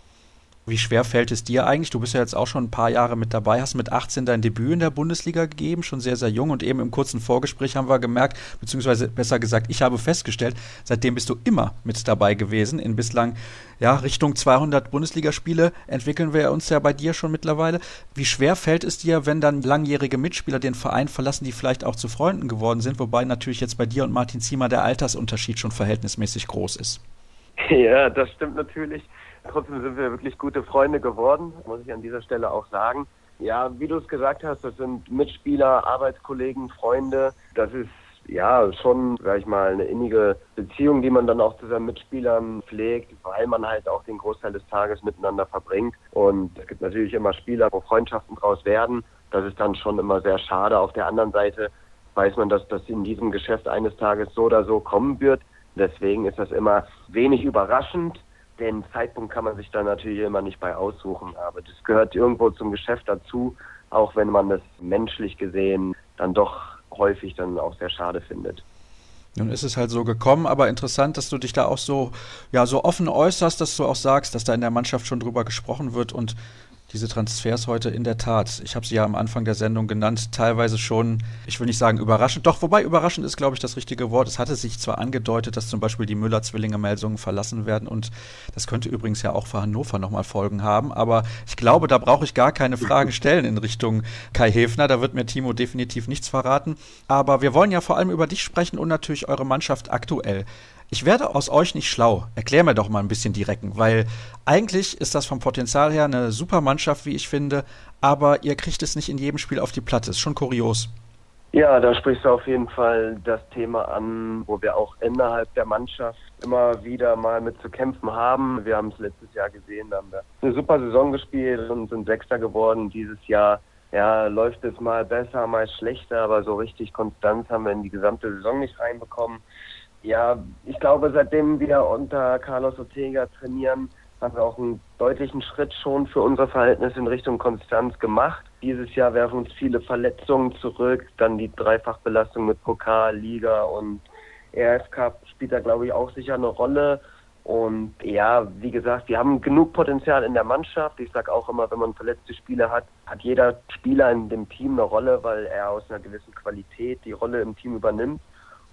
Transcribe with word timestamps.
Wie 0.65 0.77
schwer 0.77 1.03
fällt 1.03 1.29
es 1.31 1.43
dir 1.43 1.67
eigentlich? 1.67 1.89
Du 1.89 1.99
bist 1.99 2.13
ja 2.13 2.21
jetzt 2.21 2.37
auch 2.37 2.47
schon 2.47 2.63
ein 2.63 2.71
paar 2.71 2.89
Jahre 2.89 3.17
mit 3.17 3.33
dabei, 3.33 3.59
hast 3.59 3.75
mit 3.75 3.91
18 3.91 4.25
dein 4.25 4.41
Debüt 4.41 4.71
in 4.71 4.79
der 4.79 4.91
Bundesliga 4.91 5.45
gegeben, 5.45 5.83
schon 5.83 5.99
sehr, 5.99 6.15
sehr 6.15 6.29
jung. 6.29 6.51
Und 6.51 6.63
eben 6.63 6.79
im 6.79 6.89
kurzen 6.89 7.19
Vorgespräch 7.19 7.75
haben 7.75 7.89
wir 7.89 7.99
gemerkt, 7.99 8.37
beziehungsweise 8.61 9.09
besser 9.09 9.39
gesagt, 9.39 9.65
ich 9.69 9.81
habe 9.81 9.97
festgestellt, 9.97 10.55
seitdem 10.85 11.15
bist 11.15 11.29
du 11.29 11.35
immer 11.43 11.73
mit 11.83 12.07
dabei 12.07 12.35
gewesen. 12.35 12.79
In 12.79 12.95
bislang 12.95 13.35
ja, 13.81 13.95
Richtung 13.95 14.37
200 14.37 14.89
Bundesligaspiele 14.89 15.73
entwickeln 15.87 16.33
wir 16.33 16.49
uns 16.49 16.69
ja 16.69 16.79
bei 16.79 16.93
dir 16.93 17.13
schon 17.13 17.33
mittlerweile. 17.33 17.81
Wie 18.15 18.23
schwer 18.23 18.55
fällt 18.55 18.85
es 18.85 18.97
dir, 18.97 19.25
wenn 19.25 19.41
dann 19.41 19.63
langjährige 19.63 20.17
Mitspieler 20.17 20.59
den 20.59 20.75
Verein 20.75 21.09
verlassen, 21.09 21.43
die 21.43 21.51
vielleicht 21.51 21.83
auch 21.83 21.97
zu 21.97 22.07
Freunden 22.07 22.47
geworden 22.47 22.79
sind, 22.79 22.99
wobei 22.99 23.25
natürlich 23.25 23.59
jetzt 23.59 23.77
bei 23.77 23.85
dir 23.85 24.05
und 24.05 24.13
Martin 24.13 24.39
Ziemer 24.39 24.69
der 24.69 24.85
Altersunterschied 24.85 25.59
schon 25.59 25.71
verhältnismäßig 25.71 26.47
groß 26.47 26.77
ist? 26.77 27.01
Ja, 27.69 28.09
das 28.09 28.29
stimmt 28.31 28.55
natürlich. 28.55 29.03
Trotzdem 29.49 29.81
sind 29.81 29.97
wir 29.97 30.11
wirklich 30.11 30.37
gute 30.37 30.63
Freunde 30.63 30.99
geworden, 30.99 31.53
muss 31.65 31.81
ich 31.81 31.91
an 31.91 32.01
dieser 32.01 32.21
Stelle 32.21 32.49
auch 32.49 32.65
sagen. 32.67 33.07
Ja, 33.39 33.71
wie 33.77 33.87
du 33.87 33.97
es 33.97 34.07
gesagt 34.07 34.43
hast, 34.43 34.63
das 34.63 34.75
sind 34.77 35.11
Mitspieler, 35.11 35.85
Arbeitskollegen, 35.85 36.69
Freunde. 36.69 37.33
Das 37.55 37.71
ist 37.73 37.89
ja 38.27 38.71
schon, 38.81 39.17
sag 39.21 39.39
ich 39.39 39.45
mal, 39.45 39.73
eine 39.73 39.83
innige 39.83 40.37
Beziehung, 40.55 41.01
die 41.01 41.09
man 41.09 41.27
dann 41.27 41.41
auch 41.41 41.57
zu 41.57 41.67
seinen 41.67 41.85
Mitspielern 41.85 42.61
pflegt, 42.63 43.13
weil 43.23 43.47
man 43.47 43.67
halt 43.67 43.87
auch 43.89 44.03
den 44.03 44.17
Großteil 44.17 44.53
des 44.53 44.65
Tages 44.67 45.03
miteinander 45.03 45.45
verbringt. 45.45 45.95
Und 46.11 46.57
es 46.57 46.67
gibt 46.67 46.81
natürlich 46.81 47.13
immer 47.13 47.33
Spieler, 47.33 47.67
wo 47.71 47.81
Freundschaften 47.81 48.35
draus 48.37 48.63
werden. 48.63 49.03
Das 49.31 49.43
ist 49.43 49.59
dann 49.59 49.75
schon 49.75 49.99
immer 49.99 50.21
sehr 50.21 50.39
schade. 50.39 50.79
Auf 50.79 50.93
der 50.93 51.07
anderen 51.07 51.31
Seite 51.31 51.69
weiß 52.15 52.37
man, 52.37 52.47
dass 52.47 52.65
das 52.69 52.87
in 52.87 53.03
diesem 53.03 53.31
Geschäft 53.31 53.67
eines 53.67 53.95
Tages 53.97 54.33
so 54.33 54.43
oder 54.43 54.63
so 54.63 54.79
kommen 54.79 55.19
wird. 55.19 55.41
Deswegen 55.75 56.25
ist 56.25 56.37
das 56.37 56.51
immer 56.51 56.85
wenig 57.09 57.43
überraschend 57.43 58.19
den 58.63 58.83
Zeitpunkt 58.93 59.33
kann 59.33 59.43
man 59.43 59.55
sich 59.57 59.69
da 59.71 59.83
natürlich 59.83 60.19
immer 60.19 60.41
nicht 60.41 60.59
bei 60.59 60.75
aussuchen, 60.75 61.35
aber 61.35 61.61
das 61.61 61.75
gehört 61.83 62.15
irgendwo 62.15 62.49
zum 62.49 62.71
Geschäft 62.71 63.03
dazu, 63.07 63.55
auch 63.89 64.15
wenn 64.15 64.29
man 64.29 64.49
das 64.49 64.61
menschlich 64.79 65.37
gesehen 65.37 65.95
dann 66.17 66.33
doch 66.33 66.61
häufig 66.91 67.35
dann 67.35 67.59
auch 67.59 67.77
sehr 67.77 67.89
schade 67.89 68.21
findet. 68.21 68.63
Nun 69.35 69.49
ist 69.49 69.63
es 69.63 69.77
halt 69.77 69.89
so 69.89 70.03
gekommen, 70.03 70.45
aber 70.45 70.69
interessant, 70.69 71.17
dass 71.17 71.29
du 71.29 71.39
dich 71.39 71.53
da 71.53 71.65
auch 71.65 71.79
so, 71.79 72.11
ja, 72.51 72.65
so 72.65 72.83
offen 72.83 73.09
äußerst, 73.09 73.59
dass 73.59 73.75
du 73.75 73.85
auch 73.85 73.95
sagst, 73.95 74.35
dass 74.35 74.43
da 74.43 74.53
in 74.53 74.61
der 74.61 74.69
Mannschaft 74.69 75.07
schon 75.07 75.19
drüber 75.19 75.43
gesprochen 75.43 75.93
wird 75.93 76.13
und 76.13 76.35
diese 76.93 77.07
Transfers 77.07 77.67
heute 77.67 77.89
in 77.89 78.03
der 78.03 78.17
Tat, 78.17 78.61
ich 78.63 78.75
habe 78.75 78.85
sie 78.85 78.95
ja 78.95 79.03
am 79.03 79.15
Anfang 79.15 79.45
der 79.45 79.55
Sendung 79.55 79.87
genannt, 79.87 80.31
teilweise 80.31 80.77
schon, 80.77 81.23
ich 81.47 81.59
will 81.59 81.65
nicht 81.65 81.77
sagen 81.79 81.97
überraschend, 81.97 82.45
doch, 82.45 82.61
wobei 82.61 82.83
überraschend 82.83 83.25
ist, 83.25 83.35
glaube 83.35 83.55
ich, 83.55 83.59
das 83.59 83.75
richtige 83.75 84.11
Wort. 84.11 84.27
Es 84.27 84.37
hatte 84.37 84.55
sich 84.55 84.79
zwar 84.79 84.99
angedeutet, 84.99 85.57
dass 85.57 85.67
zum 85.67 85.79
Beispiel 85.79 86.05
die 86.05 86.15
Müller-Zwillinge 86.15 86.77
Melsungen 86.77 87.17
verlassen 87.17 87.65
werden 87.65 87.87
und 87.87 88.11
das 88.53 88.67
könnte 88.67 88.89
übrigens 88.89 89.23
ja 89.23 89.33
auch 89.33 89.47
für 89.47 89.61
Hannover 89.61 89.97
nochmal 89.97 90.23
Folgen 90.23 90.61
haben, 90.61 90.93
aber 90.93 91.23
ich 91.47 91.55
glaube, 91.55 91.87
da 91.87 91.97
brauche 91.97 92.25
ich 92.25 92.33
gar 92.33 92.51
keine 92.51 92.77
Frage 92.77 93.11
stellen 93.11 93.45
in 93.45 93.57
Richtung 93.57 94.03
Kai 94.31 94.51
Häfner, 94.51 94.87
da 94.87 95.01
wird 95.01 95.15
mir 95.15 95.25
Timo 95.25 95.53
definitiv 95.53 96.07
nichts 96.07 96.27
verraten. 96.27 96.75
Aber 97.07 97.41
wir 97.41 97.53
wollen 97.53 97.71
ja 97.71 97.81
vor 97.81 97.97
allem 97.97 98.11
über 98.11 98.27
dich 98.27 98.43
sprechen 98.43 98.77
und 98.77 98.87
natürlich 98.87 99.27
eure 99.27 99.45
Mannschaft 99.45 99.91
aktuell. 99.91 100.45
Ich 100.93 101.05
werde 101.05 101.33
aus 101.33 101.49
euch 101.49 101.73
nicht 101.73 101.89
schlau. 101.89 102.25
Erklär 102.35 102.63
mir 102.63 102.75
doch 102.75 102.87
mal 102.87 102.99
ein 102.99 103.07
bisschen 103.07 103.33
die 103.33 103.41
Recken, 103.41 103.79
weil 103.79 104.05
eigentlich 104.45 105.01
ist 105.01 105.15
das 105.15 105.25
vom 105.25 105.39
Potenzial 105.39 105.91
her 105.91 106.05
eine 106.05 106.31
super 106.31 106.61
Mannschaft, 106.61 107.07
wie 107.07 107.15
ich 107.15 107.27
finde, 107.27 107.63
aber 107.99 108.43
ihr 108.43 108.55
kriegt 108.55 108.83
es 108.83 108.95
nicht 108.95 109.09
in 109.09 109.17
jedem 109.17 109.39
Spiel 109.39 109.59
auf 109.59 109.71
die 109.71 109.81
Platte. 109.81 110.11
Ist 110.11 110.19
schon 110.19 110.35
kurios. 110.35 110.89
Ja, 111.51 111.79
da 111.79 111.95
sprichst 111.95 112.23
du 112.23 112.29
auf 112.29 112.45
jeden 112.45 112.69
Fall 112.69 113.19
das 113.23 113.41
Thema 113.55 113.85
an, 113.85 114.43
wo 114.45 114.61
wir 114.61 114.77
auch 114.77 114.95
innerhalb 115.01 115.51
der 115.55 115.65
Mannschaft 115.65 116.19
immer 116.43 116.83
wieder 116.83 117.15
mal 117.15 117.41
mit 117.41 117.59
zu 117.63 117.71
kämpfen 117.71 118.11
haben. 118.11 118.63
Wir 118.63 118.77
haben 118.77 118.89
es 118.89 118.99
letztes 118.99 119.33
Jahr 119.33 119.49
gesehen, 119.49 119.89
da 119.89 119.97
haben 119.97 120.11
wir 120.11 120.21
eine 120.43 120.53
super 120.53 120.77
Saison 120.77 121.11
gespielt 121.11 121.71
und 121.71 121.89
sind 121.89 122.05
Sechster 122.05 122.37
geworden. 122.37 122.91
Dieses 122.91 123.17
Jahr 123.25 123.61
ja, 123.91 124.27
läuft 124.27 124.63
es 124.63 124.79
mal 124.79 125.05
besser, 125.05 125.47
mal 125.47 125.67
schlechter, 125.67 126.21
aber 126.21 126.43
so 126.43 126.53
richtig 126.53 126.93
Konstanz 126.93 127.49
haben 127.49 127.65
wir 127.65 127.71
in 127.71 127.81
die 127.81 127.89
gesamte 127.89 128.31
Saison 128.31 128.59
nicht 128.59 128.79
reinbekommen. 128.79 129.39
Ja, 130.03 130.37
ich 130.65 130.77
glaube, 130.81 131.11
seitdem 131.13 131.61
wir 131.61 131.81
unter 131.85 132.37
Carlos 132.39 132.77
Ortega 132.77 133.25
trainieren, 133.39 133.89
haben 134.19 134.35
wir 134.35 134.43
auch 134.43 134.57
einen 134.57 134.81
deutlichen 134.97 135.41
Schritt 135.41 135.73
schon 135.81 136.07
für 136.07 136.21
unser 136.21 136.49
Verhältnis 136.49 136.95
in 136.97 137.07
Richtung 137.07 137.37
Konstanz 137.37 137.97
gemacht. 137.99 138.43
Dieses 138.61 138.93
Jahr 138.95 139.13
werfen 139.13 139.39
uns 139.39 139.53
viele 139.53 139.79
Verletzungen 139.79 140.53
zurück, 140.57 141.07
dann 141.17 141.37
die 141.37 141.49
Dreifachbelastung 141.55 142.47
mit 142.47 142.61
Pokal, 142.63 143.15
Liga 143.15 143.63
und 143.63 144.01
RF 144.53 144.91
Cup 144.91 145.21
spielt 145.25 145.53
da, 145.53 145.61
glaube 145.61 145.85
ich, 145.85 145.93
auch 145.93 146.11
sicher 146.11 146.35
eine 146.35 146.47
Rolle. 146.47 146.99
Und 147.45 147.93
ja, 148.03 148.45
wie 148.59 148.71
gesagt, 148.71 149.07
wir 149.07 149.17
haben 149.17 149.39
genug 149.39 149.71
Potenzial 149.71 150.23
in 150.23 150.33
der 150.33 150.43
Mannschaft. 150.43 150.99
Ich 150.99 151.11
sage 151.13 151.31
auch 151.31 151.47
immer, 151.47 151.71
wenn 151.71 151.79
man 151.79 151.93
verletzte 151.93 152.33
Spieler 152.33 152.69
hat, 152.69 152.85
hat 153.05 153.21
jeder 153.21 153.59
Spieler 153.69 154.11
in 154.11 154.27
dem 154.27 154.49
Team 154.49 154.73
eine 154.73 154.83
Rolle, 154.83 155.23
weil 155.23 155.45
er 155.45 155.69
aus 155.69 155.89
einer 155.89 155.99
gewissen 155.99 156.35
Qualität 156.35 156.99
die 157.05 157.13
Rolle 157.13 157.41
im 157.41 157.55
Team 157.55 157.75
übernimmt 157.75 158.19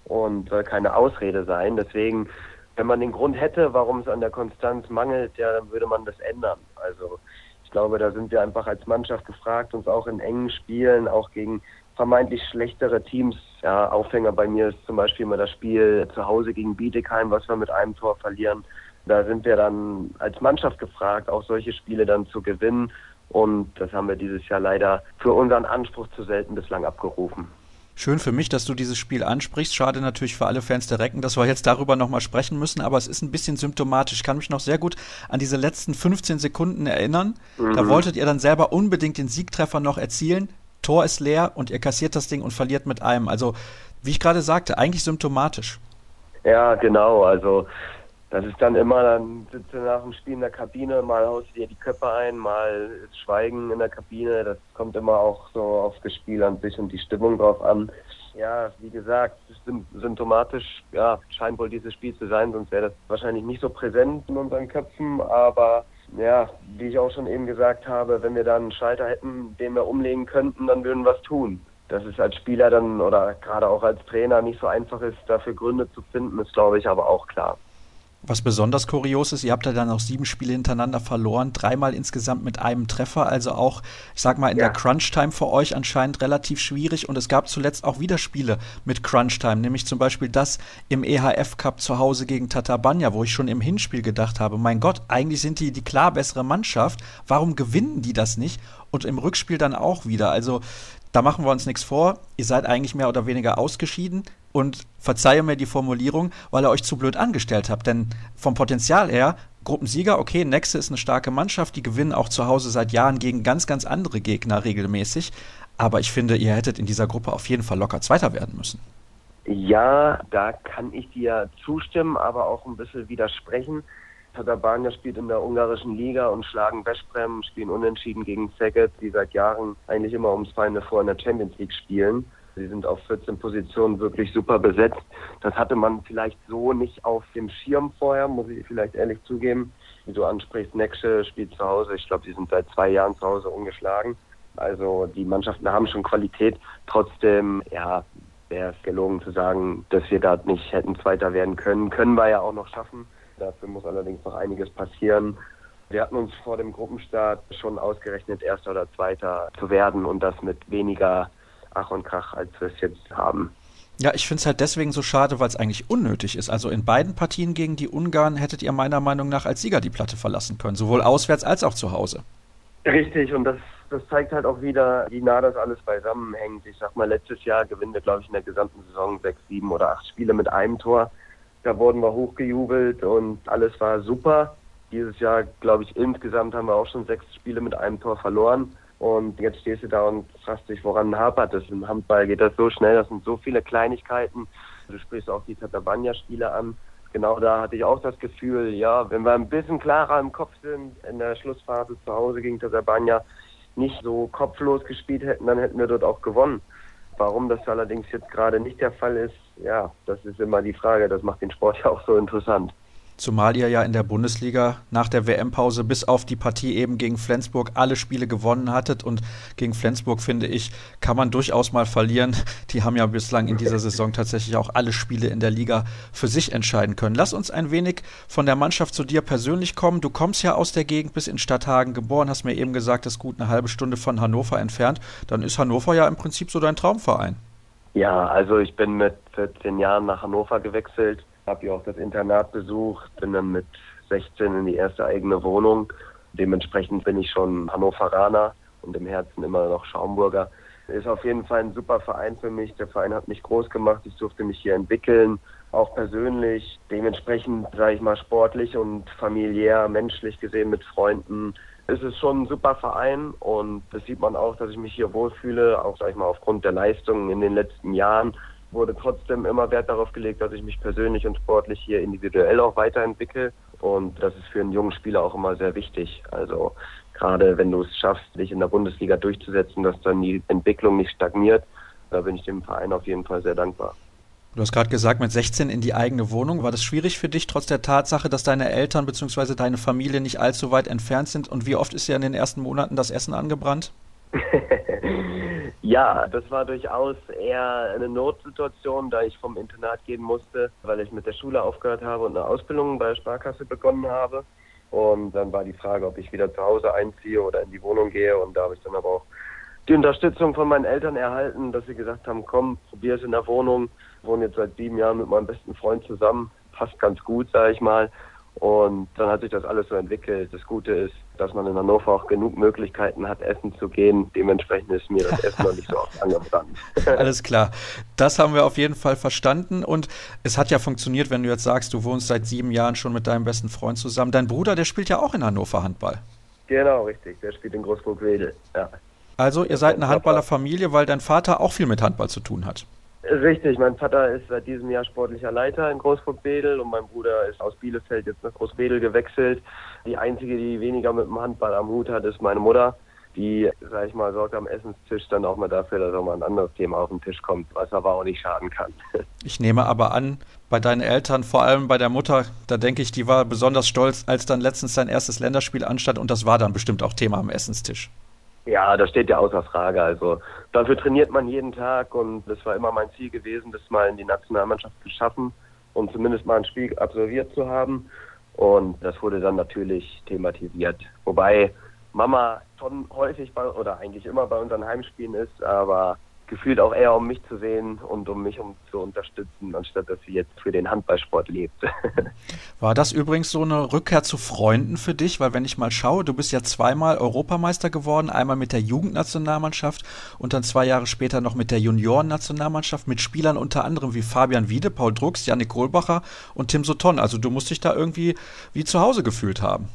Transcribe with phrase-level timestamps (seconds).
[0.05, 1.77] und soll keine Ausrede sein.
[1.77, 2.29] Deswegen,
[2.77, 6.05] wenn man den Grund hätte, warum es an der Konstanz mangelt, ja, dann würde man
[6.05, 6.59] das ändern.
[6.77, 7.19] Also
[7.65, 11.31] ich glaube, da sind wir einfach als Mannschaft gefragt, uns auch in engen Spielen, auch
[11.31, 11.63] gegen
[11.95, 13.37] vermeintlich schlechtere Teams.
[13.63, 17.49] Ja, Aufhänger bei mir ist zum Beispiel immer das Spiel zu Hause gegen Bietigheim, was
[17.49, 18.65] wir mit einem Tor verlieren.
[19.07, 22.91] Da sind wir dann als Mannschaft gefragt, auch solche Spiele dann zu gewinnen.
[23.29, 27.47] Und das haben wir dieses Jahr leider für unseren Anspruch zu selten bislang abgerufen.
[28.01, 29.77] Schön für mich, dass du dieses Spiel ansprichst.
[29.77, 32.97] Schade natürlich für alle Fans der Recken, dass wir jetzt darüber nochmal sprechen müssen, aber
[32.97, 34.15] es ist ein bisschen symptomatisch.
[34.15, 34.97] Ich kann mich noch sehr gut
[35.29, 37.35] an diese letzten 15 Sekunden erinnern.
[37.59, 37.77] Mhm.
[37.77, 40.49] Da wolltet ihr dann selber unbedingt den Siegtreffer noch erzielen.
[40.81, 43.29] Tor ist leer und ihr kassiert das Ding und verliert mit einem.
[43.29, 43.53] Also,
[44.03, 45.79] wie ich gerade sagte, eigentlich symptomatisch.
[46.43, 47.25] Ja, genau.
[47.25, 47.67] Also,
[48.31, 51.49] das ist dann immer, dann sitzt du nach dem Spiel in der Kabine, mal haust
[51.51, 54.45] du dir die Köpfe ein, mal ist Schweigen in der Kabine.
[54.45, 57.91] Das kommt immer auch so auf das Spiel an sich und die Stimmung drauf an.
[58.35, 59.37] Ja, wie gesagt,
[59.93, 64.23] symptomatisch, ja, scheint wohl dieses Spiel zu sein, sonst wäre das wahrscheinlich nicht so präsent
[64.29, 65.21] in unseren Köpfen.
[65.21, 65.85] Aber
[66.17, 69.75] ja, wie ich auch schon eben gesagt habe, wenn wir dann einen Schalter hätten, den
[69.75, 71.61] wir umlegen könnten, dann würden wir es tun.
[71.89, 75.55] Dass es als Spieler dann oder gerade auch als Trainer nicht so einfach ist, dafür
[75.55, 77.59] Gründe zu finden, ist glaube ich aber auch klar.
[78.23, 82.45] Was besonders kurios ist, ihr habt ja dann auch sieben Spiele hintereinander verloren, dreimal insgesamt
[82.45, 83.83] mit einem Treffer, also auch,
[84.15, 84.65] ich sag mal, in ja.
[84.65, 87.09] der Crunch-Time für euch anscheinend relativ schwierig.
[87.09, 90.59] Und es gab zuletzt auch wieder Spiele mit Crunch-Time, nämlich zum Beispiel das
[90.91, 94.81] im EHF Cup zu Hause gegen Tatabanya, wo ich schon im Hinspiel gedacht habe, mein
[94.81, 97.01] Gott, eigentlich sind die die klar bessere Mannschaft.
[97.27, 98.61] Warum gewinnen die das nicht?
[98.91, 100.31] Und im Rückspiel dann auch wieder.
[100.31, 100.61] Also
[101.13, 102.19] da machen wir uns nichts vor.
[102.37, 106.83] Ihr seid eigentlich mehr oder weniger ausgeschieden und verzeihe mir die Formulierung, weil ihr euch
[106.83, 107.87] zu blöd angestellt habt.
[107.87, 112.47] Denn vom Potenzial her, Gruppensieger, okay, Nexe ist eine starke Mannschaft, die gewinnen auch zu
[112.47, 115.33] Hause seit Jahren gegen ganz, ganz andere Gegner regelmäßig.
[115.77, 118.81] Aber ich finde, ihr hättet in dieser Gruppe auf jeden Fall locker Zweiter werden müssen.
[119.47, 123.83] Ja, da kann ich dir zustimmen, aber auch ein bisschen widersprechen.
[124.35, 129.33] Tatabania spielt in der ungarischen Liga und schlagen Veszprem, spielen unentschieden gegen Szeged, die seit
[129.33, 132.25] Jahren eigentlich immer ums Final Four in der Champions League spielen.
[132.61, 135.01] Sie sind auf 14 Positionen wirklich super besetzt.
[135.41, 139.73] Das hatte man vielleicht so nicht auf dem Schirm vorher, muss ich vielleicht ehrlich zugeben.
[140.05, 141.95] Wie du ansprichst, Nexe spielt zu Hause.
[141.95, 144.15] Ich glaube, sie sind seit zwei Jahren zu Hause ungeschlagen.
[144.57, 146.61] Also die Mannschaften haben schon Qualität.
[146.87, 148.05] Trotzdem, ja,
[148.51, 151.89] wäre es gelogen zu sagen, dass wir da nicht hätten Zweiter werden können.
[151.89, 153.07] Können wir ja auch noch schaffen.
[153.39, 155.39] Dafür muss allerdings noch einiges passieren.
[155.89, 160.41] Wir hatten uns vor dem Gruppenstart schon ausgerechnet, Erster oder Zweiter zu werden und das
[160.43, 161.31] mit weniger
[161.75, 163.51] Ach und Krach, als wir es jetzt haben.
[163.99, 166.49] Ja, ich finde es halt deswegen so schade, weil es eigentlich unnötig ist.
[166.49, 169.91] Also in beiden Partien gegen die Ungarn hättet ihr meiner Meinung nach als Sieger die
[169.91, 172.23] Platte verlassen können, sowohl auswärts als auch zu Hause.
[172.87, 173.59] Richtig, und das,
[173.91, 176.65] das zeigt halt auch wieder, wie nah das alles beisammenhängt.
[176.65, 179.71] Ich sag mal, letztes Jahr gewinnen wir, glaube ich, in der gesamten Saison sechs, sieben
[179.71, 181.11] oder acht Spiele mit einem Tor.
[181.63, 184.57] Da wurden wir hochgejubelt und alles war super.
[184.91, 188.73] Dieses Jahr, glaube ich, insgesamt haben wir auch schon sechs Spiele mit einem Tor verloren.
[189.01, 191.67] Und jetzt stehst du da und fragst dich, woran hapert es?
[191.71, 194.47] Im Handball geht das so schnell, das sind so viele Kleinigkeiten.
[194.89, 196.77] Du sprichst auch die Tatabanya-Spiele an.
[197.15, 200.53] Genau da hatte ich auch das Gefühl, ja, wenn wir ein bisschen klarer im Kopf
[200.63, 203.25] sind, in der Schlussphase zu Hause gegen Tatabanya
[203.75, 206.61] nicht so kopflos gespielt hätten, dann hätten wir dort auch gewonnen.
[207.17, 209.35] Warum das allerdings jetzt gerade nicht der Fall ist,
[209.65, 211.09] ja, das ist immer die Frage.
[211.09, 212.75] Das macht den Sport ja auch so interessant.
[213.21, 217.19] Zumal ihr ja in der Bundesliga nach der WM-Pause bis auf die Partie eben gegen
[217.19, 219.05] Flensburg alle Spiele gewonnen hattet.
[219.05, 219.21] Und
[219.57, 222.35] gegen Flensburg, finde ich, kann man durchaus mal verlieren.
[222.71, 226.29] Die haben ja bislang in dieser Saison tatsächlich auch alle Spiele in der Liga für
[226.29, 227.15] sich entscheiden können.
[227.15, 230.01] Lass uns ein wenig von der Mannschaft zu dir persönlich kommen.
[230.01, 233.17] Du kommst ja aus der Gegend, bis in Stadthagen geboren, hast mir eben gesagt, das
[233.17, 234.99] ist gut eine halbe Stunde von Hannover entfernt.
[235.27, 237.37] Dann ist Hannover ja im Prinzip so dein Traumverein.
[237.93, 242.53] Ja, also ich bin mit 14 Jahren nach Hannover gewechselt, habe ja auch das Internat
[242.53, 243.67] besucht, bin dann mit
[244.09, 245.93] 16 in die erste eigene Wohnung.
[246.33, 250.51] Dementsprechend bin ich schon Hannoveraner und im Herzen immer noch Schaumburger.
[250.89, 252.75] Ist auf jeden Fall ein super Verein für mich.
[252.75, 254.03] Der Verein hat mich groß gemacht.
[254.05, 255.39] Ich durfte mich hier entwickeln,
[255.71, 256.81] auch persönlich.
[256.91, 261.55] Dementsprechend, sage ich mal, sportlich und familiär, menschlich gesehen mit Freunden
[261.91, 265.13] ist es schon ein super Verein und das sieht man auch, dass ich mich hier
[265.13, 268.37] wohlfühle, auch sag ich mal aufgrund der Leistungen in den letzten Jahren
[268.73, 272.77] wurde trotzdem immer Wert darauf gelegt, dass ich mich persönlich und sportlich hier individuell auch
[272.77, 276.23] weiterentwickle und das ist für einen jungen Spieler auch immer sehr wichtig.
[276.31, 276.73] Also
[277.15, 281.11] gerade wenn du es schaffst, dich in der Bundesliga durchzusetzen, dass dann die Entwicklung nicht
[281.11, 281.65] stagniert,
[282.11, 283.95] da bin ich dem Verein auf jeden Fall sehr dankbar.
[284.57, 286.65] Du hast gerade gesagt, mit 16 in die eigene Wohnung.
[286.65, 289.55] War das schwierig für dich, trotz der Tatsache, dass deine Eltern bzw.
[289.55, 291.49] deine Familie nicht allzu weit entfernt sind?
[291.49, 293.93] Und wie oft ist dir in den ersten Monaten das Essen angebrannt?
[295.83, 301.11] ja, das war durchaus eher eine Notsituation, da ich vom Internat gehen musste, weil ich
[301.11, 304.45] mit der Schule aufgehört habe und eine Ausbildung bei der Sparkasse begonnen habe.
[304.91, 308.11] Und dann war die Frage, ob ich wieder zu Hause einziehe oder in die Wohnung
[308.11, 308.37] gehe.
[308.37, 309.23] Und da habe ich dann aber auch
[309.89, 313.47] die Unterstützung von meinen Eltern erhalten, dass sie gesagt haben, komm, probier es in der
[313.47, 313.89] Wohnung.
[314.23, 316.51] Ich wohne jetzt seit sieben Jahren mit meinem besten Freund zusammen.
[316.73, 318.11] Passt ganz gut, sage ich mal.
[318.57, 320.53] Und dann hat sich das alles so entwickelt.
[320.53, 324.31] Das Gute ist, dass man in Hannover auch genug Möglichkeiten hat, essen zu gehen.
[324.35, 326.77] Dementsprechend ist mir das Essen noch nicht so oft angebrannt.
[327.07, 327.71] Alles klar.
[328.17, 329.83] Das haben wir auf jeden Fall verstanden.
[329.83, 330.09] Und
[330.43, 333.27] es hat ja funktioniert, wenn du jetzt sagst, du wohnst seit sieben Jahren schon mit
[333.27, 334.33] deinem besten Freund zusammen.
[334.33, 336.19] Dein Bruder, der spielt ja auch in Hannover Handball.
[336.67, 337.41] Genau, richtig.
[337.41, 338.55] Der spielt in Großburg-Wedel.
[338.77, 338.91] Ja.
[339.37, 342.85] Also ihr seid eine Handballerfamilie, weil dein Vater auch viel mit Handball zu tun hat.
[343.23, 347.61] Richtig, mein Vater ist seit diesem Jahr sportlicher Leiter in Großburg-Bedel und mein Bruder ist
[347.61, 349.63] aus Bielefeld jetzt nach Großbedel gewechselt.
[350.07, 352.97] Die einzige, die weniger mit dem Handball am Hut hat, ist meine Mutter.
[353.37, 356.43] Die, sag ich mal, sorgt am Essenstisch dann auch mal dafür, dass auch mal ein
[356.43, 358.93] anderes Thema auf den Tisch kommt, was aber auch nicht schaden kann.
[359.43, 360.37] Ich nehme aber an,
[360.69, 364.25] bei deinen Eltern, vor allem bei der Mutter, da denke ich, die war besonders stolz,
[364.27, 367.49] als dann letztens sein erstes Länderspiel anstand und das war dann bestimmt auch Thema am
[367.49, 368.11] Essenstisch.
[368.67, 370.03] Ja, das steht ja außer Frage.
[370.03, 370.41] Also
[370.73, 374.17] dafür trainiert man jeden Tag und das war immer mein Ziel gewesen, das mal in
[374.17, 375.53] die Nationalmannschaft zu schaffen.
[375.95, 378.09] und zumindest mal ein Spiel absolviert zu haben.
[378.55, 381.01] Und das wurde dann natürlich thematisiert.
[381.25, 381.73] Wobei
[382.13, 386.17] Mama schon häufig bei, oder eigentlich immer bei unseren Heimspielen ist, aber
[386.51, 390.19] gefühlt auch eher um mich zu sehen und um mich um zu unterstützen, anstatt dass
[390.27, 391.81] sie jetzt für den Handballsport lebt.
[392.81, 395.39] War das übrigens so eine Rückkehr zu Freunden für dich?
[395.39, 400.03] Weil wenn ich mal schaue, du bist ja zweimal Europameister geworden, einmal mit der Jugendnationalmannschaft
[400.39, 404.69] und dann zwei Jahre später noch mit der Juniorennationalmannschaft mit Spielern unter anderem wie Fabian
[404.69, 406.23] Wiede, Paul Drucks, Janik Kohlbacher
[406.55, 407.21] und Tim Soton.
[407.21, 408.35] Also du musst dich da irgendwie
[408.73, 409.89] wie zu Hause gefühlt haben.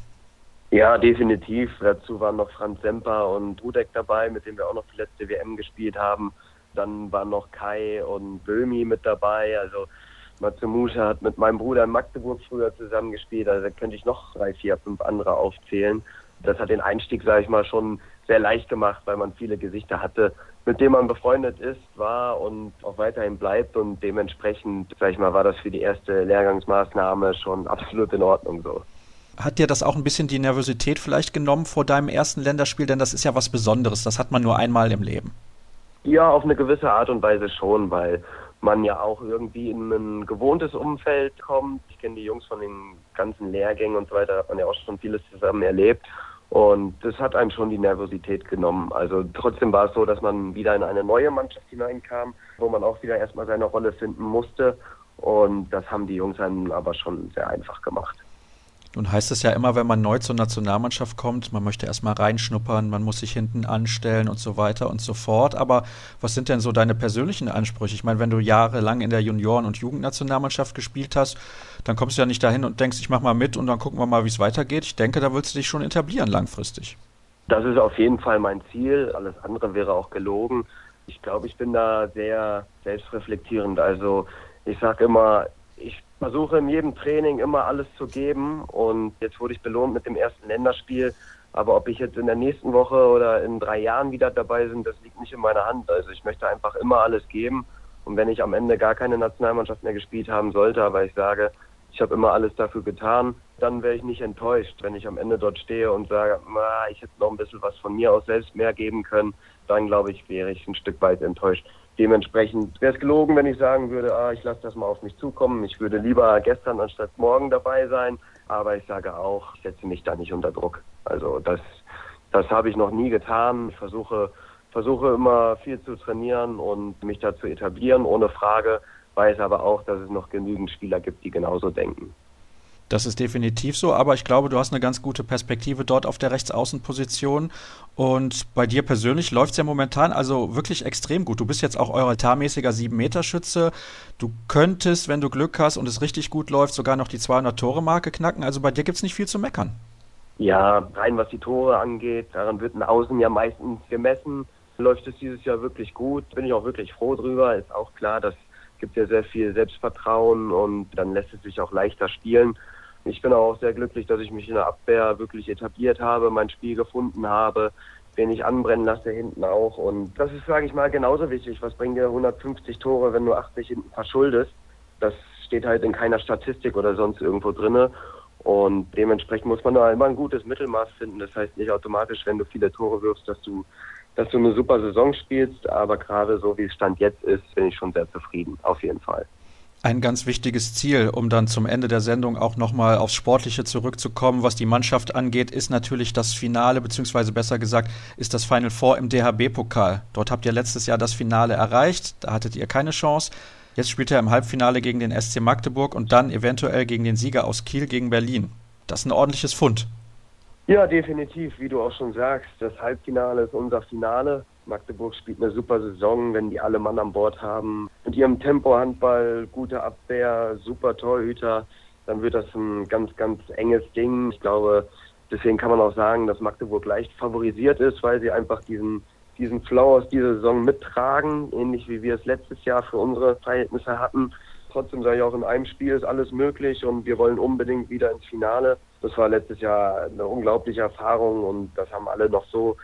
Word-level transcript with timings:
Ja, 0.70 0.98
definitiv. 0.98 1.70
Dazu 1.80 2.18
waren 2.18 2.36
noch 2.36 2.50
Franz 2.50 2.80
Semper 2.82 3.28
und 3.28 3.62
Rudek 3.62 3.88
dabei, 3.92 4.28
mit 4.30 4.46
dem 4.46 4.56
wir 4.56 4.68
auch 4.68 4.74
noch 4.74 4.84
die 4.92 4.98
letzte 4.98 5.28
WM 5.28 5.56
gespielt 5.56 5.96
haben. 5.96 6.32
Dann 6.74 7.10
waren 7.12 7.30
noch 7.30 7.50
Kai 7.52 8.04
und 8.04 8.44
Böhmi 8.44 8.84
mit 8.84 9.06
dabei. 9.06 9.58
Also 9.58 9.86
Matze 10.40 10.66
Muscha 10.66 11.08
hat 11.08 11.22
mit 11.22 11.38
meinem 11.38 11.58
Bruder 11.58 11.84
in 11.84 11.90
Magdeburg 11.90 12.40
früher 12.48 12.74
zusammengespielt. 12.76 13.48
Also 13.48 13.62
da 13.62 13.70
könnte 13.70 13.96
ich 13.96 14.04
noch 14.04 14.34
drei, 14.34 14.52
vier, 14.54 14.76
fünf 14.78 15.00
andere 15.00 15.36
aufzählen. 15.36 16.02
Das 16.42 16.58
hat 16.58 16.68
den 16.68 16.80
Einstieg, 16.80 17.22
sage 17.22 17.44
ich 17.44 17.48
mal, 17.48 17.64
schon 17.64 18.00
sehr 18.26 18.40
leicht 18.40 18.68
gemacht, 18.68 19.02
weil 19.06 19.16
man 19.16 19.32
viele 19.34 19.56
Gesichter 19.56 20.02
hatte, 20.02 20.32
mit 20.66 20.80
denen 20.80 20.92
man 20.92 21.06
befreundet 21.06 21.60
ist, 21.60 21.80
war 21.94 22.40
und 22.40 22.72
auch 22.82 22.98
weiterhin 22.98 23.38
bleibt. 23.38 23.76
Und 23.76 24.02
dementsprechend, 24.02 24.94
sage 24.98 25.12
ich 25.12 25.18
mal, 25.18 25.32
war 25.32 25.44
das 25.44 25.56
für 25.58 25.70
die 25.70 25.80
erste 25.80 26.24
Lehrgangsmaßnahme 26.24 27.34
schon 27.34 27.66
absolut 27.68 28.12
in 28.12 28.22
Ordnung 28.22 28.62
so. 28.62 28.82
Hat 29.38 29.58
dir 29.58 29.66
das 29.66 29.82
auch 29.82 29.96
ein 29.96 30.04
bisschen 30.04 30.28
die 30.28 30.38
Nervosität 30.38 30.98
vielleicht 30.98 31.34
genommen 31.34 31.66
vor 31.66 31.84
deinem 31.84 32.08
ersten 32.08 32.40
Länderspiel? 32.40 32.86
Denn 32.86 32.98
das 32.98 33.12
ist 33.12 33.24
ja 33.24 33.34
was 33.34 33.48
Besonderes. 33.48 34.02
Das 34.02 34.18
hat 34.18 34.30
man 34.30 34.42
nur 34.42 34.56
einmal 34.56 34.90
im 34.92 35.02
Leben. 35.02 35.32
Ja, 36.04 36.30
auf 36.30 36.44
eine 36.44 36.56
gewisse 36.56 36.90
Art 36.90 37.10
und 37.10 37.22
Weise 37.22 37.48
schon, 37.48 37.90
weil 37.90 38.22
man 38.60 38.84
ja 38.84 39.00
auch 39.00 39.20
irgendwie 39.20 39.70
in 39.70 39.90
ein 39.90 40.26
gewohntes 40.26 40.74
Umfeld 40.74 41.40
kommt. 41.42 41.80
Ich 41.88 41.98
kenne 41.98 42.14
die 42.14 42.24
Jungs 42.24 42.44
von 42.46 42.60
den 42.60 42.96
ganzen 43.14 43.52
Lehrgängen 43.52 43.96
und 43.96 44.08
so 44.08 44.14
weiter, 44.14 44.38
hat 44.38 44.48
man 44.48 44.58
ja 44.58 44.66
auch 44.66 44.74
schon 44.84 44.98
vieles 44.98 45.20
zusammen 45.30 45.62
erlebt. 45.62 46.06
Und 46.48 46.94
das 47.02 47.16
hat 47.18 47.34
einem 47.34 47.50
schon 47.50 47.70
die 47.70 47.78
Nervosität 47.78 48.48
genommen. 48.48 48.92
Also 48.92 49.24
trotzdem 49.34 49.72
war 49.72 49.86
es 49.86 49.94
so, 49.94 50.04
dass 50.04 50.22
man 50.22 50.54
wieder 50.54 50.74
in 50.76 50.82
eine 50.82 51.02
neue 51.02 51.30
Mannschaft 51.30 51.66
hineinkam, 51.68 52.34
wo 52.58 52.68
man 52.68 52.84
auch 52.84 53.02
wieder 53.02 53.16
erstmal 53.16 53.46
seine 53.46 53.64
Rolle 53.64 53.92
finden 53.92 54.22
musste. 54.22 54.78
Und 55.18 55.70
das 55.70 55.84
haben 55.90 56.06
die 56.06 56.14
Jungs 56.14 56.38
einem 56.38 56.70
aber 56.70 56.94
schon 56.94 57.30
sehr 57.34 57.48
einfach 57.48 57.82
gemacht. 57.82 58.16
Nun 58.96 59.12
heißt 59.12 59.30
es 59.30 59.42
ja 59.42 59.52
immer, 59.52 59.74
wenn 59.74 59.86
man 59.86 60.00
neu 60.00 60.18
zur 60.20 60.34
Nationalmannschaft 60.34 61.18
kommt, 61.18 61.52
man 61.52 61.62
möchte 61.62 61.84
erstmal 61.84 62.14
reinschnuppern, 62.14 62.88
man 62.88 63.02
muss 63.02 63.20
sich 63.20 63.32
hinten 63.32 63.66
anstellen 63.66 64.26
und 64.26 64.38
so 64.38 64.56
weiter 64.56 64.88
und 64.88 65.02
so 65.02 65.12
fort. 65.12 65.54
Aber 65.54 65.82
was 66.22 66.34
sind 66.34 66.48
denn 66.48 66.60
so 66.60 66.72
deine 66.72 66.94
persönlichen 66.94 67.50
Ansprüche? 67.50 67.94
Ich 67.94 68.04
meine, 68.04 68.20
wenn 68.20 68.30
du 68.30 68.38
jahrelang 68.38 69.02
in 69.02 69.10
der 69.10 69.20
Junioren- 69.20 69.66
und 69.66 69.76
Jugendnationalmannschaft 69.76 70.74
gespielt 70.74 71.14
hast, 71.14 71.36
dann 71.84 71.94
kommst 71.94 72.16
du 72.16 72.22
ja 72.22 72.26
nicht 72.26 72.42
dahin 72.42 72.64
und 72.64 72.80
denkst, 72.80 72.98
ich 72.98 73.10
mach 73.10 73.20
mal 73.20 73.34
mit 73.34 73.58
und 73.58 73.66
dann 73.66 73.78
gucken 73.78 73.98
wir 73.98 74.06
mal, 74.06 74.24
wie 74.24 74.28
es 74.28 74.38
weitergeht. 74.38 74.86
Ich 74.86 74.96
denke, 74.96 75.20
da 75.20 75.30
willst 75.34 75.54
du 75.54 75.58
dich 75.58 75.66
schon 75.66 75.82
etablieren 75.82 76.30
langfristig. 76.30 76.96
Das 77.48 77.66
ist 77.66 77.76
auf 77.76 77.98
jeden 77.98 78.18
Fall 78.18 78.38
mein 78.38 78.62
Ziel. 78.72 79.12
Alles 79.14 79.34
andere 79.42 79.74
wäre 79.74 79.92
auch 79.92 80.08
gelogen. 80.08 80.64
Ich 81.06 81.20
glaube, 81.20 81.48
ich 81.48 81.56
bin 81.56 81.74
da 81.74 82.08
sehr 82.14 82.66
selbstreflektierend. 82.82 83.78
Also 83.78 84.26
ich 84.64 84.78
sage 84.78 85.04
immer, 85.04 85.44
versuche 86.18 86.58
in 86.58 86.68
jedem 86.68 86.94
Training 86.94 87.38
immer 87.38 87.64
alles 87.64 87.86
zu 87.98 88.06
geben 88.06 88.62
und 88.64 89.14
jetzt 89.20 89.38
wurde 89.40 89.54
ich 89.54 89.60
belohnt 89.60 89.94
mit 89.94 90.06
dem 90.06 90.16
ersten 90.16 90.48
Länderspiel. 90.48 91.14
Aber 91.52 91.76
ob 91.76 91.88
ich 91.88 91.98
jetzt 91.98 92.16
in 92.16 92.26
der 92.26 92.34
nächsten 92.34 92.72
Woche 92.72 93.08
oder 93.08 93.42
in 93.42 93.60
drei 93.60 93.78
Jahren 93.78 94.10
wieder 94.10 94.30
dabei 94.30 94.66
bin, 94.66 94.84
das 94.84 94.94
liegt 95.02 95.18
nicht 95.18 95.32
in 95.32 95.40
meiner 95.40 95.64
Hand. 95.64 95.90
Also 95.90 96.10
ich 96.10 96.22
möchte 96.24 96.46
einfach 96.46 96.74
immer 96.76 97.00
alles 97.00 97.26
geben. 97.28 97.64
Und 98.04 98.16
wenn 98.16 98.28
ich 98.28 98.42
am 98.42 98.52
Ende 98.54 98.76
gar 98.76 98.94
keine 98.94 99.16
Nationalmannschaft 99.16 99.82
mehr 99.82 99.94
gespielt 99.94 100.28
haben 100.28 100.52
sollte, 100.52 100.82
aber 100.82 101.04
ich 101.04 101.14
sage, 101.14 101.50
ich 101.92 102.00
habe 102.02 102.14
immer 102.14 102.32
alles 102.32 102.54
dafür 102.56 102.82
getan, 102.82 103.34
dann 103.58 103.82
wäre 103.82 103.94
ich 103.94 104.02
nicht 104.02 104.20
enttäuscht. 104.20 104.76
Wenn 104.82 104.94
ich 104.94 105.08
am 105.08 105.16
Ende 105.16 105.38
dort 105.38 105.58
stehe 105.58 105.90
und 105.90 106.08
sage, 106.08 106.38
ich 106.90 107.00
hätte 107.00 107.12
noch 107.18 107.30
ein 107.30 107.38
bisschen 107.38 107.62
was 107.62 107.76
von 107.78 107.96
mir 107.96 108.12
aus 108.12 108.26
selbst 108.26 108.54
mehr 108.54 108.74
geben 108.74 109.02
können, 109.02 109.32
dann 109.66 109.86
glaube 109.86 110.10
ich, 110.12 110.28
wäre 110.28 110.50
ich 110.50 110.68
ein 110.68 110.74
Stück 110.74 111.00
weit 111.00 111.22
enttäuscht. 111.22 111.66
Dementsprechend 111.98 112.78
wäre 112.80 112.92
es 112.92 113.00
gelogen, 113.00 113.36
wenn 113.36 113.46
ich 113.46 113.56
sagen 113.56 113.90
würde, 113.90 114.14
ah, 114.14 114.32
ich 114.32 114.42
lasse 114.44 114.60
das 114.62 114.74
mal 114.74 114.86
auf 114.86 115.02
mich 115.02 115.16
zukommen. 115.16 115.64
Ich 115.64 115.80
würde 115.80 115.96
lieber 115.96 116.40
gestern 116.40 116.78
anstatt 116.78 117.10
morgen 117.16 117.48
dabei 117.48 117.86
sein. 117.88 118.18
Aber 118.48 118.76
ich 118.76 118.84
sage 118.86 119.16
auch, 119.16 119.54
ich 119.54 119.62
setze 119.62 119.86
mich 119.86 120.02
da 120.02 120.14
nicht 120.14 120.32
unter 120.32 120.52
Druck. 120.52 120.82
Also 121.04 121.38
das, 121.38 121.60
das 122.32 122.48
habe 122.50 122.68
ich 122.68 122.76
noch 122.76 122.90
nie 122.90 123.08
getan. 123.08 123.70
Ich 123.70 123.76
versuche, 123.76 124.30
versuche 124.72 125.14
immer 125.14 125.56
viel 125.56 125.80
zu 125.82 125.96
trainieren 125.96 126.58
und 126.58 127.02
mich 127.02 127.18
da 127.18 127.34
zu 127.34 127.46
etablieren, 127.46 128.04
ohne 128.04 128.28
Frage. 128.28 128.80
Weiß 129.14 129.40
aber 129.40 129.62
auch, 129.62 129.82
dass 129.84 129.98
es 130.00 130.10
noch 130.10 130.28
genügend 130.28 130.70
Spieler 130.70 131.00
gibt, 131.00 131.24
die 131.24 131.30
genauso 131.30 131.70
denken. 131.70 132.14
Das 132.88 133.04
ist 133.04 133.18
definitiv 133.18 133.76
so, 133.76 133.92
aber 133.92 134.14
ich 134.14 134.22
glaube, 134.22 134.48
du 134.48 134.58
hast 134.58 134.72
eine 134.72 134.78
ganz 134.78 135.02
gute 135.02 135.24
Perspektive 135.24 135.84
dort 135.84 136.06
auf 136.06 136.18
der 136.18 136.30
Rechtsaußenposition. 136.30 137.50
Und 137.96 138.54
bei 138.54 138.66
dir 138.66 138.82
persönlich 138.82 139.32
läuft 139.32 139.52
es 139.52 139.56
ja 139.56 139.64
momentan 139.64 140.12
also 140.12 140.54
wirklich 140.54 140.84
extrem 140.84 141.24
gut. 141.24 141.40
Du 141.40 141.46
bist 141.46 141.62
jetzt 141.62 141.76
auch 141.76 141.90
euratarmäßiger 141.90 142.70
7-Meter-Schütze. 142.70 143.72
Du 144.18 144.30
könntest, 144.46 145.08
wenn 145.08 145.20
du 145.20 145.30
Glück 145.30 145.58
hast 145.58 145.78
und 145.78 145.88
es 145.88 146.00
richtig 146.00 146.30
gut 146.30 146.50
läuft, 146.50 146.74
sogar 146.74 146.94
noch 146.94 147.08
die 147.08 147.18
200-Tore-Marke 147.18 148.12
knacken. 148.12 148.44
Also 148.44 148.60
bei 148.60 148.70
dir 148.70 148.84
gibt 148.84 148.96
es 148.96 149.02
nicht 149.02 149.14
viel 149.14 149.26
zu 149.26 149.40
meckern. 149.40 149.72
Ja, 150.38 150.88
rein 150.94 151.16
was 151.16 151.28
die 151.30 151.38
Tore 151.38 151.78
angeht, 151.78 152.28
daran 152.34 152.60
wird 152.60 152.74
ein 152.74 152.82
Außen 152.82 153.18
ja 153.18 153.28
meistens 153.28 153.80
gemessen. 153.88 154.46
Läuft 154.78 155.06
es 155.08 155.14
dieses 155.18 155.42
Jahr 155.44 155.62
wirklich 155.62 155.94
gut, 155.94 156.28
bin 156.34 156.44
ich 156.44 156.52
auch 156.52 156.64
wirklich 156.64 156.92
froh 156.92 157.16
drüber. 157.16 157.56
Ist 157.56 157.74
auch 157.74 157.94
klar, 157.94 158.20
dass 158.20 158.34
gibt 158.78 158.96
ja 158.96 159.06
sehr 159.06 159.24
viel 159.24 159.52
Selbstvertrauen 159.54 160.50
und 160.50 160.88
dann 160.94 161.14
lässt 161.14 161.32
es 161.32 161.42
sich 161.42 161.60
auch 161.60 161.72
leichter 161.72 162.08
spielen. 162.08 162.58
Ich 163.06 163.22
bin 163.22 163.32
auch 163.32 163.58
sehr 163.60 163.72
glücklich, 163.72 164.06
dass 164.06 164.20
ich 164.20 164.32
mich 164.32 164.48
in 164.48 164.54
der 164.54 164.66
Abwehr 164.66 165.18
wirklich 165.20 165.48
etabliert 165.48 166.00
habe, 166.00 166.28
mein 166.28 166.50
Spiel 166.50 166.74
gefunden 166.74 167.26
habe, 167.26 167.70
den 168.16 168.30
ich 168.30 168.44
anbrennen 168.44 168.84
lasse 168.84 169.12
hinten 169.12 169.44
auch. 169.44 169.78
Und 169.78 170.18
das 170.18 170.32
ist, 170.32 170.44
sage 170.46 170.66
ich 170.66 170.74
mal, 170.74 170.90
genauso 170.90 171.30
wichtig. 171.30 171.62
Was 171.62 171.74
bringen 171.74 171.94
dir 171.94 172.06
150 172.06 172.78
Tore, 172.78 173.12
wenn 173.12 173.24
du 173.24 173.34
80 173.34 173.68
hinten 173.68 173.90
verschuldest? 173.92 174.50
Das 174.98 175.14
steht 175.44 175.64
halt 175.64 175.84
in 175.84 175.92
keiner 175.92 176.18
Statistik 176.18 176.76
oder 176.76 176.96
sonst 176.96 177.20
irgendwo 177.20 177.52
drinne. 177.52 177.92
Und 178.40 178.90
dementsprechend 178.96 179.46
muss 179.46 179.62
man 179.62 179.74
da 179.74 179.92
immer 179.92 180.06
ein 180.06 180.16
gutes 180.16 180.44
Mittelmaß 180.44 180.88
finden. 180.98 181.20
Das 181.20 181.34
heißt 181.34 181.56
nicht 181.56 181.70
automatisch, 181.70 182.26
wenn 182.26 182.38
du 182.38 182.44
viele 182.44 182.72
Tore 182.72 183.02
wirfst, 183.02 183.28
dass 183.28 183.40
du, 183.42 183.64
dass 184.16 184.28
du 184.30 184.38
eine 184.38 184.52
super 184.52 184.80
Saison 184.80 185.14
spielst. 185.14 185.68
Aber 185.68 185.96
gerade 185.96 186.38
so 186.38 186.58
wie 186.58 186.64
es 186.64 186.74
Stand 186.74 186.98
jetzt 186.98 187.22
ist, 187.22 187.54
bin 187.54 187.66
ich 187.66 187.76
schon 187.76 187.92
sehr 187.92 188.10
zufrieden. 188.10 188.58
Auf 188.62 188.82
jeden 188.82 189.00
Fall 189.00 189.26
ein 189.86 190.00
ganz 190.00 190.26
wichtiges 190.26 190.74
Ziel, 190.74 191.08
um 191.08 191.28
dann 191.28 191.46
zum 191.46 191.64
Ende 191.64 191.86
der 191.86 192.00
Sendung 192.00 192.36
auch 192.36 192.56
nochmal 192.56 192.98
aufs 192.98 193.14
Sportliche 193.14 193.62
zurückzukommen, 193.62 194.42
was 194.42 194.56
die 194.56 194.66
Mannschaft 194.66 195.14
angeht, 195.14 195.52
ist 195.52 195.70
natürlich 195.70 196.12
das 196.12 196.34
Finale, 196.34 196.80
beziehungsweise 196.80 197.30
besser 197.30 197.60
gesagt, 197.60 197.90
ist 198.16 198.34
das 198.34 198.44
Final 198.44 198.70
Four 198.70 198.98
im 198.98 199.08
DHB-Pokal. 199.08 200.02
Dort 200.12 200.32
habt 200.32 200.44
ihr 200.44 200.50
letztes 200.50 200.86
Jahr 200.86 200.98
das 200.98 201.12
Finale 201.12 201.54
erreicht, 201.54 202.16
da 202.20 202.32
hattet 202.32 202.56
ihr 202.56 202.66
keine 202.66 202.90
Chance. 202.90 203.30
Jetzt 203.76 203.90
spielt 203.90 204.10
er 204.10 204.18
im 204.18 204.30
Halbfinale 204.30 204.80
gegen 204.80 204.98
den 204.98 205.12
SC 205.12 205.40
Magdeburg 205.40 205.94
und 205.94 206.10
dann 206.10 206.30
eventuell 206.30 206.84
gegen 206.84 207.04
den 207.04 207.14
Sieger 207.14 207.46
aus 207.46 207.64
Kiel 207.64 207.86
gegen 207.86 208.10
Berlin. 208.10 208.50
Das 208.88 209.00
ist 209.00 209.06
ein 209.06 209.12
ordentliches 209.12 209.52
Fund. 209.52 209.86
Ja, 210.66 210.88
definitiv, 210.88 211.52
wie 211.60 211.68
du 211.68 211.80
auch 211.80 211.92
schon 211.96 212.12
sagst. 212.12 212.50
Das 212.58 212.76
Halbfinale 212.80 213.42
ist 213.42 213.54
unser 213.54 213.82
Finale. 213.82 214.44
Magdeburg 214.66 215.14
spielt 215.14 215.42
eine 215.42 215.52
super 215.52 215.80
Saison, 215.80 216.34
wenn 216.34 216.50
die 216.50 216.60
alle 216.60 216.78
Mann 216.78 216.98
an 216.98 217.12
Bord 217.12 217.40
haben. 217.40 217.88
Mit 218.04 218.16
ihrem 218.16 218.38
Tempo-Handball, 218.38 219.46
gute 219.52 219.82
Abwehr, 219.82 220.58
super 220.64 220.96
Torhüter, 220.96 221.66
dann 222.06 222.22
wird 222.22 222.34
das 222.34 222.46
ein 222.54 222.86
ganz, 222.88 223.14
ganz 223.16 223.40
enges 223.56 223.82
Ding. 223.92 224.32
Ich 224.32 224.40
glaube, 224.40 224.88
deswegen 225.30 225.56
kann 225.56 225.70
man 225.70 225.80
auch 225.80 225.94
sagen, 225.94 226.26
dass 226.26 226.40
Magdeburg 226.40 226.84
leicht 226.84 227.12
favorisiert 227.12 227.80
ist, 227.80 228.02
weil 228.02 228.20
sie 228.20 228.30
einfach 228.30 228.60
diesen, 228.64 229.02
diesen 229.38 229.62
Flow 229.62 229.96
aus 229.96 230.08
dieser 230.08 230.34
Saison 230.34 230.62
mittragen, 230.62 231.52
ähnlich 231.52 231.88
wie 231.88 232.02
wir 232.02 232.16
es 232.16 232.24
letztes 232.24 232.64
Jahr 232.64 232.82
für 232.82 232.98
unsere 232.98 233.36
Verhältnisse 233.36 233.98
hatten. 233.98 234.32
Trotzdem 234.70 235.02
sage 235.02 235.16
ich 235.16 235.22
auch, 235.22 235.34
in 235.34 235.44
einem 235.44 235.64
Spiel 235.64 235.94
ist 235.94 236.04
alles 236.04 236.32
möglich 236.32 236.84
und 236.84 237.06
wir 237.06 237.18
wollen 237.18 237.38
unbedingt 237.38 237.88
wieder 237.88 238.10
ins 238.10 238.24
Finale. 238.26 238.76
Das 239.00 239.16
war 239.16 239.28
letztes 239.28 239.60
Jahr 239.60 240.02
eine 240.02 240.26
unglaubliche 240.26 240.82
Erfahrung 240.82 241.44
und 241.44 241.70
das 241.76 241.90
haben 241.92 242.08
alle 242.08 242.28
noch 242.28 242.44
so 242.46 242.76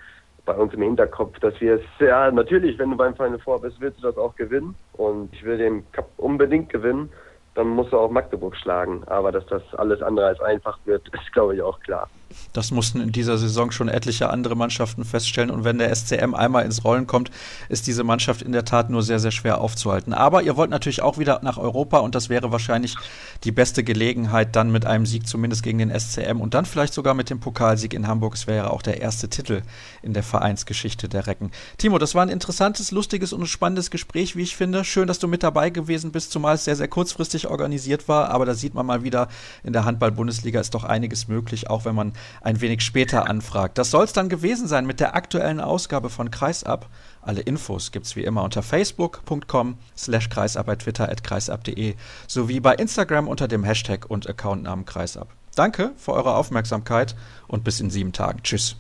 bei 0.45 0.55
uns 0.55 0.75
im 0.75 0.83
Hinterkopf, 0.83 1.39
dass 1.39 1.61
wir 1.61 1.75
es, 1.75 1.83
ja, 2.01 2.31
natürlich, 2.31 2.79
wenn 2.79 2.91
du 2.91 2.97
beim 2.97 3.15
Final 3.15 3.39
Four 3.39 3.61
bist, 3.61 3.81
willst 3.81 3.99
du 3.99 4.09
das 4.09 4.17
auch 4.17 4.35
gewinnen. 4.35 4.75
Und 4.95 5.33
ich 5.33 5.45
will 5.45 5.59
den 5.59 5.91
Cup 5.93 6.09
unbedingt 6.17 6.69
gewinnen. 6.71 7.11
Dann 7.55 7.69
musst 7.69 7.93
du 7.93 7.99
auch 7.99 8.11
Magdeburg 8.11 8.57
schlagen. 8.57 9.03
Aber 9.07 9.31
dass 9.31 9.47
das 9.47 9.63
alles 9.75 10.03
andere 10.03 10.27
als 10.27 10.41
einfach 10.41 10.79
wird, 10.85 11.07
ist, 11.15 11.33
glaube 11.33 11.55
ich, 11.55 11.63
auch 11.63 11.79
klar. 11.81 12.09
Das 12.53 12.71
mussten 12.71 13.01
in 13.01 13.13
dieser 13.13 13.39
Saison 13.39 13.71
schon 13.71 13.89
etliche 13.89 14.31
andere 14.31 14.57
Mannschaften 14.57 15.05
feststellen. 15.05 15.51
Und 15.51 15.65
wenn 15.65 15.79
der 15.79 15.95
SCM 15.95 16.35
einmal 16.35 16.65
ins 16.65 16.85
Rollen 16.85 17.07
kommt, 17.07 17.31
ist 17.69 17.87
diese 17.87 18.05
Mannschaft 18.05 18.43
in 18.43 18.53
der 18.53 18.65
Tat 18.65 18.91
nur 18.91 19.03
sehr, 19.03 19.19
sehr 19.19 19.31
schwer 19.31 19.61
aufzuhalten. 19.61 20.13
Aber 20.13 20.43
ihr 20.43 20.57
wollt 20.57 20.71
natürlich 20.71 21.03
auch 21.03 21.19
wieder 21.19 21.41
nach 21.43 21.59
Europa 21.59 21.99
und 21.99 22.15
das 22.15 22.29
wäre 22.29 22.53
wahrscheinlich 22.53 22.97
die 23.45 23.53
beste 23.53 23.85
Gelegenheit, 23.85 24.55
dann 24.57 24.71
mit 24.71 24.87
einem 24.87 25.07
Sieg 25.07 25.27
zumindest 25.27 25.63
gegen 25.63 25.79
den 25.79 25.91
SCM 25.91 26.41
und 26.41 26.55
dann 26.55 26.65
vielleicht 26.65 26.95
sogar 26.95 27.15
mit 27.15 27.31
dem 27.31 27.41
Pokalsieg 27.41 27.95
in 27.95 28.07
Hamburg. 28.07 28.35
Es 28.35 28.47
wäre 28.47 28.71
auch 28.71 28.83
der 28.83 29.01
erste 29.01 29.29
Titel 29.29 29.63
in 30.03 30.13
der 30.13 30.23
Vereinsgeschichte 30.23 31.09
der 31.09 31.27
Recken. 31.27 31.51
Timo, 31.79 31.99
das 31.99 32.15
war 32.15 32.23
ein 32.23 32.29
interessantes, 32.29 32.91
lustiges 32.91 33.33
und 33.33 33.47
spannendes 33.47 33.91
Gespräch, 33.91 34.37
wie 34.37 34.43
ich 34.43 34.57
finde. 34.57 34.85
Schön, 34.85 35.07
dass 35.07 35.19
du 35.19 35.29
mit 35.29 35.43
dabei 35.43 35.71
gewesen 35.71 36.13
bist, 36.13 36.33
zumal 36.33 36.55
es 36.57 36.65
sehr, 36.65 36.77
sehr 36.77 36.89
kurzfristig 36.89 37.49
organisiert 37.49 38.09
war. 38.09 38.31
Aber 38.31 38.47
da 38.47 38.55
sieht 38.55 38.75
man 38.75 38.87
mal 38.87 39.05
wieder, 39.05 39.29
in 39.65 39.73
der 39.73 39.85
Handball-Bundesliga 39.85 40.61
ist 40.61 40.75
doch 40.75 40.85
einiges 40.85 41.29
möglich, 41.29 41.71
auch 41.71 41.85
wenn 41.85 41.95
man 41.95 42.13
ein 42.41 42.61
wenig 42.61 42.83
später 42.83 43.29
anfragt. 43.29 43.79
Das 43.79 43.91
soll 43.91 44.05
es 44.05 44.13
dann 44.13 44.29
gewesen 44.29 44.69
sein 44.69 44.87
mit 44.87 45.01
der 45.01 45.15
aktuellen 45.15 45.61
Ausgabe 45.61 46.11
von 46.11 46.31
Kreisab. 46.31 46.89
Alle 47.21 47.41
Infos 47.41 47.93
gibt 47.93 48.07
es 48.07 48.17
wie 48.17 48.25
immer 48.25 48.43
unter 48.43 48.63
facebook.com 48.63 49.79
slash 49.97 50.29
kreisab, 50.29 50.67
bei 50.67 50.77
twitter 50.77 51.09
at 51.09 51.23
kreisab.de 51.23 51.95
sowie 52.27 52.61
bei 52.61 52.75
Instagram 52.75 53.29
unter 53.29 53.49
dem 53.49 53.65
Hashtag 53.65 54.09
und 54.09 54.29
Accountnamen 54.29 54.85
Kreisab. 54.85 55.29
Danke 55.55 55.93
für 55.97 56.13
eure 56.13 56.35
Aufmerksamkeit 56.35 57.15
und 57.47 57.65
bis 57.65 57.81
in 57.81 57.91
sieben 57.91 58.13
Tagen. 58.13 58.43
Tschüss. 58.43 58.77